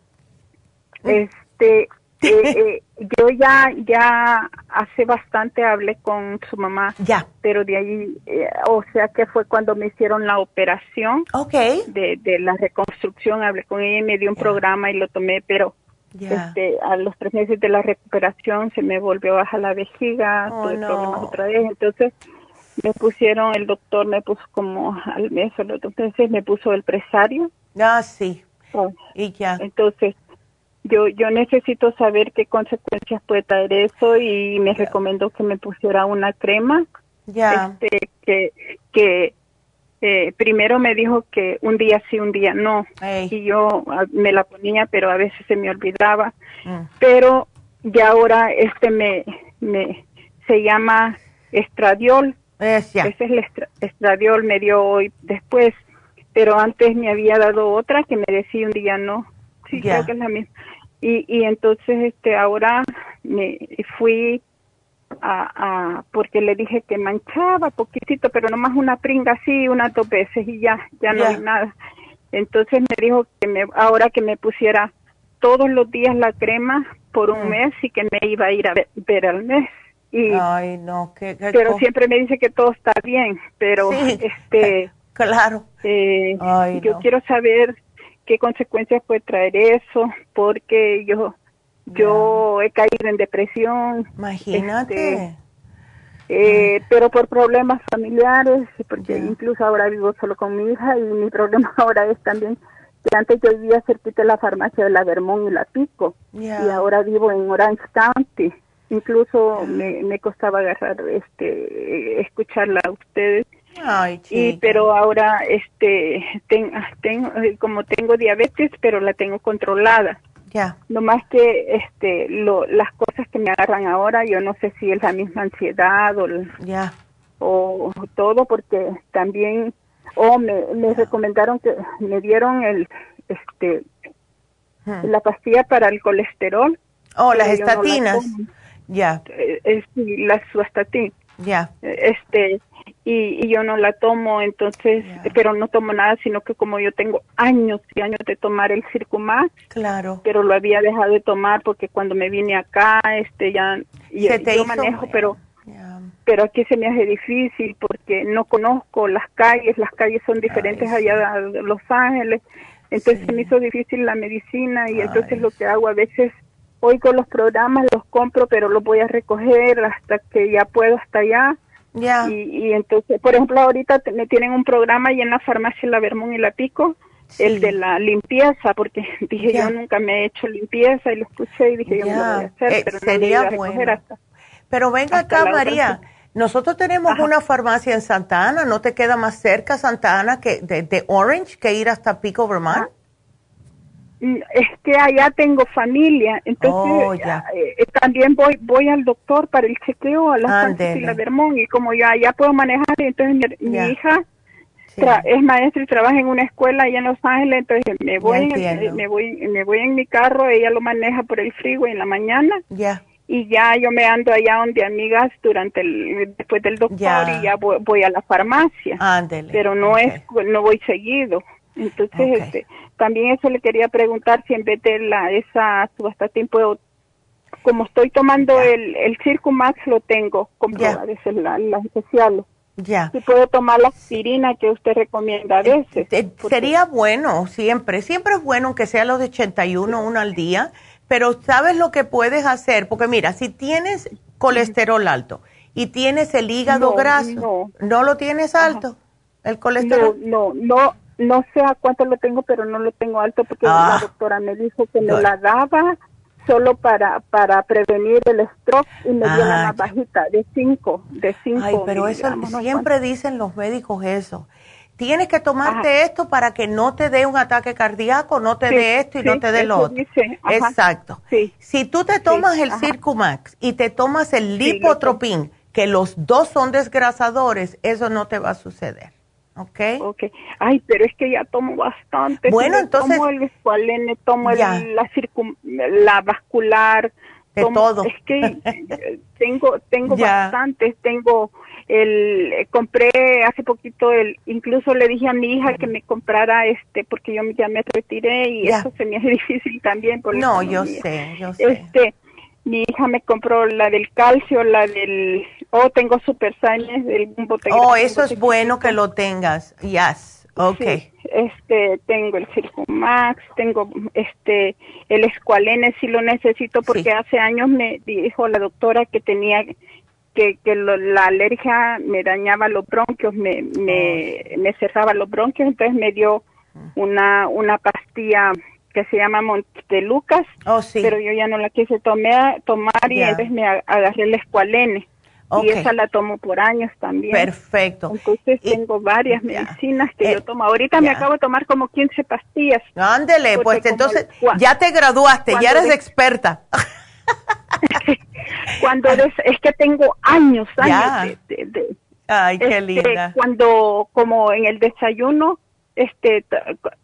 Este, 1.05 1.89
eh, 2.23 2.43
eh, 2.57 2.82
yo 3.19 3.28
ya, 3.31 3.70
ya 3.85 4.51
hace 4.69 5.05
bastante 5.05 5.65
hablé 5.65 5.97
con 6.03 6.39
su 6.49 6.57
mamá. 6.57 6.94
Ya. 7.05 7.27
Pero 7.40 7.65
de 7.65 7.77
ahí, 7.77 8.16
eh, 8.27 8.49
o 8.69 8.82
sea 8.93 9.09
que 9.09 9.27
fue 9.27 9.44
cuando 9.44 9.74
me 9.74 9.86
hicieron 9.89 10.27
la 10.27 10.39
operación. 10.39 11.24
Ok. 11.35 11.53
De, 11.89 12.19
de 12.23 12.39
la 12.39 12.55
reconstrucción, 12.57 13.43
hablé 13.43 13.65
con 13.65 13.81
ella 13.82 13.99
y 13.99 14.03
me 14.03 14.19
dio 14.19 14.31
un 14.31 14.36
programa 14.36 14.90
y 14.90 14.94
lo 14.94 15.09
tomé, 15.09 15.43
pero 15.47 15.74
este, 16.20 16.77
a 16.82 16.97
los 16.97 17.16
tres 17.19 17.32
meses 17.32 17.59
de 17.59 17.69
la 17.69 17.82
recuperación 17.82 18.70
se 18.74 18.82
me 18.82 18.99
volvió 19.01 19.35
baja 19.35 19.57
la 19.59 19.74
vejiga, 19.74 20.49
Oh, 20.53 20.65
tuve 20.65 20.77
no. 20.78 20.86
problemas 20.89 21.23
otra 21.23 21.44
vez. 21.47 21.65
Entonces 21.70 22.12
me 22.82 22.93
pusieron, 22.93 23.55
el 23.57 23.66
doctor 23.66 24.07
me 24.07 24.23
puso 24.23 24.43
como 24.53 24.94
al 25.05 25.31
mes 25.31 25.53
o 25.59 25.65
los 25.65 25.81
dos 25.81 25.93
meses, 25.99 26.31
me 26.31 26.43
puso 26.43 26.73
el 26.73 26.82
presario. 26.82 27.51
Ah, 27.81 28.03
sí. 28.03 28.44
Oh. 28.74 28.90
Y 29.15 29.32
ya. 29.32 29.57
Entonces, 29.61 30.15
yo 30.85 31.09
yo 31.09 31.31
necesito 31.31 31.93
saber 31.93 32.33
qué 32.33 32.47
consecuencias 32.47 33.23
puede 33.27 33.43
traer 33.43 33.73
eso 33.73 34.17
y 34.17 34.59
me 34.61 34.75
recomendó 34.75 35.31
que 35.31 35.43
me 35.43 35.57
pusiera 35.59 36.07
una 36.07 36.33
crema. 36.33 36.85
Ya. 37.27 37.77
este 37.81 38.09
que 38.23 38.53
que 38.93 39.35
eh, 40.01 40.33
primero 40.37 40.81
me 40.81 40.97
dijo 40.97 41.25
que 41.31 41.59
un 41.63 41.77
día 41.77 42.03
sí 42.11 42.19
un 42.19 42.33
día 42.33 42.53
no. 42.53 42.85
Y 43.31 43.45
yo 43.45 43.85
ah, 43.87 44.05
me 44.13 44.33
la 44.33 44.43
ponía 44.45 44.87
pero 44.87 45.11
a 45.11 45.17
veces 45.17 45.47
se 45.47 45.57
me 45.57 45.71
olvidaba. 45.71 46.33
Mm. 46.65 46.81
pero 46.99 47.47
ya 47.85 48.09
ahora 48.09 48.51
este 48.53 48.91
me 48.91 49.25
me 49.61 50.05
se 50.49 50.63
llama 50.63 51.17
estradiol. 51.53 52.35
Es 52.59 52.95
ese 52.95 53.09
es 53.25 53.31
el 53.31 53.39
estra- 53.39 53.69
estradiol 53.81 54.43
me 54.45 54.59
dio 54.59 54.83
hoy 54.83 55.13
después. 55.23 55.75
Pero 56.33 56.59
antes 56.59 56.97
me 56.97 57.11
había 57.11 57.37
dado 57.39 57.71
otra 57.71 58.03
que 58.05 58.17
me 58.17 58.25
decía 58.27 58.67
un 58.67 58.73
día 58.73 58.97
no 58.99 59.27
sí 59.73 59.81
creo 59.81 60.05
que 60.07 60.12
es 60.12 60.19
la 60.19 60.28
misma 60.28 60.55
y 61.01 61.24
y 61.27 61.44
entonces 61.44 62.15
este 62.15 62.36
ahora 62.36 62.82
me 63.24 63.59
fui 63.99 64.40
a, 65.20 65.97
a 65.99 66.05
porque 66.12 66.40
le 66.40 66.55
dije 66.55 66.82
que 66.89 66.97
manchaba 66.99 67.70
poquitito 67.70 68.31
pero 68.31 68.49
nomás 68.49 68.73
una 68.77 68.97
pringa 68.97 69.32
así 69.32 69.69
unas 69.69 69.93
dos 69.94 70.09
veces 70.09 70.47
y 70.47 70.61
ya 70.61 70.78
ya 71.01 71.12
no 71.12 71.20
Ya. 71.24 71.28
hay 71.31 71.36
nada 71.39 71.74
entonces 72.31 72.81
me 72.81 72.97
dijo 73.07 73.27
que 73.40 73.49
me 73.49 73.65
ahora 73.74 74.09
que 74.11 74.23
me 74.23 74.36
pusiera 74.36 74.93
todos 75.40 75.69
los 75.69 75.90
días 75.90 76.15
la 76.15 76.32
crema 76.32 76.86
por 77.12 77.31
un 77.31 77.47
Mm. 77.47 77.49
mes 77.51 77.74
y 77.82 77.90
que 77.90 78.05
me 78.05 78.28
iba 78.28 78.47
a 78.47 78.53
ir 78.53 78.66
a 78.69 78.74
ver, 78.74 78.89
ver 78.94 79.27
al 79.27 79.44
mes 79.44 79.69
y 80.12 80.31
Ay, 80.32 80.78
no, 80.78 81.12
qué, 81.19 81.36
qué 81.36 81.51
pero 81.53 81.77
siempre 81.78 82.07
me 82.09 82.19
dice 82.19 82.39
que 82.39 82.49
todo 82.51 82.73
está 82.73 82.93
bien 83.03 83.39
pero 83.59 83.90
Sí. 83.90 84.19
este 84.23 84.90
Claro. 85.15 85.65
eh, 85.85 86.39
Ay, 86.40 86.81
yo 86.81 86.93
no. 86.93 86.99
quiero 87.01 87.20
saber 87.28 87.77
qué 88.27 88.39
consecuencias 88.39 89.03
puede 89.07 89.20
traer 89.20 89.57
eso 89.57 90.11
porque 90.32 91.05
yo 91.07 91.35
yo 91.86 92.62
he 92.62 92.70
caído 92.70 93.09
en 93.09 93.16
depresión 93.16 94.07
Imagínate. 94.16 95.15
este, 95.15 95.36
eh, 96.28 96.82
pero 96.89 97.11
por 97.11 97.27
problemas 97.27 97.82
familiares 97.90 98.69
porque 98.89 99.19
incluso 99.19 99.65
ahora 99.65 99.89
vivo 99.89 100.15
solo 100.20 100.36
con 100.36 100.57
mi 100.57 100.73
hija 100.73 100.97
y 100.99 101.03
mi 101.03 101.31
problema 101.31 101.73
ahora 101.77 102.07
es 102.07 102.19
también 102.23 102.57
que 103.05 103.16
antes 103.16 103.40
yo 103.43 103.51
vivía 103.59 103.82
cerquita 103.85 104.23
de 104.23 104.28
la 104.28 104.39
farmacia 104.39 104.85
de 104.85 104.90
la 104.90 105.03
Vermont 105.03 105.49
y 105.49 105.53
la 105.53 105.65
Pico 105.65 106.15
y 106.32 106.49
ahora 106.49 107.03
vivo 107.03 107.32
en 107.32 107.51
Orange 107.51 107.82
County. 107.93 108.53
Incluso 108.90 109.65
me, 109.66 110.03
me 110.05 110.19
costaba 110.20 110.61
agarrar 110.61 111.01
este 111.09 112.20
escucharla 112.20 112.81
a 112.85 112.90
ustedes 112.90 113.47
Ay, 113.85 114.21
y 114.31 114.57
pero 114.59 114.95
ahora 114.97 115.39
este 115.49 116.25
ten- 116.49 116.73
tengo 117.01 117.29
eh, 117.43 117.57
como 117.59 117.85
tengo 117.85 118.17
diabetes 118.17 118.71
pero 118.81 119.01
la 119.01 119.13
tengo 119.13 119.39
controlada 119.41 120.21
Ya. 120.53 120.77
no 120.89 121.01
más 121.01 121.25
que 121.29 121.75
este 121.75 122.29
lo, 122.29 122.65
las 122.67 122.93
cosas 122.93 123.27
que 123.29 123.39
me 123.39 123.51
agarran 123.51 123.87
ahora 123.87 124.25
yo 124.25 124.41
no 124.41 124.55
sé 124.61 124.73
si 124.79 124.91
es 124.93 125.03
la 125.03 125.13
misma 125.13 125.43
ansiedad 125.43 126.17
o, 126.19 126.27
Ya. 126.65 126.93
o 127.39 127.93
todo 128.15 128.45
porque 128.45 128.91
también 129.11 129.75
o 130.15 130.39
me, 130.39 130.53
me 130.75 130.95
recomendaron 130.95 131.59
que 131.59 131.75
me 132.01 132.21
dieron 132.21 132.63
el 132.65 132.89
este 133.29 133.83
Hmm. 134.85 135.07
la 135.11 135.21
pastilla 135.21 135.63
para 135.63 135.89
el 135.89 136.01
colesterol 136.03 136.77
Oh, 137.17 137.35
las 137.35 137.47
no 137.47 137.53
la 137.67 137.73
estatinas. 137.73 138.19
Ya. 138.89 139.23
Eh, 139.29 139.61
es 139.63 139.85
la 139.95 140.43
suastatin 140.51 141.13
Ya. 141.39 141.71
este 141.83 142.61
y, 143.05 143.45
y 143.45 143.49
yo 143.49 143.62
no 143.65 143.77
la 143.77 143.93
tomo 143.95 144.41
entonces 144.43 145.05
pero 145.35 145.53
no 145.55 145.66
tomo 145.69 145.93
nada 145.93 146.16
sino 146.23 146.41
que 146.41 146.55
como 146.55 146.79
yo 146.79 146.93
tengo 146.93 147.23
años 147.37 147.81
y 147.95 148.01
años 148.01 148.20
de 148.24 148.37
tomar 148.37 148.70
el 148.70 148.85
Circumax 148.93 149.51
Claro. 149.69 150.20
pero 150.23 150.43
lo 150.45 150.55
había 150.55 150.81
dejado 150.81 151.12
de 151.12 151.20
tomar 151.20 151.62
porque 151.62 151.89
cuando 151.89 152.15
me 152.15 152.31
vine 152.31 152.55
acá 152.57 153.01
este 153.19 153.53
ya 153.53 153.79
y- 154.11 154.29
yo 154.55 154.62
hizo- 154.62 154.66
manejo 154.66 155.09
pero 155.11 155.37
pero 156.24 156.45
aquí 156.45 156.65
se 156.66 156.77
me 156.77 156.87
hace 156.87 157.07
difícil 157.07 157.74
porque 157.81 158.24
no 158.24 158.45
conozco 158.45 159.09
las 159.09 159.29
calles, 159.35 159.77
las 159.79 159.91
calles 159.93 160.23
son 160.27 160.41
diferentes 160.41 160.89
allá 160.91 161.41
de 161.41 161.62
Los 161.62 161.81
Ángeles, 161.89 162.41
entonces 162.91 163.24
se 163.27 163.33
me 163.33 163.43
hizo 163.43 163.59
difícil 163.59 164.05
la 164.05 164.15
medicina 164.15 164.91
y 164.91 165.01
entonces 165.01 165.41
lo 165.41 165.51
que 165.51 165.65
hago 165.66 165.89
a 165.89 165.95
veces 165.95 166.33
oigo 166.81 167.12
los 167.12 167.27
programas, 167.29 167.87
los 167.93 168.05
compro, 168.07 168.47
pero 168.49 168.69
los 168.69 168.83
voy 168.83 169.01
a 169.01 169.07
recoger 169.09 169.85
hasta 169.85 170.19
que 170.31 170.51
ya 170.51 170.65
puedo 170.65 170.97
hasta 170.97 171.20
allá. 171.20 171.57
Ya. 171.94 172.28
Y, 172.28 172.73
entonces, 172.73 173.20
por 173.20 173.35
ejemplo, 173.35 173.60
ahorita 173.60 174.02
me 174.14 174.27
tienen 174.27 174.52
un 174.52 174.64
programa 174.64 175.10
ahí 175.10 175.20
en 175.20 175.31
la 175.31 175.39
farmacia 175.40 175.89
La 175.89 176.01
Vermont 176.01 176.32
y 176.32 176.39
La 176.39 176.52
Pico, 176.52 176.97
el 177.39 177.60
de 177.60 177.73
la 177.73 177.98
limpieza, 177.98 178.74
porque 178.74 179.05
dije 179.20 179.52
yo 179.52 179.70
nunca 179.70 179.98
me 179.98 180.23
he 180.23 180.24
hecho 180.27 180.48
limpieza 180.48 181.12
y 181.12 181.16
lo 181.16 181.27
escuché 181.27 181.70
y 181.70 181.77
dije 181.77 181.98
yo 181.98 182.06
no 182.06 182.12
lo 182.12 182.35
voy 182.35 182.44
a 182.44 182.47
hacer, 182.47 182.73
eh, 182.73 182.82
pero 182.85 182.98
sería 182.98 183.51
bueno. 183.51 184.01
pero 184.69 184.90
venga 184.90 185.20
acá, 185.20 185.44
María. 185.44 186.01
Nosotros 186.35 186.78
tenemos 186.78 187.19
una 187.19 187.43
farmacia 187.43 187.93
en 187.93 188.01
Santa 188.01 188.48
Ana, 188.48 188.64
¿no 188.64 188.81
te 188.81 188.94
queda 188.94 189.16
más 189.16 189.39
cerca 189.39 189.77
Santa 189.77 190.19
Ana 190.19 190.40
que 190.40 190.60
de, 190.62 191.05
Orange 191.09 191.59
que 191.59 191.74
ir 191.74 191.90
hasta 191.90 192.23
Pico, 192.23 192.48
Vermont? 192.48 192.89
Mm, 192.89 193.02
es 194.23 194.69
que 194.85 194.97
allá 194.97 195.31
tengo 195.31 195.66
familia, 195.74 196.40
entonces 196.44 196.73
oh, 196.73 197.15
eh, 197.15 197.74
eh, 197.77 197.86
también 198.01 198.36
voy 198.36 198.57
voy 198.61 198.89
al 198.89 199.03
doctor 199.03 199.49
para 199.49 199.66
el 199.66 199.77
chequeo 199.85 200.31
a 200.31 200.39
la 200.39 200.77
la 200.78 201.15
Vermont 201.15 201.59
y 201.59 201.66
como 201.66 201.93
yo 201.93 202.07
allá 202.07 202.32
puedo 202.32 202.53
manejar, 202.53 202.94
entonces 202.99 203.59
mi, 203.61 203.77
hija 203.78 204.24
es 205.24 205.43
maestra 205.43 205.82
y 205.82 205.86
trabaja 205.86 206.20
en 206.20 206.28
una 206.28 206.44
escuela 206.44 206.85
allá 206.85 206.99
en 206.99 207.05
Los 207.05 207.19
Ángeles, 207.23 207.59
entonces 207.61 207.97
me 207.99 208.20
voy 208.20 208.49
en, 208.53 208.94
me 208.94 209.09
voy 209.09 209.32
me 209.49 209.65
voy 209.65 209.81
en 209.81 209.97
mi 209.97 210.07
carro, 210.07 210.49
ella 210.49 210.70
lo 210.70 210.81
maneja 210.81 211.24
por 211.24 211.40
el 211.40 211.53
freeway 211.55 211.93
en 211.93 211.99
la 211.99 212.07
mañana. 212.07 212.55
Ya. 212.69 213.03
Y 213.27 213.49
ya 213.49 213.74
yo 213.77 213.90
me 213.90 214.05
ando 214.05 214.32
allá 214.32 214.57
donde 214.59 214.85
amigas 214.85 215.32
durante 215.43 215.81
el 215.81 216.35
después 216.36 216.62
del 216.62 216.77
doctor 216.77 217.27
y 217.40 217.43
ya 217.43 217.57
voy, 217.57 218.03
a 218.03 218.11
la 218.11 218.20
farmacia. 218.23 218.97
Pero 219.51 219.74
no 219.74 219.97
es 219.97 220.23
no 220.47 220.62
voy 220.62 220.78
seguido. 220.86 221.43
Entonces, 221.77 222.40
este, 222.40 222.66
también 222.97 223.32
eso 223.32 223.49
le 223.49 223.61
quería 223.61 223.89
preguntar 223.89 224.44
si 224.47 224.55
en 224.55 224.65
vez 224.65 224.82
de 224.82 224.99
la, 224.99 225.31
esa 225.32 225.90
subastatin 225.97 226.49
puedo, 226.49 226.78
como 227.62 227.85
estoy 227.85 228.11
tomando 228.11 228.61
el, 228.61 228.97
el 228.97 229.16
Circumax, 229.23 229.86
lo 229.86 230.01
tengo 230.01 230.51
comprobado, 230.59 231.07
yeah. 231.07 231.19
es 231.24 231.35
la, 231.35 231.59
la 231.59 231.78
especial. 231.78 232.44
Ya. 232.77 233.11
Si 233.12 233.20
puedo 233.20 233.47
tomar 233.49 233.81
la 233.81 233.89
aspirina 233.89 234.55
que 234.55 234.70
usted 234.70 234.93
recomienda 234.94 235.59
a 235.59 235.61
eh, 235.61 235.85
veces. 235.86 236.07
Eh, 236.11 236.31
sería 236.49 236.86
bueno, 236.86 237.47
siempre. 237.47 238.01
Siempre 238.01 238.35
es 238.35 238.43
bueno 238.43 238.74
que 238.74 238.86
sea 238.86 239.05
los 239.05 239.19
de 239.19 239.27
81, 239.27 240.03
uno 240.03 240.20
al 240.20 240.35
día. 240.35 240.73
Pero 241.07 241.40
¿sabes 241.43 241.77
lo 241.77 241.90
que 241.90 242.05
puedes 242.05 242.47
hacer? 242.47 242.89
Porque 242.89 243.09
mira, 243.09 243.35
si 243.35 243.51
tienes 243.51 244.09
colesterol 244.39 245.07
alto 245.07 245.43
y 245.74 245.89
tienes 245.89 246.35
el 246.35 246.51
hígado 246.51 246.94
graso, 246.94 247.70
no. 247.78 248.03
lo 248.03 248.16
tienes 248.16 248.55
alto? 248.55 248.97
¿El 249.44 249.59
colesterol? 249.59 250.16
No, 250.20 250.55
no, 250.55 250.77
no, 250.77 250.94
no 251.18 251.44
sé 251.52 251.60
a 251.60 251.74
cuánto 251.74 252.05
lo 252.05 252.16
tengo, 252.16 252.43
pero 252.43 252.64
no 252.64 252.78
lo 252.78 252.93
tengo 252.93 253.20
alto 253.20 253.44
porque 253.44 253.66
la 253.66 253.97
ah. 253.97 253.98
doctora 254.01 254.40
me 254.40 254.56
dijo 254.56 254.86
que 254.93 255.01
me 255.01 255.12
la 255.20 255.36
daba 255.36 255.97
solo 256.47 256.76
para 256.76 257.20
para 257.20 257.62
prevenir 257.62 258.20
el 258.24 258.48
stroke 258.60 258.89
y 259.05 259.10
me 259.10 259.28
dio 259.28 259.44
la 259.44 259.64
más 259.66 259.76
bajita 259.76 260.26
de 260.30 260.44
5, 260.55 261.05
de 261.10 261.36
5. 261.44 261.60
Ay, 261.62 261.76
pero 261.86 262.09
eso 262.09 262.28
siempre 262.60 263.01
dicen 263.01 263.39
los 263.39 263.56
médicos 263.56 264.05
eso. 264.05 264.48
Tienes 264.97 265.26
que 265.26 265.40
tomarte 265.40 266.02
esto 266.02 266.28
para 266.28 266.55
que 266.55 266.68
no 266.68 266.94
te 266.94 267.10
dé 267.10 267.26
un 267.26 267.36
ataque 267.36 267.74
cardíaco, 267.74 268.40
no 268.40 268.59
te 268.59 268.68
dé 268.68 269.01
esto 269.01 269.18
y 269.18 269.22
no 269.22 269.40
te 269.40 269.51
dé 269.51 269.64
lo 269.64 269.78
otro. 269.78 270.05
Exacto. 270.51 271.20
Si 271.59 271.84
tú 271.86 272.05
te 272.05 272.20
tomas 272.20 272.59
el 272.59 272.72
Circumax 272.72 273.56
y 273.59 273.72
te 273.72 273.90
tomas 273.90 274.32
el 274.32 274.59
Lipotropin, 274.59 275.51
que 275.72 275.86
los 275.86 276.14
dos 276.16 276.48
son 276.48 276.70
desgrasadores, 276.70 277.78
eso 277.82 278.10
no 278.10 278.28
te 278.28 278.39
va 278.39 278.51
a 278.51 278.55
suceder. 278.55 279.11
¿Ok? 279.57 279.81
Ok. 280.01 280.24
Ay, 280.59 280.83
pero 280.87 281.05
es 281.05 281.15
que 281.16 281.31
ya 281.31 281.45
tomo 281.45 281.77
bastante. 281.77 282.51
Bueno, 282.51 282.79
entonces. 282.79 283.16
Tomo 283.16 283.29
el 283.29 283.43
escualene, 283.43 284.16
tomo 284.24 284.51
el, 284.51 284.59
la, 284.95 285.11
circum, 285.15 285.55
la 285.62 286.20
vascular. 286.20 287.12
De 287.55 287.62
todo. 287.62 288.05
Es 288.05 288.15
que 288.24 288.41
eh, 288.41 289.20
tengo, 289.39 289.79
tengo 289.91 290.16
bastantes, 290.16 290.97
tengo 291.03 291.51
el, 291.87 292.66
compré 292.70 293.45
hace 293.47 293.62
poquito 293.62 294.11
el, 294.11 294.39
incluso 294.47 294.95
le 294.95 295.07
dije 295.09 295.29
a 295.29 295.35
mi 295.35 295.55
hija 295.55 295.74
que 295.74 295.87
me 295.87 296.01
comprara 296.01 296.66
este, 296.66 297.05
porque 297.05 297.35
yo 297.35 297.43
ya 297.59 297.69
me 297.69 297.83
retiré 297.83 298.49
y 298.49 298.69
eso 298.69 298.91
se 298.97 299.05
me 299.05 299.16
hace 299.16 299.29
difícil 299.31 299.83
también. 299.83 300.23
Por 300.23 300.37
no, 300.37 300.62
yo 300.62 300.87
sé, 300.87 301.37
yo 301.39 301.53
sé. 301.53 301.65
Este, 301.65 302.15
mi 302.64 302.84
hija 302.89 303.09
me 303.09 303.20
compró 303.20 303.66
la 303.66 303.90
del 303.90 304.10
calcio, 304.12 304.62
la 304.62 304.86
del, 304.86 305.44
oh, 305.70 305.90
tengo 305.90 306.20
super 306.20 306.55
del 306.60 307.34
Oh, 307.72 307.97
eso 307.97 308.22
es 308.22 308.39
bueno 308.39 308.78
que 308.78 308.93
lo 308.93 309.12
tengas, 309.12 309.74
yes, 309.80 310.47
okay. 310.55 311.10
este, 311.24 311.98
tengo 312.06 312.36
el 312.36 312.47
Circumax, 312.55 313.43
tengo 313.56 313.90
este, 314.14 314.76
el 315.09 315.24
Escualene 315.24 315.94
si 316.01 316.06
lo 316.06 316.22
necesito 316.22 316.82
porque 316.82 317.10
hace 317.10 317.39
años 317.39 317.68
me 317.68 318.01
dijo 318.06 318.47
la 318.47 318.59
doctora 318.59 319.06
que 319.06 319.20
tenía 319.20 319.64
que, 320.34 320.56
que 320.64 320.74
la 320.74 321.26
alergia 321.26 321.98
me 322.05 322.22
dañaba 322.22 322.68
los 322.68 322.86
bronquios, 322.86 323.34
me, 323.34 323.62
me, 323.78 324.44
oh. 324.55 324.59
me 324.59 324.72
cerraba 324.74 325.14
los 325.14 325.28
bronquios, 325.28 325.68
entonces 325.68 325.94
me 325.94 326.12
dio 326.12 326.43
una, 326.94 327.48
una 327.48 327.78
pastilla 327.78 328.52
que 328.93 329.05
se 329.06 329.16
llama 329.16 329.43
Montelucas, 329.43 330.47
oh, 330.66 330.82
sí. 330.82 331.01
pero 331.02 331.19
yo 331.19 331.32
ya 331.32 331.47
no 331.47 331.59
la 331.59 331.70
quise 331.70 331.98
tomar, 332.01 332.62
tomar 332.62 333.10
y 333.10 333.23
entonces 333.23 333.51
me 333.51 333.66
agarré 333.66 334.24
el 334.24 334.35
escualene. 334.35 335.09
Y 335.62 335.69
esa 335.69 335.93
la 335.93 336.09
tomo 336.09 336.39
por 336.39 336.59
años 336.59 336.90
también. 336.98 337.32
Perfecto. 337.32 338.10
Entonces 338.10 338.59
tengo 338.62 339.01
varias 339.01 339.43
medicinas 339.43 340.09
que 340.16 340.32
yo 340.32 340.39
eh, 340.39 340.40
tomo. 340.40 340.64
Ahorita 340.64 341.02
me 341.02 341.10
acabo 341.10 341.35
de 341.35 341.40
tomar 341.40 341.66
como 341.66 341.89
15 341.89 342.24
pastillas. 342.24 342.82
Ándele, 342.97 343.59
pues 343.59 343.85
entonces 343.85 344.28
ya 344.56 344.78
te 344.78 344.90
graduaste, 344.90 345.56
ya 345.60 345.73
eres 345.73 345.90
experta. 345.90 346.62
cuando 348.81 349.10
es 349.10 349.60
que 349.60 349.73
tengo 349.73 350.16
años, 350.23 350.66
años 350.78 351.36
de, 351.48 351.97
Ay, 352.28 352.59
qué 352.59 352.64
este, 352.64 352.81
linda. 352.81 353.32
Cuando 353.35 354.09
como 354.12 354.52
en 354.52 354.66
el 354.66 354.78
desayuno 354.78 355.59
este 355.94 356.44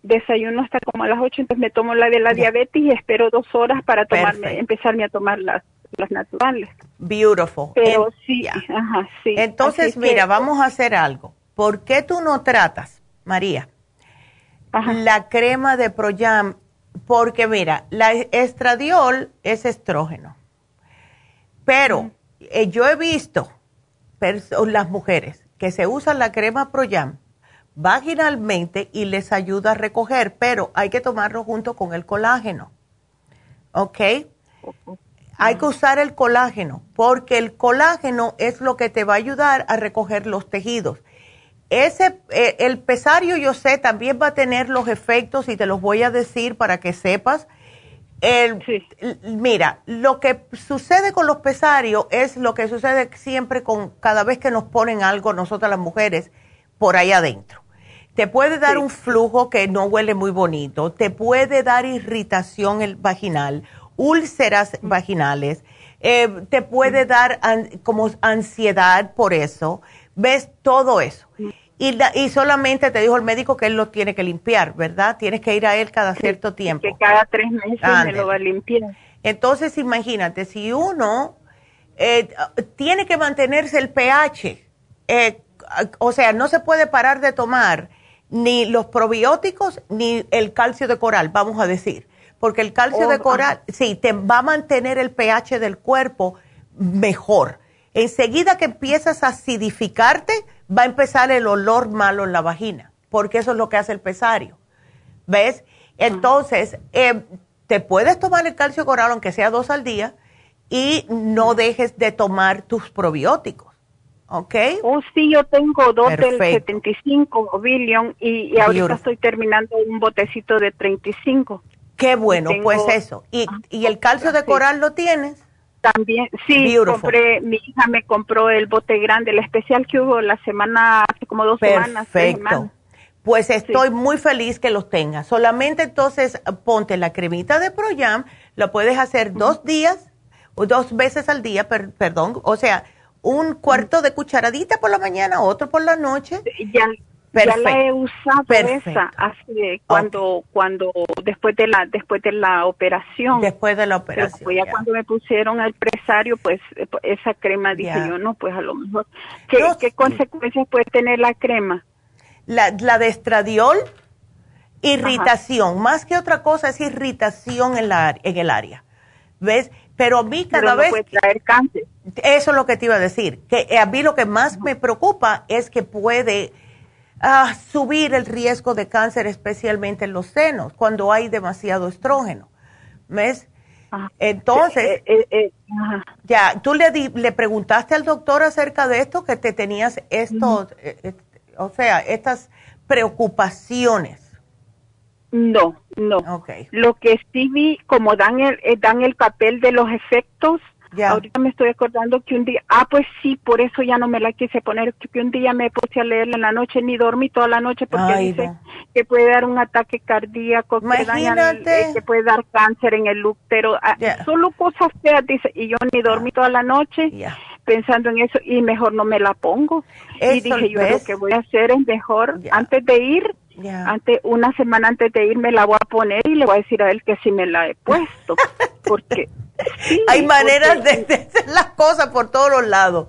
desayuno 0.02 0.62
hasta 0.62 0.81
como 0.81 1.05
a 1.05 1.09
las 1.09 1.19
8, 1.20 1.43
entonces 1.43 1.60
me 1.60 1.70
tomo 1.70 1.94
la 1.94 2.09
de 2.10 2.20
la 2.20 2.32
diabetes 2.32 2.82
y 2.82 2.90
espero 2.90 3.31
dos 3.31 3.47
horas 3.55 3.82
para 3.85 4.06
tomarme, 4.06 4.59
empezarme 4.59 5.05
a 5.05 5.09
tomar 5.09 5.39
las, 5.39 5.62
las 5.97 6.10
naturales. 6.10 6.69
Beautiful. 6.98 7.70
Pero 7.74 8.09
sí, 8.27 8.47
ajá, 8.47 9.09
sí. 9.23 9.35
Entonces, 9.36 9.97
mira, 9.97 10.27
vamos 10.27 10.60
a 10.60 10.66
hacer 10.66 10.94
algo. 10.94 11.35
¿Por 11.55 11.85
qué 11.85 12.02
tú 12.02 12.20
no 12.20 12.43
tratas, 12.43 13.02
María, 13.24 13.69
la 14.73 15.28
crema 15.28 15.77
de 15.77 15.90
Proyam? 15.90 16.56
Porque 17.06 17.47
mira, 17.47 17.85
la 17.90 18.12
estradiol 18.12 19.31
es 19.43 19.65
estrógeno. 19.65 20.36
Pero 21.65 22.10
eh, 22.40 22.69
yo 22.69 22.86
he 22.89 22.97
visto 22.97 23.51
las 24.66 24.90
mujeres 24.90 25.44
que 25.59 25.70
se 25.70 25.86
usan 25.86 26.19
la 26.19 26.32
crema 26.32 26.73
Proyam 26.73 27.19
vaginalmente 27.79 28.91
y 28.93 29.05
les 29.05 29.33
ayuda 29.33 29.71
a 29.71 29.75
recoger, 29.75 30.35
pero 30.35 30.73
hay 30.75 30.91
que 30.91 31.01
tomarlo 31.01 31.45
junto 31.45 31.77
con 31.77 31.95
el 31.95 32.05
colágeno. 32.05 32.73
¿Ok? 33.71 34.01
Hay 35.37 35.55
que 35.55 35.65
usar 35.65 36.01
el 36.01 36.17
colágeno 36.17 36.83
porque 36.97 37.39
el 37.39 37.57
colágeno 37.57 38.35
es 38.39 38.61
lo 38.61 38.77
que 38.77 38.89
te 38.89 39.05
va 39.05 39.13
a 39.15 39.19
ayudar 39.19 39.65
a 39.69 39.77
recoger 39.77 40.27
los 40.27 40.51
tejidos. 40.51 40.99
Ese, 41.71 42.21
eh, 42.31 42.57
el 42.59 42.81
pesario, 42.81 43.37
yo 43.37 43.55
sé, 43.55 43.79
también 43.79 44.19
va 44.21 44.29
a 44.29 44.35
tener 44.35 44.69
los 44.69 44.89
efectos 44.89 45.49
y 45.49 45.57
te 45.57 45.67
los 45.67 45.81
voy 45.81 46.03
a 46.03 46.11
decir 46.11 46.57
para 46.57 46.81
que 46.81 46.93
sepas. 46.93 47.47
El, 48.21 48.61
Mira, 49.23 49.83
lo 49.87 50.19
que 50.19 50.47
sucede 50.53 51.13
con 51.13 51.29
los 51.29 51.37
pesarios 51.37 52.07
es 52.11 52.37
lo 52.37 52.55
que 52.55 52.67
sucede 52.67 53.09
siempre 53.15 53.63
con 53.63 53.91
cada 54.01 54.25
vez 54.25 54.39
que 54.39 54.51
nos 54.51 54.65
ponen 54.65 55.05
algo 55.05 55.33
nosotras 55.33 55.71
las 55.71 55.79
mujeres 55.79 56.33
por 56.79 56.97
ahí 56.97 57.13
adentro. 57.13 57.68
Te 58.19 58.27
puede 58.27 58.59
dar 58.59 58.78
un 58.78 58.90
flujo 58.90 59.49
que 59.49 59.69
no 59.69 59.85
huele 59.85 60.12
muy 60.12 60.32
bonito, 60.32 60.90
te 60.90 61.09
puede 61.09 61.62
dar 61.62 61.86
irritación 61.86 62.82
el 62.82 62.97
vaginal, 62.97 63.62
úlceras 63.95 64.77
vaginales, 64.82 65.62
eh, 66.01 66.28
te 66.51 66.62
puede 66.62 67.07
dar 67.07 67.39
como 67.85 68.11
ansiedad 68.20 69.15
por 69.15 69.32
eso, 69.32 69.82
ves 70.16 70.51
todo 70.62 71.01
eso. 71.01 71.28
Y, 71.78 71.97
y, 72.15 72.28
solamente 72.31 72.90
te 72.90 73.01
dijo 73.01 73.15
el 73.15 73.23
médico 73.23 73.57
que 73.57 73.66
él 73.66 73.77
lo 73.77 73.86
tiene 73.90 74.16
que 74.16 74.24
limpiar, 74.24 74.74
¿verdad? 74.74 75.16
Tienes 75.16 75.40
que 75.40 75.55
ir 75.55 75.65
a 75.65 75.77
él 75.77 75.93
cada 75.93 76.16
cierto 76.16 76.55
tiempo. 76.55 76.82
Que 76.82 76.97
cada 76.99 77.24
tres 77.24 77.49
meses 77.53 77.89
me 78.05 78.12
lo 78.15 78.27
va 78.27 78.35
a 78.35 78.39
limpiar. 78.40 78.97
Entonces, 79.23 79.78
imagínate, 79.78 80.45
si 80.45 80.73
uno 80.73 81.36
eh, 81.97 82.35
tiene 82.74 83.07
que 83.07 83.16
mantenerse 83.16 83.78
el 83.78 83.90
pH, 83.90 84.66
eh, 85.07 85.40
o 85.99 86.11
sea, 86.11 86.32
no 86.32 86.49
se 86.49 86.59
puede 86.59 86.89
parar 86.89 87.20
de 87.20 87.32
tomar 87.32 87.90
ni 88.31 88.67
los 88.67 88.87
probióticos 88.87 89.81
ni 89.89 90.27
el 90.31 90.53
calcio 90.53 90.89
de 90.89 90.99
coral, 90.99 91.31
vamos 91.31 91.61
a 91.61 91.67
decir. 91.67 92.09
Porque 92.39 92.61
el 92.61 92.73
calcio 92.73 93.09
de 93.09 93.17
oh, 93.17 93.23
coral, 93.23 93.63
sí, 93.69 93.97
te 93.97 94.13
va 94.13 94.39
a 94.39 94.43
mantener 94.43 94.99
el 94.99 95.11
pH 95.11 95.59
del 95.59 95.79
cuerpo 95.79 96.35
mejor. 96.77 97.59
enseguida 97.95 98.59
que 98.59 98.67
empiezas 98.67 99.25
a 99.25 99.29
acidificarte, 99.29 100.45
va 100.71 100.83
a 100.83 100.87
empezar 100.87 101.33
el 101.33 101.47
olor 101.49 101.89
malo 101.89 102.25
en 102.25 102.33
la 102.33 102.41
vagina, 102.41 102.93
porque 103.09 103.39
eso 103.39 103.53
es 103.53 103.57
lo 103.57 103.69
que 103.69 103.77
hace 103.77 103.93
el 103.93 104.01
pesario. 104.01 104.57
¿Ves? 105.27 105.65
Entonces, 105.97 106.79
eh, 106.93 107.25
te 107.67 107.81
puedes 107.81 108.21
tomar 108.21 108.47
el 108.47 108.55
calcio 108.55 108.87
coral, 108.87 109.11
aunque 109.11 109.33
sea 109.33 109.51
dos 109.51 109.71
al 109.71 109.83
día, 109.83 110.15
y 110.71 111.07
no 111.09 111.55
dejes 111.55 111.99
de 111.99 112.13
tomar 112.13 112.63
tus 112.63 112.91
probióticos. 112.91 113.68
¿Ok? 114.31 114.55
Oh, 114.83 115.01
sí, 115.15 115.31
yo 115.33 115.45
tengo 115.45 115.93
dos 115.95 116.11
del 116.17 116.37
75 116.39 117.59
billion 117.61 118.15
y, 118.21 118.55
y 118.55 118.61
ahorita 118.61 118.95
estoy 118.95 119.17
terminando 119.17 119.77
un 119.77 119.99
botecito 119.99 120.59
de 120.59 120.71
35. 120.71 121.63
Qué 121.97 122.15
bueno, 122.15 122.51
pues 122.63 122.81
eso. 122.91 123.25
¿Y, 123.31 123.47
¿Y, 123.71 123.87
el 123.87 123.99
calcio 123.99 124.33
de 124.33 124.45
coral 124.45 124.81
lo 124.81 124.93
tienes? 124.93 125.43
También, 125.81 126.29
sí, 126.47 126.77
compré, 126.85 127.41
mi 127.41 127.57
hija 127.57 127.87
me 127.89 128.03
compró 128.05 128.51
el 128.51 128.67
bote 128.67 128.99
grande, 128.99 129.31
el 129.31 129.39
especial 129.39 129.87
que 129.87 129.99
hubo 129.99 130.21
la 130.21 130.37
semana, 130.45 131.03
hace 131.03 131.27
como 131.27 131.45
dos 131.45 131.59
semanas. 131.59 132.07
Perfecto. 132.13 132.71
Pues 133.23 133.51
estoy 133.51 133.91
muy 133.91 134.17
feliz 134.19 134.61
que 134.61 134.71
los 134.71 134.91
tengas. 134.91 135.27
Solamente 135.27 135.83
entonces 135.83 136.41
ponte 136.65 136.97
la 136.97 137.13
cremita 137.13 137.59
de 137.59 137.71
Proyam, 137.71 138.25
lo 138.57 138.71
puedes 138.71 138.99
hacer 138.99 139.33
dos 139.33 139.65
días 139.65 140.11
o 140.55 140.67
dos 140.67 140.95
veces 140.95 141.29
al 141.29 141.43
día, 141.43 141.69
perdón, 141.69 142.41
o 142.43 142.57
sea, 142.57 142.85
un 143.23 143.55
cuarto 143.55 144.03
de 144.03 144.12
cucharadita 144.15 144.78
por 144.78 144.90
la 144.90 144.99
mañana, 144.99 145.40
otro 145.40 145.69
por 145.69 145.82
la 145.82 145.97
noche. 145.97 146.40
Ya, 146.73 146.86
ya 147.32 147.57
la 147.57 147.81
he 147.81 147.93
usado 147.93 148.43
esa 148.49 149.11
hace 149.16 149.81
cuando 149.86 150.45
cuando 150.53 150.93
después 151.23 151.55
de 151.57 151.66
la 151.66 151.86
después 151.86 152.23
de 152.23 152.32
la 152.32 152.66
operación. 152.66 153.40
Después 153.40 153.77
de 153.77 153.86
la 153.86 153.97
operación. 153.97 154.40
Pues 154.43 154.57
ya, 154.57 154.70
cuando 154.70 154.93
me 154.93 155.05
pusieron 155.05 155.61
el 155.61 155.74
presario, 155.74 156.36
pues 156.36 156.61
esa 157.03 157.35
crema 157.35 157.74
dije 157.74 157.95
yo 158.09 158.19
no, 158.19 158.35
pues 158.35 158.55
a 158.55 158.61
lo 158.61 158.74
mejor. 158.74 159.07
¿Qué, 159.49 159.59
¿qué 159.78 159.93
consecuencias 159.93 160.66
puede 160.69 160.85
tener 160.86 161.19
la 161.19 161.35
crema? 161.35 161.85
La, 162.47 162.70
la 162.81 162.99
de 162.99 163.09
estradiol, 163.09 163.77
irritación, 164.81 165.81
más 165.82 166.07
que 166.07 166.16
otra 166.16 166.43
cosa 166.43 166.70
es 166.70 166.81
irritación 166.81 167.77
en 167.77 167.89
la 167.89 168.16
en 168.23 168.36
el 168.39 168.49
área. 168.49 168.85
¿Ves? 169.40 169.70
Pero 169.99 170.19
a 170.19 170.23
mí 170.23 170.47
cada 170.47 170.77
vez... 170.77 170.91
Puede 170.91 171.05
traer 171.05 171.43
cáncer. 171.43 171.83
Eso 172.23 172.51
es 172.53 172.57
lo 172.57 172.65
que 172.65 172.79
te 172.79 172.87
iba 172.87 172.95
a 172.95 173.01
decir. 173.01 173.41
Que 173.49 173.77
a 173.77 173.85
mí 173.85 174.03
lo 174.03 174.15
que 174.15 174.25
más 174.25 174.59
me 174.61 174.77
preocupa 174.77 175.45
es 175.49 175.69
que 175.69 175.83
puede 175.83 176.53
a 177.20 177.53
subir 177.55 178.15
el 178.15 178.25
riesgo 178.25 178.75
de 178.75 178.89
cáncer, 178.89 179.27
especialmente 179.27 180.05
en 180.05 180.12
los 180.12 180.27
senos, 180.27 180.73
cuando 180.73 181.12
hay 181.12 181.29
demasiado 181.29 181.89
estrógeno. 181.89 182.49
¿Ves? 183.09 183.49
Ah. 183.91 184.09
Entonces, 184.20 184.85
eh, 184.85 185.03
eh, 185.05 185.27
eh, 185.31 185.53
ya, 186.23 186.61
tú 186.62 186.75
le, 186.75 186.91
le 186.93 187.33
preguntaste 187.33 187.97
al 187.97 188.05
doctor 188.05 188.45
acerca 188.45 188.87
de 188.87 189.01
esto, 189.01 189.25
que 189.25 189.37
te 189.37 189.53
tenías 189.53 190.01
estos, 190.11 190.69
o 191.57 191.70
sea, 191.70 191.99
estas 191.99 192.51
preocupaciones. 192.87 194.20
No, 195.33 195.75
no. 195.99 196.19
Okay. 196.19 196.69
Lo 196.70 196.95
que 196.95 197.20
sí 197.33 197.49
vi, 197.49 197.79
como 197.87 198.16
dan 198.16 198.41
el, 198.41 198.59
dan 198.81 199.03
el 199.03 199.15
papel 199.15 199.61
de 199.61 199.73
los 199.73 199.91
efectos, 199.91 200.61
Ahorita 201.07 201.39
me 201.39 201.51
estoy 201.51 201.69
acordando 201.69 202.20
que 202.20 202.35
un 202.35 202.45
día, 202.45 202.62
ah, 202.69 202.87
pues 202.91 203.07
sí, 203.23 203.37
por 203.37 203.61
eso 203.61 203.83
ya 203.83 203.99
no 203.99 204.09
me 204.09 204.20
la 204.20 204.33
quise 204.33 204.61
poner, 204.61 204.95
que 204.95 205.20
un 205.20 205.31
día 205.31 205.53
me 205.53 205.70
puse 205.70 206.01
a 206.01 206.05
leerla 206.05 206.37
en 206.37 206.41
la 206.41 206.53
noche, 206.53 206.81
ni 206.81 206.97
dormí 206.97 207.29
toda 207.29 207.47
la 207.47 207.61
noche 207.61 207.87
porque 207.87 208.16
dice 208.16 208.53
que 208.95 209.05
puede 209.05 209.31
dar 209.31 209.45
un 209.45 209.59
ataque 209.59 210.01
cardíaco, 210.01 210.81
que, 210.81 210.87
eh, 210.87 211.93
que, 211.95 212.03
puede 212.03 212.23
dar 212.23 212.45
cáncer 212.51 212.95
en 212.95 213.07
el 213.07 213.25
útero, 213.25 213.79
ah, 213.83 213.97
solo 214.25 214.51
cosas 214.53 214.89
feas, 215.03 215.27
dice, 215.27 215.51
y 215.55 215.69
yo 215.69 215.77
ni 215.93 216.01
dormí 216.01 216.33
toda 216.33 216.49
la 216.49 216.62
noche 216.62 217.11
pensando 217.65 218.09
en 218.09 218.20
eso 218.20 218.39
y 218.43 218.62
mejor 218.62 218.95
no 218.95 219.05
me 219.05 219.20
la 219.20 219.35
pongo. 219.35 219.85
y 220.20 220.41
dije, 220.41 220.70
yo 220.70 220.81
lo 220.89 221.05
que 221.05 221.15
voy 221.15 221.33
a 221.33 221.39
hacer 221.39 221.70
es 221.70 221.87
mejor, 221.87 222.41
antes 222.51 222.85
de 222.85 222.97
ir, 222.97 223.35
antes, 223.66 224.20
una 224.22 224.52
semana 224.56 224.89
antes 224.89 225.12
de 225.12 225.26
ir 225.26 225.39
me 225.39 225.52
la 225.52 225.64
voy 225.64 225.76
a 225.80 225.85
poner 225.85 226.22
y 226.26 226.35
le 226.35 226.47
voy 226.47 226.56
a 226.56 226.62
decir 226.62 226.82
a 226.82 226.90
él 226.90 227.02
que 227.05 227.16
sí 227.22 227.32
me 227.32 227.47
la 227.47 227.68
he 227.68 227.74
puesto, 227.74 228.36
porque 228.85 229.28
hay 230.09 230.24
maneras 230.24 230.82
de, 230.85 230.90
hacer 231.14 231.48
las 231.48 231.70
cosas 231.70 232.09
por 232.09 232.30
todos 232.30 232.51
los 232.51 232.66
lados. 232.66 233.09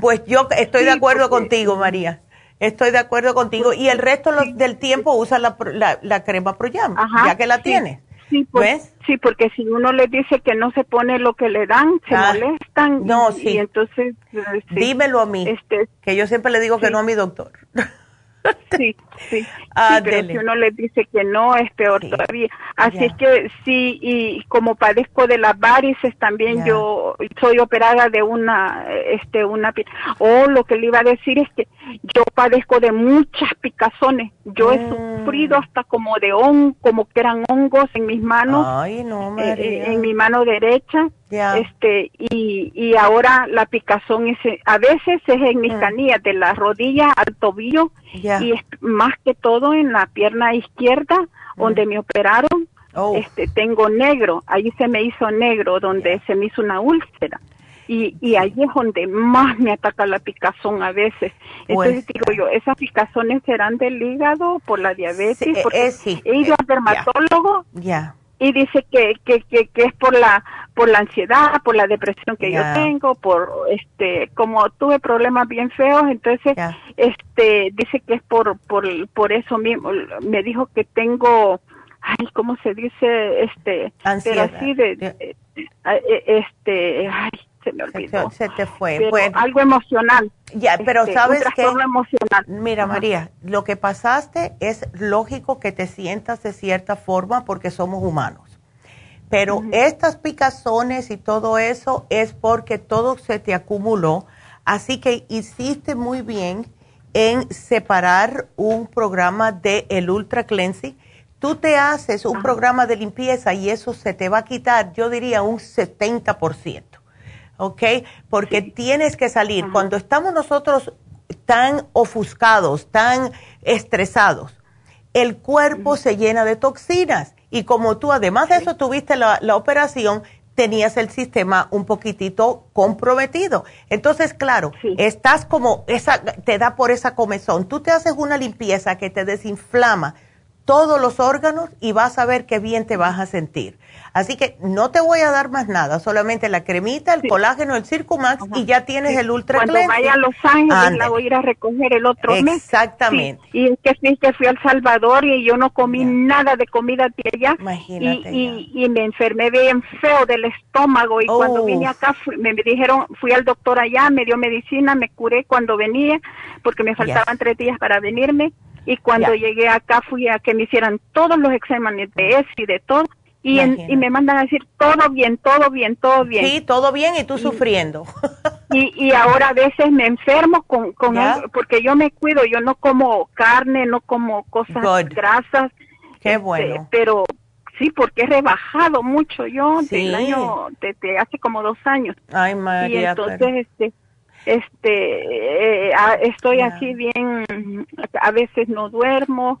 Pues 0.00 0.24
yo 0.24 0.48
estoy 0.56 0.84
de 0.84 0.90
acuerdo 0.90 1.28
contigo, 1.28 1.76
María. 1.76 2.22
Estoy 2.60 2.92
de 2.92 2.98
acuerdo 2.98 3.34
contigo. 3.34 3.72
Y 3.72 3.88
el 3.88 3.98
resto 3.98 4.30
del 4.54 4.78
tiempo 4.78 5.14
usa 5.14 5.38
la, 5.38 5.56
la, 6.00 6.24
crema 6.24 6.56
Proyam, 6.56 6.96
ya 7.26 7.36
que 7.36 7.46
la 7.46 7.58
tienes. 7.58 7.98
Sí, 8.30 8.46
pues, 8.50 8.94
sí, 9.06 9.18
porque 9.18 9.50
si 9.50 9.68
uno 9.68 9.92
le 9.92 10.06
dice 10.06 10.40
que 10.40 10.54
no 10.54 10.70
se 10.70 10.84
pone 10.84 11.18
lo 11.18 11.34
que 11.34 11.50
le 11.50 11.66
dan, 11.66 12.00
se 12.08 12.14
ah, 12.14 12.32
molestan. 12.32 13.04
No, 13.04 13.30
y, 13.30 13.34
sí. 13.34 13.48
Y 13.50 13.58
entonces. 13.58 14.14
Eh, 14.32 14.62
Dímelo 14.70 15.20
a 15.20 15.26
mí. 15.26 15.46
Este, 15.46 15.86
que 16.00 16.16
yo 16.16 16.26
siempre 16.26 16.50
le 16.50 16.60
digo 16.60 16.78
que 16.78 16.90
no 16.90 16.98
a 16.98 17.02
mi 17.02 17.12
doctor. 17.12 17.52
Sí, 18.76 18.96
sí. 19.28 19.46
Ah, 19.74 20.00
pero 20.02 20.26
si 20.26 20.38
uno 20.38 20.54
le 20.54 20.70
dice 20.70 21.06
que 21.12 21.24
no, 21.24 21.54
es 21.56 21.70
peor 21.74 22.00
todavía. 22.00 22.48
Así 22.76 23.04
es 23.04 23.12
que 23.14 23.50
sí, 23.64 23.98
y 24.00 24.42
como 24.44 24.74
padezco 24.76 25.26
de 25.26 25.38
las 25.38 25.58
varices 25.58 26.16
también, 26.18 26.64
yo 26.64 27.14
soy 27.38 27.58
operada 27.58 28.08
de 28.08 28.22
una, 28.22 28.86
este, 29.06 29.44
una, 29.44 29.74
o 30.18 30.26
oh, 30.26 30.46
lo 30.46 30.64
que 30.64 30.76
le 30.76 30.86
iba 30.86 31.00
a 31.00 31.04
decir 31.04 31.38
es 31.38 31.48
que 31.54 31.68
yo 32.14 32.24
padezco 32.34 32.80
de 32.80 32.92
muchas 32.92 33.50
picazones. 33.60 34.32
Yo 34.44 34.72
he 34.72 34.78
mm. 34.78 35.18
sufrido 35.18 35.58
hasta 35.58 35.84
como 35.84 36.16
de 36.18 36.32
hongos, 36.32 36.76
como 36.80 37.06
que 37.06 37.20
eran 37.20 37.44
hongos 37.48 37.90
en 37.94 38.06
mis 38.06 38.22
manos, 38.22 38.66
Ay, 38.66 39.04
no, 39.04 39.38
eh, 39.38 39.54
eh, 39.58 39.84
en 39.86 40.00
mi 40.00 40.14
mano 40.14 40.44
derecha. 40.44 41.08
Este, 41.32 42.10
y, 42.18 42.72
y 42.74 42.94
ahora 42.96 43.46
la 43.48 43.64
picazón 43.64 44.28
es, 44.28 44.38
a 44.66 44.76
veces 44.76 45.22
es 45.26 45.40
en 45.40 45.60
mis 45.60 45.72
mm. 45.72 45.80
canillas, 45.80 46.22
de 46.22 46.34
la 46.34 46.52
rodilla 46.52 47.10
al 47.16 47.34
tobillo, 47.36 47.90
y 48.12 48.52
es 48.52 48.60
más 48.80 49.14
que 49.24 49.34
todo 49.34 49.72
en 49.72 49.92
la 49.92 50.06
pierna 50.06 50.54
izquierda, 50.54 51.26
donde 51.56 51.86
me 51.86 51.98
operaron. 51.98 52.68
Oh. 52.94 53.16
Este, 53.16 53.46
tengo 53.48 53.88
negro, 53.88 54.42
ahí 54.46 54.70
se 54.76 54.86
me 54.86 55.02
hizo 55.02 55.30
negro, 55.30 55.80
donde 55.80 56.20
se 56.26 56.34
me 56.34 56.46
hizo 56.46 56.60
una 56.60 56.80
úlcera. 56.80 57.40
Y, 57.88 58.16
y 58.20 58.36
ahí 58.36 58.52
es 58.56 58.74
donde 58.74 59.06
más 59.06 59.58
me 59.58 59.72
ataca 59.72 60.04
la 60.04 60.18
picazón 60.18 60.82
a 60.82 60.92
veces. 60.92 61.32
Entonces 61.68 62.06
digo 62.06 62.32
yo, 62.36 62.48
¿esas 62.48 62.76
picazones 62.76 63.42
serán 63.44 63.78
del 63.78 64.00
hígado 64.00 64.60
por 64.66 64.78
la 64.78 64.92
diabetes? 64.94 65.58
Porque 65.62 65.90
he 66.24 66.36
ido 66.36 66.54
al 66.58 66.66
dermatólogo 66.66 67.64
ya 67.72 68.14
y 68.42 68.50
dice 68.50 68.84
que, 68.90 69.14
que, 69.24 69.40
que, 69.42 69.68
que, 69.68 69.82
es 69.84 69.94
por 69.94 70.18
la 70.18 70.44
por 70.74 70.88
la 70.88 70.98
ansiedad, 70.98 71.62
por 71.62 71.76
la 71.76 71.86
depresión 71.86 72.36
que 72.36 72.50
yo 72.50 72.60
tengo, 72.74 73.14
por 73.14 73.48
este 73.70 74.30
como 74.34 74.68
tuve 74.70 74.98
problemas 74.98 75.46
bien 75.46 75.70
feos, 75.70 76.02
entonces 76.08 76.56
este 76.96 77.70
dice 77.72 78.00
que 78.00 78.14
es 78.14 78.22
por 78.24 78.58
por 78.58 78.84
por 79.10 79.32
eso 79.32 79.58
mismo 79.58 79.92
me 80.22 80.42
dijo 80.42 80.66
que 80.74 80.82
tengo 80.82 81.60
ay, 82.00 82.26
¿cómo 82.32 82.56
se 82.64 82.74
dice? 82.74 83.44
este 83.44 83.92
ansiedad. 84.02 84.50
así 84.52 84.74
de, 84.74 85.36
este 86.26 87.08
ay, 87.08 87.30
se 87.62 87.72
me 87.72 87.84
olvidó. 87.84 88.30
Se 88.30 88.48
te, 88.50 88.66
fue. 88.66 89.10
algo 89.34 89.60
emocional. 89.60 90.30
Ya, 90.54 90.78
pero 90.84 91.02
este, 91.02 91.14
sabes 91.14 91.44
que 91.54 91.62
emocional. 91.62 92.44
Mira, 92.46 92.86
María, 92.86 93.30
lo 93.42 93.64
que 93.64 93.76
pasaste 93.76 94.54
es 94.60 94.86
lógico 94.92 95.60
que 95.60 95.72
te 95.72 95.86
sientas 95.86 96.42
de 96.42 96.52
cierta 96.52 96.96
forma 96.96 97.44
porque 97.44 97.70
somos 97.70 98.02
humanos. 98.02 98.58
Pero 99.28 99.62
estas 99.72 100.16
picazones 100.16 101.10
y 101.10 101.16
todo 101.16 101.56
eso 101.56 102.06
es 102.10 102.34
porque 102.34 102.76
todo 102.76 103.16
se 103.16 103.38
te 103.38 103.54
acumuló. 103.54 104.26
Así 104.64 105.00
que 105.00 105.24
hiciste 105.28 105.94
muy 105.94 106.20
bien 106.20 106.66
en 107.14 107.50
separar 107.50 108.48
un 108.56 108.86
programa 108.86 109.52
de 109.52 109.86
el 109.88 110.10
Ultra 110.10 110.44
Cleansing. 110.44 110.98
Tú 111.38 111.56
te 111.56 111.76
haces 111.76 112.24
un 112.24 112.42
programa 112.42 112.86
de 112.86 112.96
limpieza 112.96 113.54
y 113.54 113.70
eso 113.70 113.94
se 113.94 114.14
te 114.14 114.28
va 114.28 114.38
a 114.38 114.44
quitar, 114.44 114.92
yo 114.92 115.10
diría, 115.10 115.42
un 115.42 115.58
70%. 115.58 116.82
¿Ok? 117.62 117.82
Porque 118.28 118.60
tienes 118.60 119.16
que 119.16 119.28
salir. 119.28 119.70
Cuando 119.70 119.96
estamos 119.96 120.34
nosotros 120.34 120.92
tan 121.46 121.86
ofuscados, 121.92 122.90
tan 122.90 123.32
estresados, 123.62 124.52
el 125.14 125.36
cuerpo 125.36 125.96
se 125.96 126.16
llena 126.16 126.44
de 126.44 126.56
toxinas. 126.56 127.34
Y 127.50 127.64
como 127.64 127.98
tú, 127.98 128.12
además 128.12 128.48
de 128.48 128.56
eso, 128.56 128.76
tuviste 128.76 129.14
la, 129.14 129.38
operación, 129.54 130.22
tenías 130.54 130.96
el 130.96 131.10
sistema 131.10 131.68
un 131.70 131.84
poquitito 131.84 132.66
comprometido. 132.72 133.64
Entonces, 133.90 134.34
claro, 134.34 134.72
estás 134.96 135.44
como, 135.44 135.84
esa, 135.86 136.20
te 136.22 136.58
da 136.58 136.74
por 136.74 136.90
esa 136.90 137.14
comezón. 137.14 137.68
Tú 137.68 137.80
te 137.80 137.90
haces 137.90 138.14
una 138.16 138.38
limpieza 138.38 138.96
que 138.96 139.10
te 139.10 139.24
desinflama 139.24 140.14
todos 140.64 141.00
los 141.00 141.20
órganos 141.20 141.70
y 141.80 141.92
vas 141.92 142.18
a 142.18 142.24
ver 142.24 142.46
qué 142.46 142.58
bien 142.58 142.86
te 142.86 142.96
vas 142.96 143.18
a 143.18 143.26
sentir. 143.26 143.78
Así 144.14 144.36
que 144.36 144.56
no 144.60 144.90
te 144.90 145.00
voy 145.00 145.20
a 145.20 145.30
dar 145.30 145.48
más 145.48 145.68
nada, 145.68 145.98
solamente 145.98 146.50
la 146.50 146.64
cremita, 146.64 147.14
el 147.14 147.26
colágeno, 147.28 147.76
el 147.76 147.86
Circumax 147.86 148.44
y 148.54 148.66
ya 148.66 148.84
tienes 148.84 149.16
el 149.16 149.30
Ultra 149.30 149.60
Cuando 149.60 149.74
vaya 149.88 150.12
a 150.12 150.16
Los 150.16 150.34
Ángeles 150.42 150.98
la 150.98 151.08
voy 151.08 151.22
a 151.22 151.26
ir 151.26 151.34
a 151.34 151.42
recoger 151.42 151.94
el 151.94 152.04
otro 152.04 152.34
mes. 152.42 152.56
Exactamente. 152.56 153.42
Y 153.54 153.68
es 153.68 153.78
que 153.82 153.96
sí, 154.02 154.16
que 154.18 154.32
fui 154.34 154.46
al 154.46 154.60
Salvador 154.62 155.24
y 155.24 155.44
yo 155.44 155.56
no 155.56 155.70
comí 155.70 156.04
nada 156.04 156.56
de 156.56 156.66
comida 156.66 157.08
de 157.08 157.30
allá. 157.32 157.56
Imagínate. 157.58 158.30
Y, 158.32 158.70
y, 158.74 158.88
me 158.90 159.04
enfermé 159.04 159.50
bien 159.50 159.82
feo 160.00 160.26
del 160.26 160.44
estómago 160.44 161.22
y 161.22 161.26
cuando 161.26 161.64
vine 161.64 161.86
acá 161.86 162.14
me, 162.38 162.52
dijeron, 162.52 163.06
fui 163.18 163.32
al 163.32 163.44
doctor 163.44 163.78
allá, 163.78 164.10
me 164.10 164.26
dio 164.26 164.36
medicina, 164.36 164.94
me 164.94 165.08
curé 165.08 165.44
cuando 165.44 165.78
venía 165.78 166.20
porque 166.62 166.82
me 166.82 166.94
faltaban 166.94 167.38
tres 167.38 167.56
días 167.56 167.78
para 167.78 167.98
venirme 167.98 168.52
y 168.86 168.96
cuando 168.96 169.34
llegué 169.34 169.68
acá 169.68 170.00
fui 170.08 170.28
a 170.28 170.38
que 170.38 170.54
me 170.54 170.64
hicieran 170.64 171.00
todos 171.12 171.38
los 171.38 171.52
exámenes 171.52 172.12
de 172.14 172.30
eso 172.30 172.48
y 172.56 172.66
de 172.66 172.80
todo 172.80 173.04
y, 173.44 173.60
y, 173.60 173.96
me 173.96 174.08
mandan 174.08 174.38
a 174.38 174.42
decir 174.42 174.60
todo 174.78 175.10
bien, 175.10 175.36
todo 175.36 175.68
bien, 175.68 175.96
todo 175.96 176.24
bien. 176.24 176.46
Sí, 176.46 176.60
todo 176.60 176.92
bien 176.92 177.16
y 177.16 177.24
tú 177.24 177.38
sufriendo. 177.38 178.04
Y, 178.74 178.92
y 178.96 179.12
ahora 179.12 179.48
a 179.48 179.52
veces 179.52 179.90
me 179.90 180.06
enfermo 180.06 180.62
con, 180.62 180.92
con 180.92 181.14
porque 181.52 181.82
yo 181.82 181.94
me 181.94 182.10
cuido, 182.10 182.42
yo 182.44 182.60
no 182.62 182.74
como 182.74 183.28
carne, 183.34 183.84
no 183.84 184.00
como 184.00 184.44
cosas 184.44 185.06
grasas. 185.10 185.70
Qué 186.20 186.30
este, 186.30 186.38
bueno. 186.38 186.88
pero 186.90 187.24
sí, 187.78 187.90
porque 187.90 188.22
he 188.22 188.26
rebajado 188.26 189.02
mucho 189.02 189.46
yo 189.46 189.80
del 189.90 190.14
año, 190.14 190.68
desde 190.80 191.18
hace 191.18 191.38
como 191.38 191.62
dos 191.62 191.76
años. 191.84 192.16
Ay, 192.32 192.54
María. 192.54 193.00
Y 193.00 193.04
entonces, 193.04 193.66
este, 193.66 193.92
este 194.46 195.88
eh, 195.88 195.92
estoy 196.22 196.60
así 196.60 196.94
bien 196.94 197.86
a 198.20 198.30
veces 198.30 198.68
no 198.68 198.88
duermo 198.88 199.60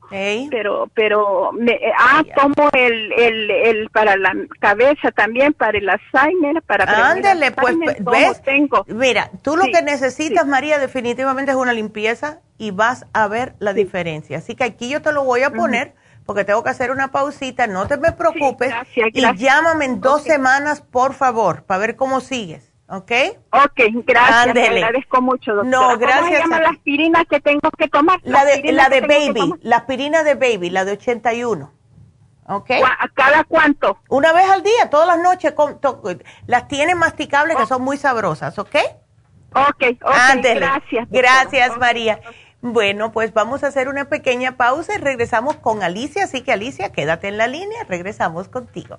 pero 0.50 0.88
pero 0.94 1.52
me, 1.52 1.78
ah 1.98 2.22
tomo 2.34 2.68
el, 2.72 3.12
el, 3.12 3.50
el 3.50 3.90
para 3.90 4.16
la 4.16 4.34
cabeza 4.60 5.10
también 5.12 5.52
para 5.52 5.78
el 5.78 5.88
Alzheimer 5.88 6.62
para 6.62 6.84
ándale 7.10 7.52
pues 7.52 7.76
ves 8.00 8.42
tengo 8.42 8.84
mira 8.88 9.30
tú 9.42 9.56
lo 9.56 9.64
que 9.64 9.82
necesitas 9.82 10.46
María 10.46 10.78
definitivamente 10.78 11.52
es 11.52 11.56
una 11.56 11.72
limpieza 11.72 12.40
y 12.62 12.70
vas 12.70 13.06
a 13.12 13.26
ver 13.26 13.54
la 13.58 13.72
diferencia. 13.72 14.38
Así 14.38 14.54
que 14.54 14.62
aquí 14.62 14.88
yo 14.88 15.02
te 15.02 15.12
lo 15.12 15.24
voy 15.24 15.42
a 15.42 15.50
poner 15.50 15.94
porque 16.24 16.44
tengo 16.44 16.62
que 16.62 16.70
hacer 16.70 16.92
una 16.92 17.10
pausita, 17.10 17.66
no 17.66 17.88
te 17.88 17.96
me 17.96 18.12
preocupes 18.12 18.72
y 18.94 19.36
llámame 19.36 19.86
en 19.86 20.00
dos 20.00 20.22
semanas, 20.22 20.80
por 20.80 21.14
favor, 21.14 21.64
para 21.64 21.80
ver 21.80 21.96
cómo 21.96 22.20
sigues. 22.20 22.71
¿Ok? 22.92 23.10
Ok, 23.52 24.04
gracias. 24.06 24.52
Te 24.52 24.68
agradezco 24.68 25.22
mucho, 25.22 25.54
doctora. 25.54 25.70
No, 25.70 25.96
gracias. 25.96 26.20
¿Cómo 26.20 26.30
se 26.30 26.38
llama 26.40 26.60
la 26.60 26.68
aspirina 26.68 27.24
que 27.24 27.40
tengo 27.40 27.70
que 27.78 27.88
tomar? 27.88 28.20
La, 28.22 28.44
de, 28.44 28.70
la 28.70 28.90
de 28.90 29.00
baby, 29.00 29.54
la 29.62 29.76
aspirina 29.78 30.22
de 30.22 30.34
baby, 30.34 30.68
la 30.68 30.84
de 30.84 30.92
81. 30.92 31.72
¿Ok? 32.48 32.70
¿Cada 33.14 33.44
cuánto? 33.44 33.98
Una 34.10 34.34
vez 34.34 34.44
al 34.50 34.62
día, 34.62 34.90
todas 34.90 35.06
las 35.06 35.22
noches. 35.22 35.54
las 36.46 36.68
tienen 36.68 36.98
masticables 36.98 37.56
que 37.56 37.62
oh. 37.62 37.66
son 37.66 37.80
muy 37.80 37.96
sabrosas, 37.96 38.58
¿ok? 38.58 38.76
Ok, 39.54 39.84
ok, 40.02 40.42
gracias. 40.42 41.08
Gracias, 41.08 41.78
María. 41.78 42.20
Bueno, 42.60 43.10
pues 43.10 43.32
vamos 43.32 43.64
a 43.64 43.68
hacer 43.68 43.88
una 43.88 44.10
pequeña 44.10 44.58
pausa 44.58 44.96
y 44.96 44.98
regresamos 44.98 45.56
con 45.56 45.82
Alicia. 45.82 46.24
Así 46.24 46.42
que, 46.42 46.52
Alicia, 46.52 46.92
quédate 46.92 47.28
en 47.28 47.38
la 47.38 47.46
línea. 47.46 47.84
Regresamos 47.88 48.48
contigo. 48.48 48.98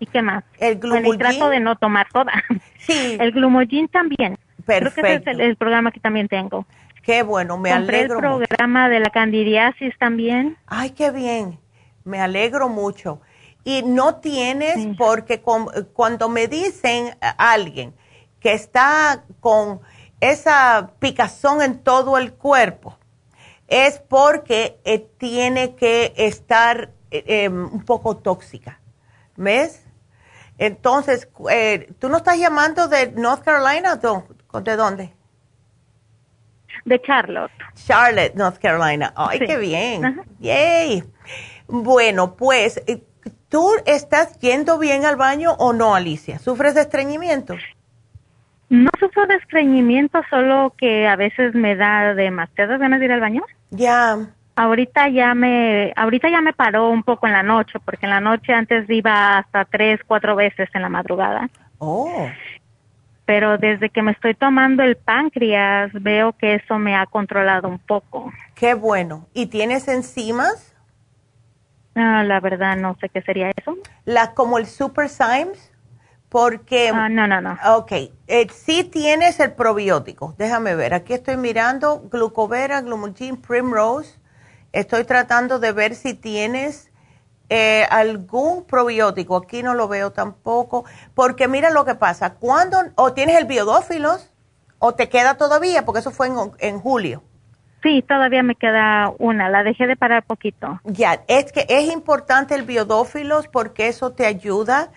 ¿Y 0.00 0.06
qué 0.06 0.22
más? 0.22 0.44
El 0.58 0.78
glumogin. 0.78 1.18
trato 1.18 1.48
de 1.48 1.60
no 1.60 1.76
tomar 1.76 2.08
toda. 2.12 2.32
Sí. 2.78 3.16
El 3.20 3.32
glumogin 3.32 3.88
también. 3.88 4.38
Perfecto. 4.64 5.00
Creo 5.00 5.22
que 5.24 5.30
ese 5.30 5.42
es 5.42 5.48
el, 5.48 5.56
programa 5.56 5.90
que 5.90 6.00
también 6.00 6.28
tengo. 6.28 6.66
Qué 7.02 7.22
bueno, 7.22 7.56
me 7.56 7.70
Compré 7.72 8.00
alegro. 8.00 8.38
el 8.38 8.46
programa 8.46 8.88
de 8.90 9.00
la 9.00 9.08
candidiasis 9.10 9.96
también. 9.98 10.56
Ay, 10.66 10.90
qué 10.90 11.10
bien. 11.10 11.58
Me 12.04 12.20
alegro 12.20 12.68
mucho 12.68 13.20
y 13.64 13.82
no 13.82 14.16
tienes, 14.16 14.96
porque 14.96 15.42
cuando 15.92 16.28
me 16.28 16.48
dicen 16.48 17.16
a 17.20 17.52
alguien 17.52 17.94
que 18.40 18.52
está 18.52 19.24
con 19.40 19.80
esa 20.20 20.92
picazón 20.98 21.62
en 21.62 21.82
todo 21.82 22.18
el 22.18 22.32
cuerpo, 22.32 22.98
es 23.66 23.98
porque 23.98 24.80
eh, 24.84 25.06
tiene 25.18 25.74
que 25.74 26.14
estar 26.16 26.90
eh, 27.10 27.44
em, 27.44 27.64
un 27.64 27.84
poco 27.84 28.16
tóxica. 28.16 28.80
¿Ves? 29.36 29.84
Entonces, 30.56 31.28
eh, 31.50 31.92
¿tú 31.98 32.08
no 32.08 32.16
estás 32.16 32.38
llamando 32.38 32.88
de 32.88 33.12
North 33.12 33.44
Carolina 33.44 34.00
o 34.50 34.60
de 34.60 34.76
dónde? 34.76 35.14
De 36.84 37.00
Charlotte. 37.02 37.52
Charlotte, 37.74 38.34
North 38.34 38.58
Carolina. 38.58 39.12
Ay, 39.14 39.40
qué 39.40 39.56
bien. 39.58 40.24
Yay. 40.40 41.04
Bueno, 41.68 42.34
pues 42.34 42.82
¿Tú 43.48 43.70
estás 43.86 44.38
yendo 44.40 44.78
bien 44.78 45.06
al 45.06 45.16
baño 45.16 45.52
o 45.58 45.72
no, 45.72 45.94
Alicia? 45.94 46.38
¿Sufres 46.38 46.74
de 46.74 46.82
estreñimiento? 46.82 47.56
No 48.68 48.90
sufro 49.00 49.26
de 49.26 49.36
estreñimiento, 49.36 50.20
solo 50.28 50.74
que 50.76 51.08
a 51.08 51.16
veces 51.16 51.54
me 51.54 51.74
da 51.74 52.12
demasiadas 52.12 52.78
ganas 52.78 53.00
de 53.00 53.06
ir 53.06 53.12
al 53.12 53.20
baño. 53.20 53.42
Ya. 53.70 54.18
Ahorita 54.54 55.08
ya 55.08 55.34
me, 55.34 55.94
ahorita 55.96 56.28
ya 56.28 56.42
me 56.42 56.52
paró 56.52 56.90
un 56.90 57.02
poco 57.02 57.26
en 57.26 57.32
la 57.32 57.42
noche, 57.42 57.78
porque 57.82 58.04
en 58.04 58.10
la 58.10 58.20
noche 58.20 58.52
antes 58.52 58.84
iba 58.90 59.38
hasta 59.38 59.64
tres, 59.64 60.00
cuatro 60.06 60.36
veces 60.36 60.68
en 60.74 60.82
la 60.82 60.90
madrugada. 60.90 61.48
Oh. 61.78 62.28
Pero 63.24 63.56
desde 63.56 63.88
que 63.88 64.02
me 64.02 64.12
estoy 64.12 64.34
tomando 64.34 64.82
el 64.82 64.96
páncreas, 64.96 65.90
veo 65.94 66.34
que 66.34 66.56
eso 66.56 66.78
me 66.78 66.96
ha 66.96 67.06
controlado 67.06 67.68
un 67.68 67.78
poco. 67.78 68.30
Qué 68.54 68.74
bueno. 68.74 69.26
¿Y 69.32 69.46
tienes 69.46 69.88
enzimas? 69.88 70.74
Ah, 72.00 72.22
la 72.22 72.38
verdad 72.38 72.76
no 72.76 72.96
sé 73.00 73.08
qué 73.08 73.22
sería 73.22 73.50
eso. 73.56 73.76
La, 74.04 74.32
como 74.32 74.58
el 74.58 74.66
Super 74.66 75.08
Symes, 75.08 75.72
porque... 76.28 76.92
Ah, 76.94 77.08
no, 77.08 77.26
no, 77.26 77.40
no. 77.40 77.58
Ok, 77.76 77.92
eh, 78.28 78.46
sí 78.54 78.84
tienes 78.84 79.40
el 79.40 79.52
probiótico. 79.52 80.34
Déjame 80.38 80.76
ver, 80.76 80.94
aquí 80.94 81.12
estoy 81.12 81.36
mirando 81.36 82.02
glucovera, 82.08 82.82
glumulgin, 82.82 83.36
primrose. 83.36 84.20
Estoy 84.72 85.02
tratando 85.04 85.58
de 85.58 85.72
ver 85.72 85.96
si 85.96 86.14
tienes 86.14 86.92
eh, 87.48 87.84
algún 87.90 88.64
probiótico. 88.64 89.36
Aquí 89.36 89.64
no 89.64 89.74
lo 89.74 89.88
veo 89.88 90.12
tampoco. 90.12 90.84
Porque 91.14 91.48
mira 91.48 91.70
lo 91.70 91.84
que 91.84 91.96
pasa. 91.96 92.34
Cuando, 92.34 92.78
o 92.94 93.12
tienes 93.12 93.36
el 93.38 93.46
biodófilos, 93.46 94.30
o 94.78 94.94
te 94.94 95.08
queda 95.08 95.36
todavía, 95.36 95.84
porque 95.84 95.98
eso 95.98 96.12
fue 96.12 96.28
en, 96.28 96.36
en 96.60 96.78
julio. 96.78 97.24
Sí, 97.82 98.02
todavía 98.02 98.42
me 98.42 98.56
queda 98.56 99.12
una, 99.18 99.48
la 99.48 99.62
dejé 99.62 99.86
de 99.86 99.96
parar 99.96 100.24
poquito. 100.24 100.80
Ya, 100.84 101.22
es 101.28 101.52
que 101.52 101.66
es 101.68 101.92
importante 101.92 102.54
el 102.54 102.64
biodófilos 102.64 103.46
porque 103.48 103.88
eso 103.88 104.12
te 104.12 104.26
ayuda 104.26 104.90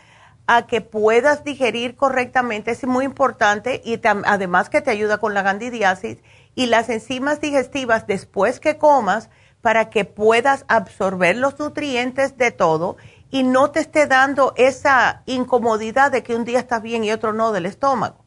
a 0.47 0.65
que 0.65 0.81
puedas 0.81 1.43
digerir 1.43 1.95
correctamente, 1.95 2.71
es 2.71 2.85
muy 2.85 3.05
importante 3.05 3.81
y 3.85 3.99
además 4.03 4.69
que 4.69 4.81
te 4.81 4.91
ayuda 4.91 5.19
con 5.19 5.33
la 5.33 5.43
candidiasis 5.43 6.17
y 6.55 6.65
las 6.65 6.89
enzimas 6.89 7.39
digestivas 7.39 8.07
después 8.07 8.59
que 8.59 8.77
comas 8.77 9.29
para 9.61 9.89
que 9.89 10.05
puedas 10.05 10.65
absorber 10.67 11.37
los 11.37 11.59
nutrientes 11.59 12.37
de 12.37 12.51
todo 12.51 12.97
y 13.29 13.43
no 13.43 13.71
te 13.71 13.79
esté 13.79 14.07
dando 14.07 14.53
esa 14.57 15.21
incomodidad 15.25 16.11
de 16.11 16.23
que 16.23 16.35
un 16.35 16.43
día 16.43 16.59
estás 16.59 16.81
bien 16.81 17.03
y 17.03 17.11
otro 17.11 17.31
no 17.31 17.51
del 17.51 17.65
estómago. 17.65 18.20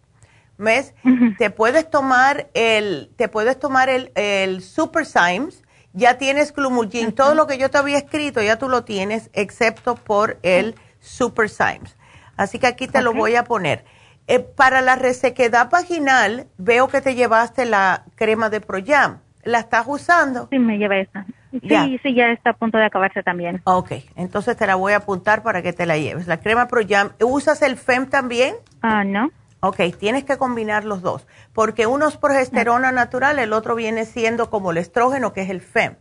¿Ves? 0.56 0.94
Te 1.38 1.50
puedes 1.50 1.90
tomar 1.90 2.48
el, 2.54 3.10
te 3.16 3.28
puedes 3.28 3.58
tomar 3.58 3.88
el, 3.88 4.12
el 4.14 4.62
Super 4.62 5.04
Symes, 5.04 5.64
ya 5.92 6.18
tienes 6.18 6.52
Glumulgin, 6.52 7.12
todo 7.12 7.34
lo 7.34 7.46
que 7.46 7.58
yo 7.58 7.70
te 7.70 7.78
había 7.78 7.98
escrito 7.98 8.42
ya 8.42 8.58
tú 8.58 8.68
lo 8.68 8.84
tienes, 8.84 9.30
excepto 9.32 9.94
por 9.94 10.38
el 10.42 10.74
Super 11.00 11.48
Symes. 11.48 11.96
Así 12.36 12.58
que 12.58 12.66
aquí 12.66 12.88
te 12.88 13.02
lo 13.02 13.12
voy 13.14 13.36
a 13.36 13.44
poner. 13.44 13.84
Eh, 14.26 14.40
para 14.40 14.80
la 14.80 14.96
resequedad 14.96 15.70
vaginal, 15.70 16.46
veo 16.56 16.88
que 16.88 17.00
te 17.00 17.14
llevaste 17.14 17.66
la 17.66 18.04
crema 18.14 18.48
de 18.48 18.60
Proyam. 18.60 19.18
¿La 19.44 19.60
estás 19.60 19.84
usando? 19.86 20.48
Sí, 20.50 20.58
me 20.58 20.78
lleva 20.78 20.96
esa. 20.96 21.26
Sí, 21.52 22.00
sí, 22.02 22.14
ya 22.14 22.30
está 22.32 22.50
a 22.50 22.52
punto 22.54 22.78
de 22.78 22.86
acabarse 22.86 23.22
también. 23.22 23.60
Ok, 23.64 23.92
entonces 24.16 24.56
te 24.56 24.66
la 24.66 24.74
voy 24.74 24.94
a 24.94 24.98
apuntar 24.98 25.42
para 25.42 25.62
que 25.62 25.72
te 25.72 25.86
la 25.86 25.98
lleves. 25.98 26.26
La 26.26 26.40
crema 26.40 26.66
Proyam. 26.66 27.10
¿Usas 27.20 27.62
el 27.62 27.76
FEM 27.76 28.06
también? 28.06 28.56
Ah, 28.82 29.04
no. 29.04 29.30
Ok, 29.64 29.80
tienes 29.98 30.24
que 30.24 30.36
combinar 30.36 30.84
los 30.84 31.00
dos, 31.00 31.26
porque 31.54 31.86
uno 31.86 32.06
es 32.06 32.18
progesterona 32.18 32.92
natural, 32.92 33.38
el 33.38 33.54
otro 33.54 33.74
viene 33.74 34.04
siendo 34.04 34.50
como 34.50 34.72
el 34.72 34.76
estrógeno, 34.76 35.32
que 35.32 35.40
es 35.40 35.48
el 35.48 35.62
FEM. 35.62 35.96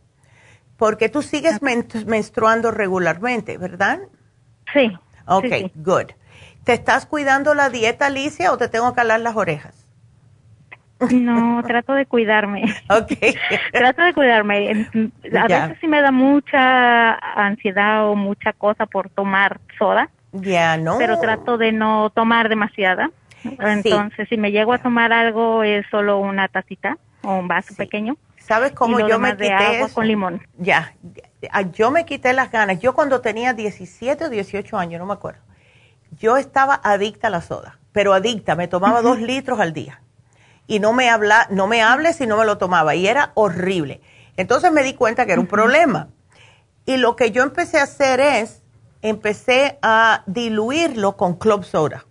Porque 0.75 1.07
tú 1.07 1.21
sigues 1.21 1.61
menstruando 1.61 2.71
regularmente, 2.71 3.57
¿verdad? 3.57 3.99
Sí. 4.73 4.91
Ok, 5.27 5.71
good. 5.75 6.11
¿Te 6.65 6.73
estás 6.73 7.05
cuidando 7.05 7.53
la 7.53 7.69
dieta, 7.69 8.07
Alicia, 8.07 8.51
o 8.51 8.57
te 8.57 8.67
tengo 8.67 8.93
que 8.93 8.99
alar 8.99 9.21
las 9.21 9.37
orejas? 9.37 9.87
No, 11.11 11.63
trato 11.63 11.93
de 11.93 12.05
cuidarme. 12.05 12.63
Ok. 12.89 13.13
trato 13.71 14.01
de 14.03 14.13
cuidarme. 14.13 14.89
A 15.39 15.47
veces 15.47 15.77
sí 15.79 15.87
me 15.87 16.01
da 16.01 16.11
mucha 16.11 17.13
ansiedad 17.13 18.09
o 18.09 18.15
mucha 18.15 18.51
cosa 18.51 18.85
por 18.85 19.09
tomar 19.09 19.61
soda. 19.79 20.09
Ya, 20.33 20.77
no. 20.77 20.97
Pero 20.97 21.19
trato 21.19 21.57
de 21.57 21.71
no 21.71 22.09
tomar 22.09 22.49
demasiada. 22.49 23.11
Entonces, 23.43 24.27
si 24.29 24.37
me 24.37 24.51
llego 24.51 24.73
a 24.73 24.77
tomar 24.77 25.11
algo, 25.13 25.63
es 25.63 25.85
solo 25.89 26.19
una 26.19 26.47
tacita 26.47 26.97
o 27.23 27.35
un 27.35 27.47
vaso 27.47 27.73
pequeño. 27.75 28.17
¿Sabes 28.37 28.73
cómo 28.73 28.99
yo 29.07 29.19
me 29.19 29.31
quité 29.31 29.53
agua 29.53 29.89
con 29.89 30.07
limón? 30.07 30.41
Ya, 30.57 30.93
yo 31.71 31.91
me 31.91 32.05
quité 32.05 32.33
las 32.33 32.51
ganas. 32.51 32.79
Yo 32.79 32.93
cuando 32.93 33.21
tenía 33.21 33.53
17 33.53 34.25
o 34.25 34.29
18 34.29 34.77
años, 34.77 34.99
no 34.99 35.05
me 35.05 35.13
acuerdo, 35.13 35.41
yo 36.19 36.37
estaba 36.37 36.79
adicta 36.83 37.27
a 37.27 37.29
la 37.29 37.41
soda, 37.41 37.79
pero 37.93 38.13
adicta, 38.13 38.55
me 38.55 38.67
tomaba 38.67 39.01
dos 39.01 39.19
litros 39.19 39.59
al 39.59 39.73
día. 39.73 40.01
Y 40.67 40.79
no 40.79 40.93
me 40.93 41.09
habla, 41.09 41.47
no 41.51 41.67
me 41.67 41.81
hables 41.81 42.17
si 42.17 42.27
no 42.27 42.37
me 42.37 42.45
lo 42.45 42.57
tomaba, 42.57 42.95
y 42.95 43.07
era 43.07 43.31
horrible. 43.35 44.01
Entonces 44.35 44.71
me 44.71 44.83
di 44.83 44.93
cuenta 44.93 45.25
que 45.25 45.33
era 45.33 45.41
un 45.41 45.47
problema. 45.47 46.09
Y 46.85 46.97
lo 46.97 47.15
que 47.15 47.31
yo 47.31 47.43
empecé 47.43 47.79
a 47.79 47.83
hacer 47.83 48.19
es, 48.19 48.61
empecé 49.01 49.77
a 49.81 50.23
diluirlo 50.25 51.15
con 51.15 51.35
club 51.35 51.63
soda. 51.63 52.05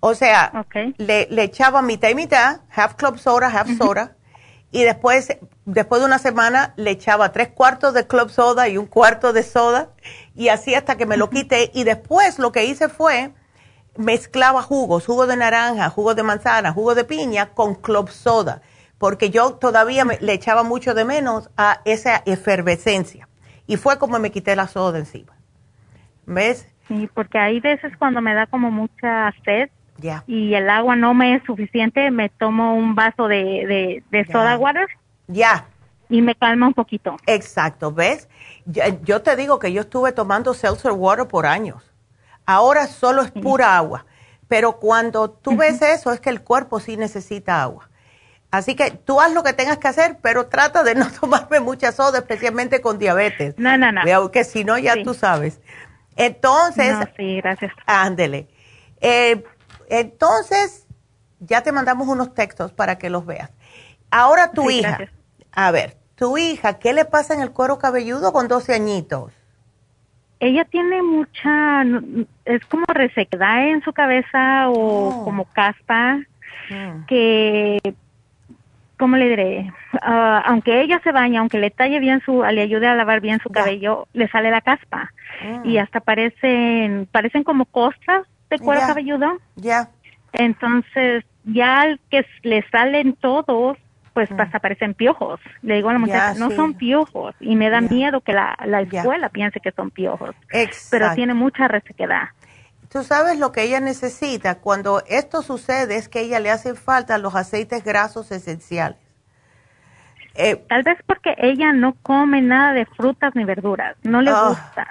O 0.00 0.14
sea, 0.14 0.66
le, 0.98 1.42
echaba 1.42 1.82
mitad 1.82 2.08
y 2.10 2.14
mitad, 2.14 2.60
half 2.70 2.94
club 2.94 3.18
soda, 3.18 3.48
half 3.48 3.76
soda, 3.76 4.16
y 4.70 4.82
después, 4.82 5.38
después 5.64 6.00
de 6.00 6.06
una 6.06 6.18
semana, 6.18 6.74
le 6.76 6.90
echaba 6.90 7.32
tres 7.32 7.48
cuartos 7.48 7.94
de 7.94 8.06
club 8.06 8.30
soda 8.30 8.68
y 8.68 8.76
un 8.76 8.86
cuarto 8.86 9.32
de 9.32 9.42
soda, 9.42 9.90
y 10.34 10.48
así 10.48 10.74
hasta 10.74 10.96
que 10.96 11.06
me 11.06 11.16
lo 11.16 11.30
quité. 11.30 11.70
Y 11.72 11.84
después 11.84 12.38
lo 12.38 12.52
que 12.52 12.64
hice 12.64 12.88
fue 12.88 13.32
mezclaba 13.96 14.62
jugos, 14.62 15.06
jugo 15.06 15.26
de 15.26 15.36
naranja, 15.36 15.88
jugo 15.90 16.14
de 16.14 16.22
manzana, 16.22 16.72
jugo 16.72 16.94
de 16.94 17.04
piña 17.04 17.50
con 17.54 17.74
club 17.74 18.10
soda, 18.10 18.60
porque 18.98 19.30
yo 19.30 19.54
todavía 19.54 20.04
le 20.20 20.32
echaba 20.32 20.62
mucho 20.62 20.94
de 20.94 21.04
menos 21.04 21.50
a 21.56 21.80
esa 21.84 22.22
efervescencia. 22.26 23.28
Y 23.66 23.76
fue 23.76 23.98
como 23.98 24.18
me 24.18 24.30
quité 24.30 24.54
la 24.54 24.68
soda 24.68 24.98
encima. 24.98 25.32
¿Ves? 26.26 26.68
Sí, 26.88 27.08
porque 27.14 27.38
hay 27.38 27.60
veces 27.60 27.92
cuando 27.98 28.20
me 28.20 28.34
da 28.34 28.46
como 28.46 28.70
mucha 28.70 29.32
sed, 29.44 29.70
y 30.26 30.54
el 30.54 30.68
agua 30.70 30.96
no 30.96 31.14
me 31.14 31.34
es 31.34 31.42
suficiente, 31.44 32.10
me 32.10 32.28
tomo 32.28 32.74
un 32.74 32.94
vaso 32.94 33.28
de, 33.28 34.02
de, 34.10 34.24
soda 34.26 34.56
water. 34.56 34.88
Ya. 35.26 35.66
Y 36.08 36.22
me 36.22 36.34
calma 36.34 36.68
un 36.68 36.74
poquito. 36.74 37.16
Exacto, 37.26 37.92
¿ves? 37.92 38.28
Yo, 39.02 39.22
te 39.22 39.36
digo 39.36 39.58
que 39.58 39.72
yo 39.72 39.82
estuve 39.82 40.12
tomando 40.12 40.54
seltzer 40.54 40.92
water 40.92 41.26
por 41.26 41.46
años. 41.46 41.92
Ahora 42.44 42.86
solo 42.86 43.22
es 43.22 43.30
pura 43.30 43.76
agua. 43.76 44.06
Pero 44.48 44.78
cuando 44.78 45.30
tú 45.30 45.56
ves 45.56 45.82
eso, 45.82 46.12
es 46.12 46.20
que 46.20 46.30
el 46.30 46.42
cuerpo 46.42 46.78
sí 46.78 46.96
necesita 46.96 47.62
agua. 47.62 47.90
Así 48.52 48.76
que 48.76 48.92
tú 48.92 49.20
haz 49.20 49.32
lo 49.32 49.42
que 49.42 49.52
tengas 49.52 49.78
que 49.78 49.88
hacer, 49.88 50.18
pero 50.22 50.46
trata 50.46 50.84
de 50.84 50.94
no 50.94 51.10
tomarme 51.10 51.58
mucha 51.58 51.90
soda, 51.90 52.18
especialmente 52.18 52.80
con 52.80 52.98
diabetes. 52.98 53.58
No, 53.58 53.76
no, 53.76 53.90
no. 53.90 54.30
Que 54.30 54.44
si 54.44 54.64
no, 54.64 54.78
ya 54.78 55.02
tú 55.02 55.14
sabes. 55.14 55.60
Entonces. 56.14 56.98
No, 56.98 57.04
sí, 57.16 57.40
gracias. 57.40 57.72
Ándele. 57.86 58.48
Eh, 59.00 59.44
entonces, 59.88 60.86
ya 61.40 61.62
te 61.62 61.72
mandamos 61.72 62.08
unos 62.08 62.34
textos 62.34 62.72
para 62.72 62.98
que 62.98 63.10
los 63.10 63.26
veas. 63.26 63.50
Ahora 64.10 64.52
tu 64.52 64.70
hija, 64.70 64.98
a 65.52 65.70
ver, 65.70 65.96
tu 66.14 66.38
hija, 66.38 66.78
¿qué 66.78 66.92
le 66.92 67.04
pasa 67.04 67.34
en 67.34 67.40
el 67.40 67.52
cuero 67.52 67.78
cabelludo 67.78 68.32
con 68.32 68.48
12 68.48 68.74
añitos? 68.74 69.32
Ella 70.38 70.64
tiene 70.64 71.02
mucha, 71.02 71.82
es 72.44 72.64
como 72.66 72.84
resequedad 72.88 73.68
en 73.68 73.82
su 73.82 73.92
cabeza 73.92 74.68
o 74.68 75.08
oh. 75.08 75.24
como 75.24 75.44
caspa, 75.46 76.18
mm. 76.68 77.06
que, 77.06 77.78
¿cómo 78.98 79.16
le 79.16 79.30
diré? 79.30 79.72
Ah, 80.02 80.42
aunque 80.46 80.82
ella 80.82 81.00
se 81.02 81.12
baña, 81.12 81.40
aunque 81.40 81.58
le 81.58 81.70
talle 81.70 82.00
bien 82.00 82.20
su, 82.20 82.42
le 82.42 82.60
ayude 82.60 82.86
a 82.86 82.94
lavar 82.94 83.20
bien 83.20 83.40
su 83.40 83.48
cabello, 83.48 84.08
le 84.12 84.28
sale 84.28 84.50
la 84.50 84.60
caspa. 84.60 85.10
Mm. 85.42 85.68
Y 85.68 85.78
hasta 85.78 86.00
parecen, 86.00 87.08
parecen 87.10 87.42
como 87.42 87.64
costras 87.64 88.26
de 88.50 88.58
cuero 88.58 88.80
cabelludo. 88.80 89.38
Ya. 89.56 89.90
Entonces, 90.32 91.24
ya 91.44 91.80
al 91.82 92.00
que 92.10 92.26
le 92.42 92.68
salen 92.70 93.14
todos, 93.14 93.78
pues 94.12 94.30
mm. 94.30 94.40
aparecen 94.52 94.94
piojos. 94.94 95.40
Le 95.62 95.76
digo 95.76 95.90
a 95.90 95.92
la 95.92 95.98
muchacha, 95.98 96.34
no 96.34 96.50
son 96.50 96.74
piojos. 96.74 97.34
Y 97.40 97.56
me 97.56 97.70
da 97.70 97.80
miedo 97.80 98.20
que 98.20 98.32
la, 98.32 98.56
la 98.64 98.80
escuela 98.80 99.28
piense 99.28 99.60
que 99.60 99.72
son 99.72 99.90
piojos. 99.90 100.34
Pero 100.90 101.14
tiene 101.14 101.34
mucha 101.34 101.68
resequedad. 101.68 102.28
Tú 102.90 103.02
sabes 103.02 103.38
lo 103.38 103.52
que 103.52 103.62
ella 103.62 103.80
necesita. 103.80 104.56
Cuando 104.60 105.02
esto 105.06 105.42
sucede 105.42 105.96
es 105.96 106.08
que 106.08 106.20
a 106.20 106.22
ella 106.22 106.40
le 106.40 106.50
hacen 106.50 106.76
falta 106.76 107.18
los 107.18 107.34
aceites 107.34 107.84
grasos 107.84 108.32
esenciales. 108.32 108.98
Eh, 110.34 110.56
Tal 110.68 110.82
vez 110.82 110.98
porque 111.06 111.34
ella 111.38 111.72
no 111.72 111.94
come 112.02 112.42
nada 112.42 112.72
de 112.72 112.86
frutas 112.86 113.34
ni 113.34 113.44
verduras. 113.44 113.96
No 114.02 114.20
le 114.20 114.30
ah. 114.30 114.48
gusta. 114.48 114.86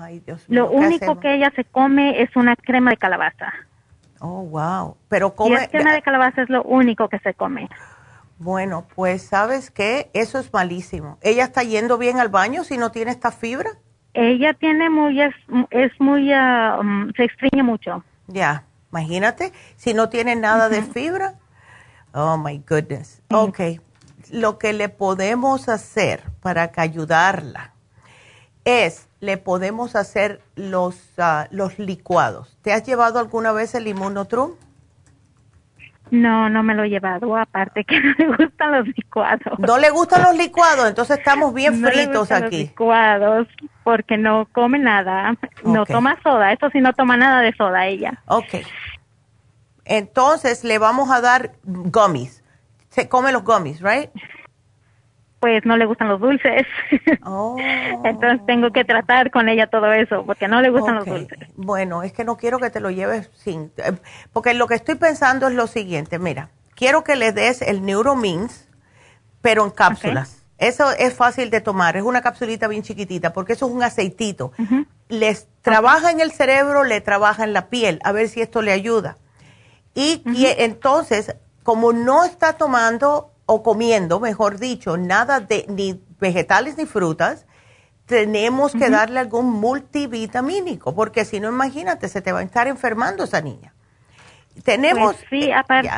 Ay, 0.00 0.20
Dios 0.20 0.48
mío, 0.48 0.62
Lo 0.62 0.70
único 0.70 1.20
que 1.20 1.34
ella 1.34 1.52
se 1.54 1.64
come 1.64 2.22
es 2.22 2.34
una 2.34 2.56
crema 2.56 2.90
de 2.90 2.96
calabaza. 2.96 3.52
Oh, 4.20 4.42
wow. 4.44 4.96
Pero 5.08 5.34
come... 5.34 5.50
Y 5.50 5.54
la 5.54 5.68
crema 5.68 5.92
de 5.92 6.02
calabaza 6.02 6.42
es 6.42 6.48
lo 6.48 6.62
único 6.62 7.08
que 7.08 7.18
se 7.18 7.34
come. 7.34 7.68
Bueno, 8.38 8.86
pues 8.94 9.22
sabes 9.22 9.70
qué, 9.70 10.10
eso 10.14 10.38
es 10.38 10.50
malísimo. 10.52 11.18
¿Ella 11.20 11.44
está 11.44 11.62
yendo 11.62 11.98
bien 11.98 12.18
al 12.18 12.30
baño 12.30 12.64
si 12.64 12.78
no 12.78 12.90
tiene 12.90 13.10
esta 13.10 13.30
fibra? 13.30 13.70
Ella 14.14 14.54
tiene 14.54 14.88
muy, 14.88 15.20
es, 15.20 15.34
muy, 15.98 16.32
mm, 16.32 17.12
se 17.14 17.24
extraña 17.24 17.62
mucho. 17.62 18.02
Ya, 18.26 18.64
imagínate, 18.90 19.52
si 19.76 19.92
no 19.92 20.08
tiene 20.08 20.36
nada 20.36 20.70
de 20.70 20.82
fibra. 20.82 21.34
Oh, 22.14 22.38
my 22.38 22.62
goodness. 22.66 23.22
Ok, 23.30 23.60
lo 24.30 24.58
que 24.58 24.72
le 24.72 24.88
podemos 24.88 25.68
hacer 25.68 26.22
para 26.40 26.72
ayudarla 26.76 27.74
es, 28.64 29.09
le 29.20 29.36
podemos 29.36 29.96
hacer 29.96 30.40
los, 30.56 30.96
ah, 31.18 31.46
los 31.50 31.78
licuados. 31.78 32.56
¿Te 32.62 32.72
has 32.72 32.84
llevado 32.84 33.18
alguna 33.18 33.52
vez 33.52 33.74
el 33.74 33.86
inmunotrum? 33.86 34.52
No, 36.10 36.48
no 36.48 36.62
me 36.64 36.74
lo 36.74 36.82
he 36.82 36.88
llevado, 36.88 37.36
aparte 37.36 37.84
que 37.84 38.00
no 38.00 38.14
le 38.18 38.36
gustan 38.36 38.72
los 38.72 38.86
licuados. 38.88 39.58
¿No 39.58 39.78
le 39.78 39.90
gustan 39.90 40.22
los 40.22 40.36
licuados? 40.36 40.88
Entonces 40.88 41.18
estamos 41.18 41.54
bien 41.54 41.80
fritos 41.84 42.32
aquí. 42.32 42.62
Los 42.62 42.68
licuados, 42.70 43.48
porque 43.84 44.16
no 44.16 44.48
come 44.52 44.78
nada, 44.78 45.36
no 45.64 45.86
toma 45.86 46.18
soda, 46.22 46.52
eso 46.52 46.68
sí 46.70 46.80
no 46.80 46.92
toma 46.94 47.16
nada 47.16 47.40
de 47.40 47.54
soda 47.54 47.86
ella. 47.86 48.22
Ok. 48.26 48.64
Entonces 49.84 50.64
le 50.64 50.78
vamos 50.78 51.10
a 51.10 51.20
dar 51.20 51.52
gummies. 51.64 52.42
Se 52.88 53.08
come 53.08 53.32
los 53.32 53.44
gummies, 53.44 53.80
¿right? 53.80 54.10
Pues 55.40 55.64
no 55.64 55.76
le 55.76 55.86
gustan 55.86 56.08
los 56.08 56.20
dulces. 56.20 56.66
Oh. 57.22 57.56
Entonces 58.04 58.44
tengo 58.46 58.70
que 58.72 58.84
tratar 58.84 59.30
con 59.30 59.48
ella 59.48 59.66
todo 59.68 59.92
eso, 59.92 60.24
porque 60.24 60.48
no 60.48 60.60
le 60.60 60.70
gustan 60.70 60.96
los 60.96 61.06
dulces. 61.06 61.38
Bueno, 61.56 62.02
es 62.02 62.12
que 62.12 62.24
no 62.24 62.36
quiero 62.36 62.58
que 62.58 62.70
te 62.70 62.80
lo 62.80 62.90
lleves 62.90 63.30
sin... 63.34 63.70
Eh, 63.76 63.92
porque 64.32 64.54
lo 64.54 64.66
que 64.66 64.74
estoy 64.74 64.96
pensando 64.96 65.46
es 65.46 65.54
lo 65.54 65.66
siguiente, 65.66 66.18
mira, 66.18 66.50
quiero 66.74 67.04
que 67.04 67.16
le 67.16 67.32
des 67.32 67.62
el 67.62 67.84
Neuromins, 67.84 68.68
pero 69.42 69.64
en 69.64 69.70
cápsulas. 69.70 70.40
Eso 70.60 70.90
es 70.92 71.14
fácil 71.14 71.48
de 71.48 71.62
tomar, 71.62 71.96
es 71.96 72.02
una 72.02 72.20
capsulita 72.20 72.68
bien 72.68 72.82
chiquitita, 72.82 73.32
porque 73.32 73.54
eso 73.54 73.66
es 73.66 73.72
un 73.72 73.82
aceitito. 73.82 74.52
Les 75.08 75.48
trabaja 75.62 76.10
en 76.10 76.20
el 76.20 76.32
cerebro, 76.32 76.84
le 76.84 77.00
trabaja 77.00 77.44
en 77.44 77.54
la 77.54 77.68
piel, 77.68 77.98
a 78.04 78.12
ver 78.12 78.28
si 78.28 78.42
esto 78.42 78.60
le 78.60 78.72
ayuda. 78.72 79.16
Y, 79.94 80.22
entonces, 80.58 81.34
como 81.62 81.94
no 81.94 82.24
está 82.24 82.54
tomando 82.54 83.32
o 83.52 83.64
comiendo, 83.64 84.20
mejor 84.20 84.60
dicho, 84.60 84.96
nada 84.96 85.40
de 85.40 85.64
ni 85.68 86.00
vegetales 86.20 86.78
ni 86.78 86.86
frutas, 86.86 87.46
tenemos 88.06 88.72
que 88.72 88.88
darle 88.90 89.18
algún 89.18 89.50
multivitamínico, 89.50 90.94
porque 90.94 91.24
si 91.24 91.40
no, 91.40 91.48
imagínate, 91.48 92.08
se 92.08 92.22
te 92.22 92.30
va 92.30 92.38
a 92.38 92.42
estar 92.44 92.68
enfermando 92.68 93.24
esa 93.24 93.40
niña. 93.40 93.74
Tenemos... 94.62 95.16
Pues 95.16 95.26
sí, 95.30 95.50
aparte, 95.50 95.90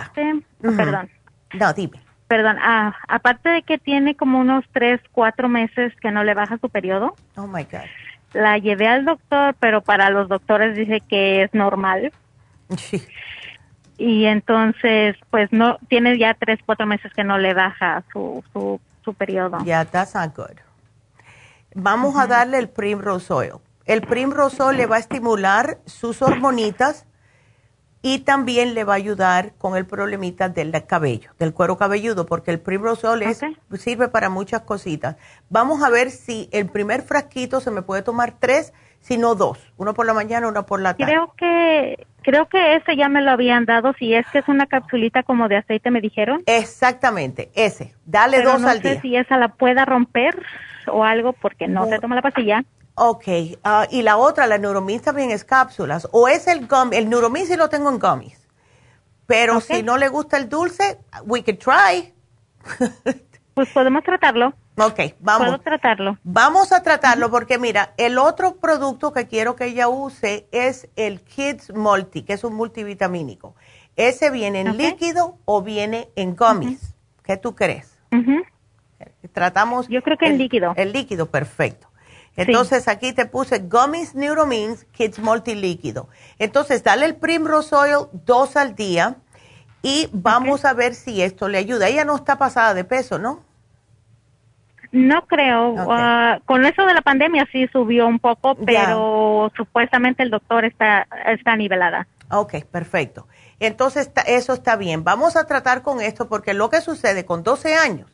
perdón. 0.63 1.11
No, 1.53 1.75
dime. 1.75 2.01
Perdón, 2.27 2.57
ah, 2.59 2.97
aparte 3.07 3.51
de 3.51 3.63
que 3.63 3.77
tiene 3.77 4.17
como 4.17 4.39
unos 4.39 4.65
tres, 4.73 5.03
cuatro 5.13 5.51
meses 5.51 5.93
que 6.01 6.11
no 6.11 6.25
le 6.25 6.33
baja 6.33 6.57
su 6.57 6.71
periodo. 6.71 7.15
Oh, 7.37 7.47
my 7.47 7.65
God. 7.65 7.85
La 8.33 8.57
llevé 8.57 8.89
al 8.89 9.05
doctor, 9.05 9.55
pero 9.61 9.83
para 9.83 10.09
los 10.09 10.27
doctores 10.31 10.75
dice 10.75 11.03
que 11.07 11.43
es 11.43 11.53
normal. 11.53 12.13
Sí 12.79 13.03
y 13.99 14.25
entonces 14.25 15.17
pues 15.31 15.53
no 15.53 15.79
tiene 15.89 16.19
ya 16.19 16.35
tres 16.35 16.59
cuatro 16.65 16.87
meses 16.87 17.13
que 17.13 17.25
no 17.25 17.39
le 17.39 17.55
baja 17.55 18.03
su 18.13 18.43
su, 18.53 18.81
su 19.05 19.15
periodo. 19.15 19.59
Ya 19.65 19.85
that's 19.85 20.15
not 20.15 20.35
good 20.37 20.59
vamos 21.75 22.17
a 22.17 22.27
darle 22.27 22.59
el 22.59 22.69
primrose 22.69 23.33
oil 23.33 23.53
el 23.87 24.03
primrose 24.03 24.63
oil 24.63 24.77
le 24.77 24.87
va 24.87 24.97
a 24.97 25.01
estimular 25.01 25.79
sus 25.87 26.23
hormonitas 26.23 27.07
y 28.03 28.21
también 28.21 28.75
le 28.75 28.85
va 28.85 28.95
a 28.95 28.97
ayudar 28.97 29.55
con 29.59 29.77
el 29.77 29.87
problemita 29.87 30.49
del 30.49 30.73
cabello, 30.87 31.31
del 31.39 31.55
cuero 31.55 31.77
cabelludo, 31.77 32.27
porque 32.27 32.51
el 32.51 32.61
primrose 32.61 33.07
oil 33.07 33.25
sirve 33.79 34.09
para 34.09 34.29
muchas 34.29 34.63
cositas. 34.63 35.17
Vamos 35.49 35.83
a 35.83 35.89
ver 35.89 36.11
si 36.11 36.49
el 36.53 36.69
primer 36.69 37.03
frasquito 37.03 37.61
se 37.61 37.71
me 37.71 37.83
puede 37.83 38.03
tomar 38.03 38.35
tres 38.39 38.73
sino 39.01 39.35
dos, 39.35 39.59
uno 39.77 39.95
por 39.95 40.07
la 40.07 40.15
mañana, 40.15 40.47
uno 40.47 40.65
por 40.65 40.81
la 40.81 40.95
tarde. 40.95 41.13
Creo 41.13 41.35
que 41.37 42.07
creo 42.23 42.49
que 42.49 42.77
ese 42.77 42.97
ya 42.97 43.09
me 43.09 43.21
lo 43.21 43.31
habían 43.31 43.65
dado, 43.65 43.93
si 43.99 44.15
es 44.15 44.27
que 44.33 44.39
es 44.39 44.49
una 44.49 44.67
capsulita 44.67 45.23
como 45.23 45.49
de 45.49 45.57
aceite 45.57 45.91
me 45.91 46.01
dijeron. 46.01 46.43
Exactamente, 46.47 47.51
ese. 47.55 47.95
Dale 48.05 48.43
dos 48.43 48.63
al 48.65 48.81
día. 48.81 48.95
No 48.95 48.97
sé 48.97 49.03
si 49.03 49.17
esa 49.17 49.37
la 49.37 49.49
pueda 49.49 49.85
romper 49.85 50.41
o 50.87 51.05
algo 51.05 51.33
porque 51.33 51.69
no 51.69 51.87
se 51.87 51.99
toma 51.99 52.15
la 52.15 52.23
pastilla. 52.23 52.65
Ok, 52.95 53.25
ah, 53.65 53.87
y 53.91 54.03
la 54.03 54.19
otra, 54.19 54.47
la 54.47 54.59
Neuromins 54.59 55.03
también 55.03 55.31
es 55.31 55.45
cápsulas. 55.45 56.09
O 56.13 56.29
es 56.29 56.47
el 56.47 56.67
gum, 56.67 56.91
el 56.93 57.09
Neuromins 57.09 57.49
sí 57.49 57.57
lo 57.57 57.69
tengo 57.69 57.91
en 57.91 57.99
gummies. 57.99 58.49
Pero 59.27 59.61
si 59.61 59.83
no 59.83 59.97
le 59.97 60.09
gusta 60.09 60.37
el 60.37 60.49
dulce, 60.49 60.99
we 61.25 61.43
could 61.43 61.59
try. 61.59 62.13
pues 63.55 63.69
podemos 63.71 64.05
tratarlo. 64.05 64.53
Ok, 64.77 65.01
vamos. 65.21 65.49
Puedo 65.49 65.61
tratarlo. 65.61 66.19
Vamos 66.23 66.73
a 66.73 66.83
tratarlo 66.83 67.31
porque 67.31 67.59
mira, 67.59 67.93
el 67.99 68.19
otro 68.19 68.57
producto 68.57 69.13
que 69.13 69.27
quiero 69.27 69.55
que 69.55 69.67
ella 69.67 69.89
use 69.89 70.49
es 70.51 70.89
el 70.97 71.21
Kids 71.21 71.75
Multi, 71.75 72.23
que 72.23 72.33
es 72.33 72.45
un 72.45 72.55
multivitamínico. 72.55 73.55
Ese 73.97 74.31
viene 74.31 74.61
en 74.61 74.77
líquido 74.79 75.39
o 75.45 75.63
viene 75.63 76.09
en 76.17 76.35
gummies. 76.35 76.95
¿Qué 77.23 77.37
tú 77.37 77.55
crees? 77.55 77.99
Tratamos. 79.33 79.89
Yo 79.89 80.03
creo 80.03 80.17
que 80.17 80.27
en 80.27 80.39
líquido. 80.39 80.73
El 80.77 80.93
líquido, 80.93 81.27
perfecto. 81.27 81.89
Entonces 82.35 82.89
aquí 82.89 83.13
te 83.13 83.27
puse 83.27 83.59
Gummies 83.59 84.15
Neuromins 84.15 84.87
Kids 84.93 85.19
Multi 85.19 85.55
Líquido. 85.55 86.09
Entonces 86.39 86.83
dale 86.83 87.05
el 87.05 87.17
Primrose 87.17 87.75
Oil 87.77 88.07
dos 88.13 88.57
al 88.57 88.75
día 88.75 89.17
y 89.83 90.09
vamos 90.13 90.65
a 90.65 90.73
ver 90.73 90.95
si 90.95 91.21
esto 91.21 91.49
le 91.49 91.59
ayuda. 91.59 91.89
Ella 91.89 92.07
no 92.07 92.17
está 92.17 92.39
pasada 92.39 92.73
de 92.73 92.85
peso, 92.85 93.19
¿no? 93.19 93.45
No 94.93 95.27
creo. 95.27 95.75
Ah, 95.91 96.39
con 96.45 96.65
eso 96.67 96.85
de 96.85 96.93
la 96.93 97.01
pandemia 97.01 97.49
sí 97.51 97.67
subió 97.73 98.07
un 98.07 98.19
poco, 98.19 98.55
pero 98.55 99.51
supuestamente 99.57 100.23
el 100.23 100.31
doctor 100.31 100.67
está, 100.67 101.07
está 101.27 101.57
nivelada. 101.57 102.07
Ok, 102.31 102.65
perfecto. 102.71 103.27
Entonces 103.59 104.11
eso 104.27 104.53
está 104.53 104.77
bien. 104.77 105.03
Vamos 105.03 105.37
a 105.37 105.47
tratar 105.47 105.83
con 105.83 106.01
esto 106.01 106.29
porque 106.29 106.53
lo 106.53 106.69
que 106.69 106.83
sucede 106.83 107.25
con 107.25 107.43
12 107.43 107.75
años 107.75 108.11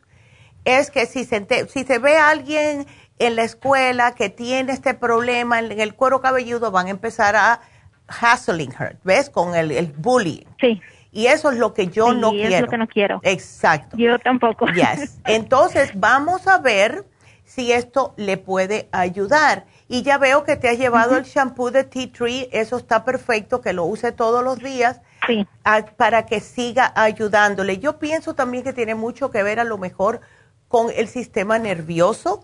es 0.63 0.89
que 0.89 1.05
si 1.05 1.25
se, 1.25 1.45
si 1.67 1.83
se 1.83 1.99
ve 1.99 2.17
a 2.17 2.29
alguien 2.29 2.85
en 3.17 3.35
la 3.35 3.43
escuela 3.43 4.15
que 4.15 4.29
tiene 4.29 4.71
este 4.71 4.93
problema 4.93 5.59
en, 5.59 5.79
el 5.79 5.95
cuero 5.95 6.21
cabelludo, 6.21 6.71
van 6.71 6.87
a 6.87 6.91
empezar 6.91 7.35
a 7.35 7.59
hassling 8.07 8.71
her, 8.79 8.97
¿ves? 9.03 9.29
Con 9.29 9.55
el, 9.55 9.71
el 9.71 9.87
bullying. 9.87 10.45
Sí. 10.59 10.81
Y 11.11 11.27
eso 11.27 11.51
es 11.51 11.57
lo 11.57 11.73
que 11.73 11.87
yo 11.87 12.13
no 12.13 12.31
quiero. 12.31 12.55
es 12.55 12.61
lo 12.61 12.67
que 12.67 12.77
no 12.77 12.87
quiero. 12.87 13.19
Exacto. 13.23 13.97
Yo 13.97 14.19
tampoco. 14.19 14.67
Yes. 14.73 15.19
Entonces, 15.25 15.91
vamos 15.95 16.47
a 16.47 16.59
ver 16.59 17.05
si 17.49 17.71
esto 17.71 18.13
le 18.15 18.37
puede 18.37 18.87
ayudar. 18.91 19.65
Y 19.87 20.03
ya 20.03 20.19
veo 20.19 20.43
que 20.43 20.55
te 20.55 20.69
has 20.69 20.77
llevado 20.77 21.17
el 21.17 21.23
shampoo 21.23 21.71
de 21.71 21.83
Tea 21.83 22.11
Tree, 22.11 22.47
eso 22.51 22.77
está 22.77 23.03
perfecto, 23.03 23.59
que 23.59 23.73
lo 23.73 23.85
use 23.85 24.11
todos 24.11 24.43
los 24.43 24.59
días 24.59 25.01
sí. 25.25 25.47
para 25.97 26.27
que 26.27 26.41
siga 26.41 26.93
ayudándole. 26.95 27.79
Yo 27.79 27.97
pienso 27.97 28.35
también 28.35 28.63
que 28.63 28.71
tiene 28.71 28.93
mucho 28.93 29.31
que 29.31 29.41
ver 29.41 29.59
a 29.59 29.63
lo 29.63 29.79
mejor 29.79 30.21
con 30.67 30.91
el 30.95 31.07
sistema 31.07 31.57
nervioso, 31.57 32.43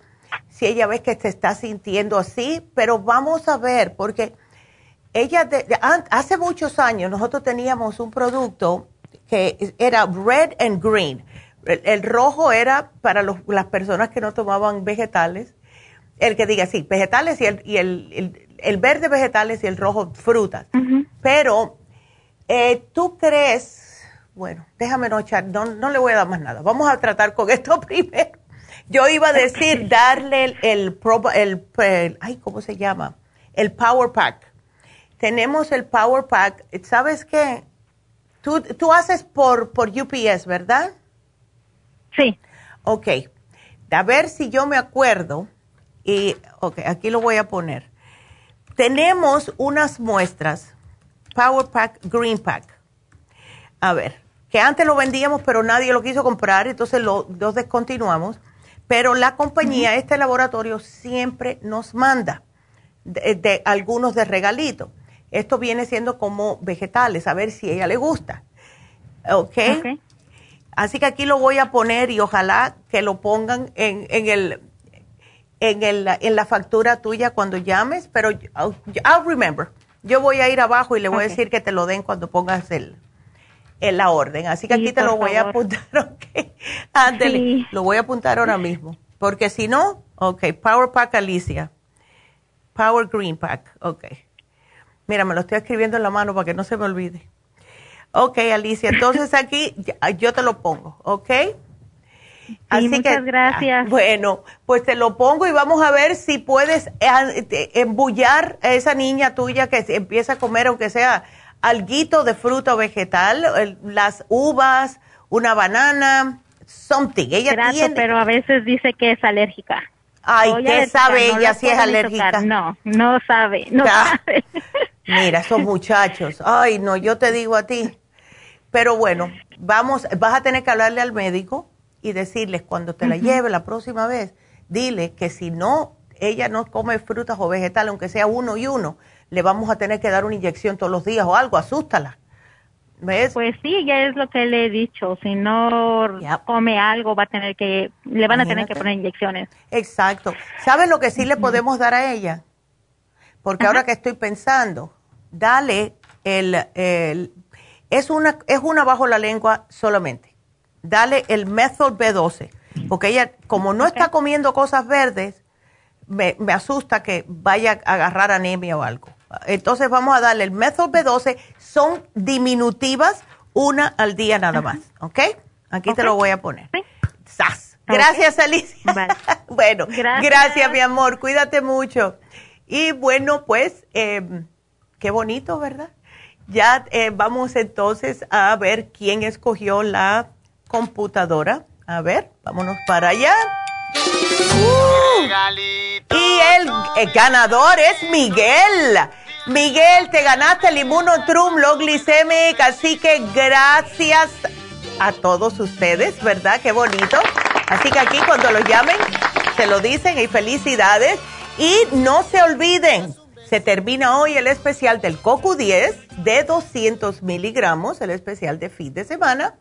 si 0.50 0.66
ella 0.66 0.88
ve 0.88 1.04
que 1.04 1.16
se 1.16 1.28
está 1.28 1.54
sintiendo 1.54 2.18
así, 2.18 2.68
pero 2.74 2.98
vamos 2.98 3.48
a 3.48 3.58
ver, 3.58 3.96
porque 3.96 4.34
ella, 5.16 5.50
hace 6.10 6.38
muchos 6.38 6.78
años 6.78 7.10
nosotros 7.10 7.42
teníamos 7.42 8.02
un 8.02 8.12
producto 8.12 8.90
que 9.30 9.74
era 9.78 10.06
red 10.06 10.52
and 10.60 10.84
green. 10.84 11.24
El, 11.64 12.04
rojo 12.04 12.52
era 12.52 12.92
para 13.00 13.24
las 13.24 13.66
personas 13.68 14.10
que 14.10 14.20
no 14.20 14.34
tomaban 14.34 14.84
vegetales. 14.84 15.56
El 16.20 16.36
que 16.36 16.46
diga, 16.46 16.66
sí, 16.66 16.86
vegetales 16.88 17.40
y 17.40 17.46
el, 17.46 17.62
y 17.64 17.78
el, 17.78 18.78
verde 18.78 19.08
vegetales 19.08 19.64
y 19.64 19.68
el 19.68 19.78
rojo 19.78 20.12
frutas. 20.14 20.68
Pero 21.22 21.78
eh, 22.50 22.86
tú 22.92 23.18
crees, 23.18 24.02
bueno, 24.34 24.66
déjame 24.78 25.08
no 25.08 25.18
echar, 25.18 25.46
no, 25.46 25.64
no 25.64 25.92
le 25.92 25.98
voy 25.98 26.12
a 26.12 26.18
dar 26.18 26.28
más 26.28 26.42
nada. 26.42 26.62
Vamos 26.62 26.90
a 26.90 27.00
tratar 27.00 27.34
con 27.34 27.50
esto 27.50 27.80
primero. 27.80 28.32
Yo 28.90 29.08
iba 29.08 29.30
a 29.30 29.34
decir 29.34 29.88
darle 29.88 30.44
el, 30.44 30.58
el, 30.62 31.00
el, 31.36 31.68
el 31.78 32.18
ay, 32.20 32.36
¿cómo 32.36 32.60
se 32.60 32.76
llama? 32.76 33.16
El 33.54 33.72
Power 33.72 34.12
Pack 34.12 34.55
tenemos 35.18 35.72
el 35.72 35.86
Power 35.86 36.26
Pack. 36.26 36.66
¿Sabes 36.84 37.26
qué? 37.26 37.64
Tú, 38.42 38.62
tú 38.62 38.94
haces 38.94 39.24
por, 39.24 39.72
por 39.72 39.90
UPS, 39.90 40.46
¿verdad? 40.46 40.92
Sí. 42.16 42.40
Ok. 42.84 43.08
A 43.92 44.04
ver 44.04 44.30
si 44.30 44.50
yo 44.50 44.68
me 44.68 44.78
acuerdo. 44.78 45.48
Y, 46.04 46.36
ok, 46.60 46.80
aquí 46.86 47.10
lo 47.10 47.22
voy 47.22 47.38
a 47.38 47.48
poner. 47.48 47.90
Tenemos 48.76 49.54
unas 49.58 50.00
muestras, 50.00 50.76
Power 51.34 51.68
Pack, 51.68 52.00
Green 52.04 52.38
Pack. 52.38 52.78
A 53.80 53.94
ver, 53.94 54.22
que 54.50 54.60
antes 54.60 54.86
lo 54.86 54.96
vendíamos, 54.96 55.42
pero 55.42 55.64
nadie 55.64 55.94
lo 55.94 56.04
quiso 56.04 56.24
comprar, 56.24 56.68
entonces 56.68 57.02
lo, 57.02 57.28
los 57.40 57.56
descontinuamos. 57.56 58.40
Pero 58.88 59.16
la 59.16 59.36
compañía, 59.36 59.96
este 59.96 60.18
laboratorio, 60.18 60.80
siempre 60.80 61.58
nos 61.64 61.96
manda 61.96 62.44
de 63.04 63.62
algunos 63.66 64.14
de 64.14 64.26
regalito. 64.26 64.92
Esto 65.36 65.58
viene 65.58 65.86
siendo 65.86 66.18
como 66.18 66.60
vegetales, 66.62 67.28
a 67.28 67.34
ver 67.34 67.52
si 67.52 67.70
a 67.70 67.74
ella 67.74 67.88
le 67.88 67.98
gusta. 67.98 68.44
¿Ok? 69.30 69.58
Así 70.78 70.98
que 70.98 71.06
aquí 71.06 71.26
lo 71.26 71.40
voy 71.40 71.58
a 71.58 71.72
poner 71.72 72.10
y 72.10 72.22
ojalá 72.22 72.78
que 72.90 73.02
lo 73.02 73.20
pongan 73.20 73.70
en, 73.76 74.08
el, 74.10 74.62
en, 75.60 75.84
el, 75.84 76.08
en 76.22 76.36
la 76.38 76.46
factura 76.46 77.02
tuya 77.02 77.32
cuando 77.32 77.58
llames, 77.58 78.08
pero 78.08 78.32
I'll, 78.32 79.26
remember. 79.26 79.72
Yo 80.04 80.22
voy 80.22 80.40
a 80.40 80.48
ir 80.48 80.62
abajo 80.62 80.96
y 80.96 81.02
le 81.02 81.10
voy 81.10 81.26
a 81.26 81.28
decir 81.28 81.50
que 81.50 81.60
te 81.60 81.74
lo 81.74 81.86
den 81.86 82.02
cuando 82.02 82.30
pongas 82.30 82.72
el, 82.72 82.96
en 83.82 83.98
la 83.98 84.12
orden. 84.12 84.48
Así 84.48 84.70
que 84.70 84.76
aquí 84.76 84.94
te 84.94 85.04
lo 85.04 85.18
voy 85.18 85.36
a 85.36 85.50
apuntar, 85.50 85.82
ok. 85.94 86.48
Ándele, 86.94 87.66
lo 87.72 87.84
voy 87.84 87.98
a 87.98 88.02
apuntar 88.02 88.40
ahora 88.40 88.58
mismo. 88.58 88.96
Porque 89.18 89.50
si 89.50 89.68
no, 89.68 90.02
ok, 90.16 90.54
Power 90.62 90.92
Pack 90.92 91.16
Alicia. 91.16 91.72
Power 92.72 93.08
Green 93.08 93.36
Pack, 93.36 93.76
ok. 93.82 94.06
Mira, 95.08 95.26
me 95.26 95.36
lo 95.36 95.42
estoy 95.42 95.58
escribiendo 95.58 95.98
en 95.98 96.04
la 96.04 96.10
mano 96.10 96.34
para 96.34 96.46
que 96.46 96.54
no 96.54 96.64
se 96.64 96.78
me 96.78 96.86
olvide. 96.86 97.28
Ok, 98.12 98.38
Alicia, 98.54 98.90
entonces 98.90 99.34
aquí 99.34 99.76
yo 100.18 100.34
te 100.34 100.42
lo 100.42 100.62
pongo, 100.62 100.98
¿ok? 101.04 101.30
Así 102.70 102.90
muchas 102.90 103.24
gracias. 103.26 103.90
Bueno, 103.90 104.44
pues 104.66 104.84
te 104.84 104.96
lo 104.96 105.18
pongo 105.18 105.48
y 105.48 105.52
vamos 105.52 105.84
a 105.84 105.92
ver 105.92 106.16
si 106.16 106.38
puedes 106.38 106.88
eh, 107.00 107.72
embullar 107.74 108.58
a 108.62 108.74
esa 108.74 108.94
niña 108.94 109.36
tuya 109.36 109.68
que 109.68 109.84
empieza 109.90 110.34
a 110.34 110.36
comer, 110.38 110.68
aunque 110.68 110.90
sea 110.90 111.24
alguito 111.62 112.24
de 112.24 112.36
fruta 112.36 112.76
o 112.76 112.78
vegetal, 112.78 113.78
las 113.84 114.24
uvas, 114.30 115.00
una 115.30 115.54
banana, 115.54 116.40
something. 116.66 117.30
Ella 117.32 117.72
tiene... 117.72 117.96
pero 117.96 118.18
a 118.18 118.24
veces 118.24 118.64
dice 118.66 118.94
que 118.94 119.14
es 119.14 119.24
alérgica. 119.24 119.84
Ay, 120.26 120.64
¿qué 120.64 120.88
sabe 120.88 121.28
ella 121.28 121.54
si 121.54 121.68
es 121.68 121.78
alérgica? 121.78 122.42
No, 122.42 122.76
no 122.84 123.20
sabe, 123.28 123.68
no 123.72 123.86
sabe. 123.86 124.44
Mira, 125.08 125.40
esos 125.40 125.60
muchachos. 125.60 126.42
Ay, 126.44 126.80
no, 126.80 126.98
yo 126.98 127.18
te 127.18 127.32
digo 127.32 127.56
a 127.56 127.68
ti. 127.68 127.98
Pero 128.72 128.98
bueno, 128.98 129.32
vamos, 129.60 130.08
vas 130.18 130.34
a 130.34 130.42
tener 130.42 130.64
que 130.64 130.72
hablarle 130.72 131.02
al 131.02 131.14
médico 131.14 131.70
y 132.02 132.14
decirles 132.14 132.64
cuando 132.64 132.96
te 132.96 133.08
la 133.08 133.18
lleve 133.18 133.50
la 133.50 133.64
próxima 133.64 134.08
vez, 134.08 134.34
dile 134.68 135.14
que 135.14 135.30
si 135.30 135.50
no, 135.52 135.96
ella 136.20 136.50
no 136.50 136.66
come 136.66 137.00
frutas 137.00 137.38
o 137.40 137.48
vegetales, 137.48 137.90
aunque 137.90 138.10
sea 138.10 138.28
uno 138.28 138.58
y 138.58 138.68
uno, 138.68 138.98
le 139.30 139.42
vamos 139.42 139.70
a 139.70 139.78
tener 139.78 140.00
que 140.00 140.10
dar 140.10 140.26
una 140.26 140.36
inyección 140.36 140.78
todos 140.78 140.92
los 140.92 141.06
días 141.06 141.26
o 141.26 141.36
algo, 141.36 141.58
asústala. 141.58 142.20
¿Ves? 143.06 143.34
Pues 143.34 143.56
sí, 143.62 143.86
ya 143.86 144.08
es 144.08 144.16
lo 144.16 144.30
que 144.30 144.46
le 144.46 144.66
he 144.66 144.70
dicho. 144.70 145.18
Si 145.22 145.36
no 145.36 146.10
come 146.46 146.80
algo, 146.80 147.16
va 147.16 147.24
a 147.24 147.28
tener 147.28 147.56
que, 147.56 147.92
le 148.04 148.28
van 148.28 148.42
a 148.42 148.46
tener 148.46 148.66
que 148.66 148.76
poner 148.76 148.94
inyecciones. 148.94 149.50
Exacto. 149.72 150.34
¿Sabes 150.64 150.90
lo 150.90 151.00
que 151.00 151.12
sí 151.12 151.26
le 151.26 151.38
podemos 151.38 151.78
dar 151.78 151.94
a 151.94 152.12
ella? 152.12 152.44
Porque 153.44 153.68
ahora 153.68 153.84
que 153.84 153.92
estoy 153.92 154.14
pensando, 154.14 154.92
dale 155.32 155.94
el, 156.24 156.56
el, 156.74 157.32
es 157.90 158.10
una, 158.10 158.40
es 158.48 158.60
una 158.64 158.84
bajo 158.84 159.06
la 159.06 159.20
lengua 159.20 159.66
solamente. 159.70 160.36
Dale 160.82 161.26
el 161.28 161.46
Method 161.46 161.94
B12. 161.98 162.50
Porque 162.90 163.08
ella, 163.08 163.32
como 163.48 163.74
no 163.74 163.86
está 163.86 164.10
comiendo 164.10 164.54
cosas 164.54 164.88
verdes, 164.88 165.44
me, 166.08 166.36
me 166.40 166.54
asusta 166.54 167.04
que 167.04 167.24
vaya 167.28 167.80
a 167.86 167.94
agarrar 167.94 168.32
anemia 168.32 168.78
o 168.78 168.84
algo. 168.84 169.10
Entonces 169.46 169.90
vamos 169.90 170.16
a 170.16 170.22
darle 170.22 170.44
el 170.44 170.52
Method 170.52 170.90
B12, 170.90 171.38
son 171.58 172.06
diminutivas, 172.14 173.24
una 173.54 173.88
al 173.88 174.16
día 174.16 174.40
nada 174.40 174.62
más, 174.62 174.80
¿ok? 175.00 175.20
Aquí 175.70 175.94
te 175.94 176.04
lo 176.04 176.16
voy 176.16 176.30
a 176.30 176.42
poner. 176.42 176.70
¡Sas! 177.26 177.78
Gracias, 177.88 178.40
Alicia. 178.40 178.94
bueno, 179.48 179.86
gracias. 179.88 180.72
mi 180.72 180.80
amor, 180.80 181.20
cuídate 181.20 181.62
mucho. 181.62 182.18
Y 182.68 182.92
bueno, 182.94 183.46
pues, 183.46 183.86
em, 183.94 184.48
qué 185.00 185.12
bonito, 185.12 185.60
¿verdad? 185.60 185.90
Ya 186.48 186.86
eh, 186.92 187.12
vamos 187.14 187.56
entonces 187.56 188.26
a 188.30 188.56
ver 188.56 188.90
quién 188.92 189.24
escogió 189.24 189.84
la 189.84 190.30
computadora. 190.68 191.66
A 191.88 192.02
ver, 192.02 192.32
vámonos 192.44 192.78
para 192.88 193.10
allá. 193.10 193.34
Uh, 193.96 195.26
y 196.12 196.40
el, 197.00 197.12
ganador 197.12 197.80
es 197.80 198.10
Miguel. 198.10 198.98
Miguel, 199.48 200.10
te 200.10 200.24
ganaste 200.24 200.70
el 200.70 200.80
Immunotrum 200.80 201.58
Low 201.58 201.78
Glycemic, 201.78 202.60
así 202.62 202.98
que 202.98 203.22
gracias 203.36 204.32
a 205.00 205.12
todos 205.12 205.60
ustedes, 205.60 206.20
¿verdad? 206.24 206.60
Qué 206.62 206.72
bonito. 206.72 207.18
Así 207.68 207.92
que 207.92 208.00
aquí 208.00 208.18
cuando 208.26 208.52
lo 208.52 208.62
llamen, 208.62 208.96
se 209.56 209.68
lo 209.68 209.82
dicen 209.82 210.18
y 210.18 210.26
felicidades. 210.26 211.20
Y 211.60 211.76
no 211.92 212.24
se 212.24 212.42
olviden, 212.42 213.14
se 213.48 213.60
termina 213.60 214.18
hoy 214.18 214.36
el 214.36 214.48
especial 214.48 215.00
del 215.00 215.22
CoQ10 215.22 216.08
de 216.24 216.44
200 216.44 217.22
miligramos, 217.22 218.02
el 218.02 218.10
especial 218.10 218.58
de 218.58 218.70
fin 218.70 218.96
de 218.96 219.04
semana. 219.04 219.60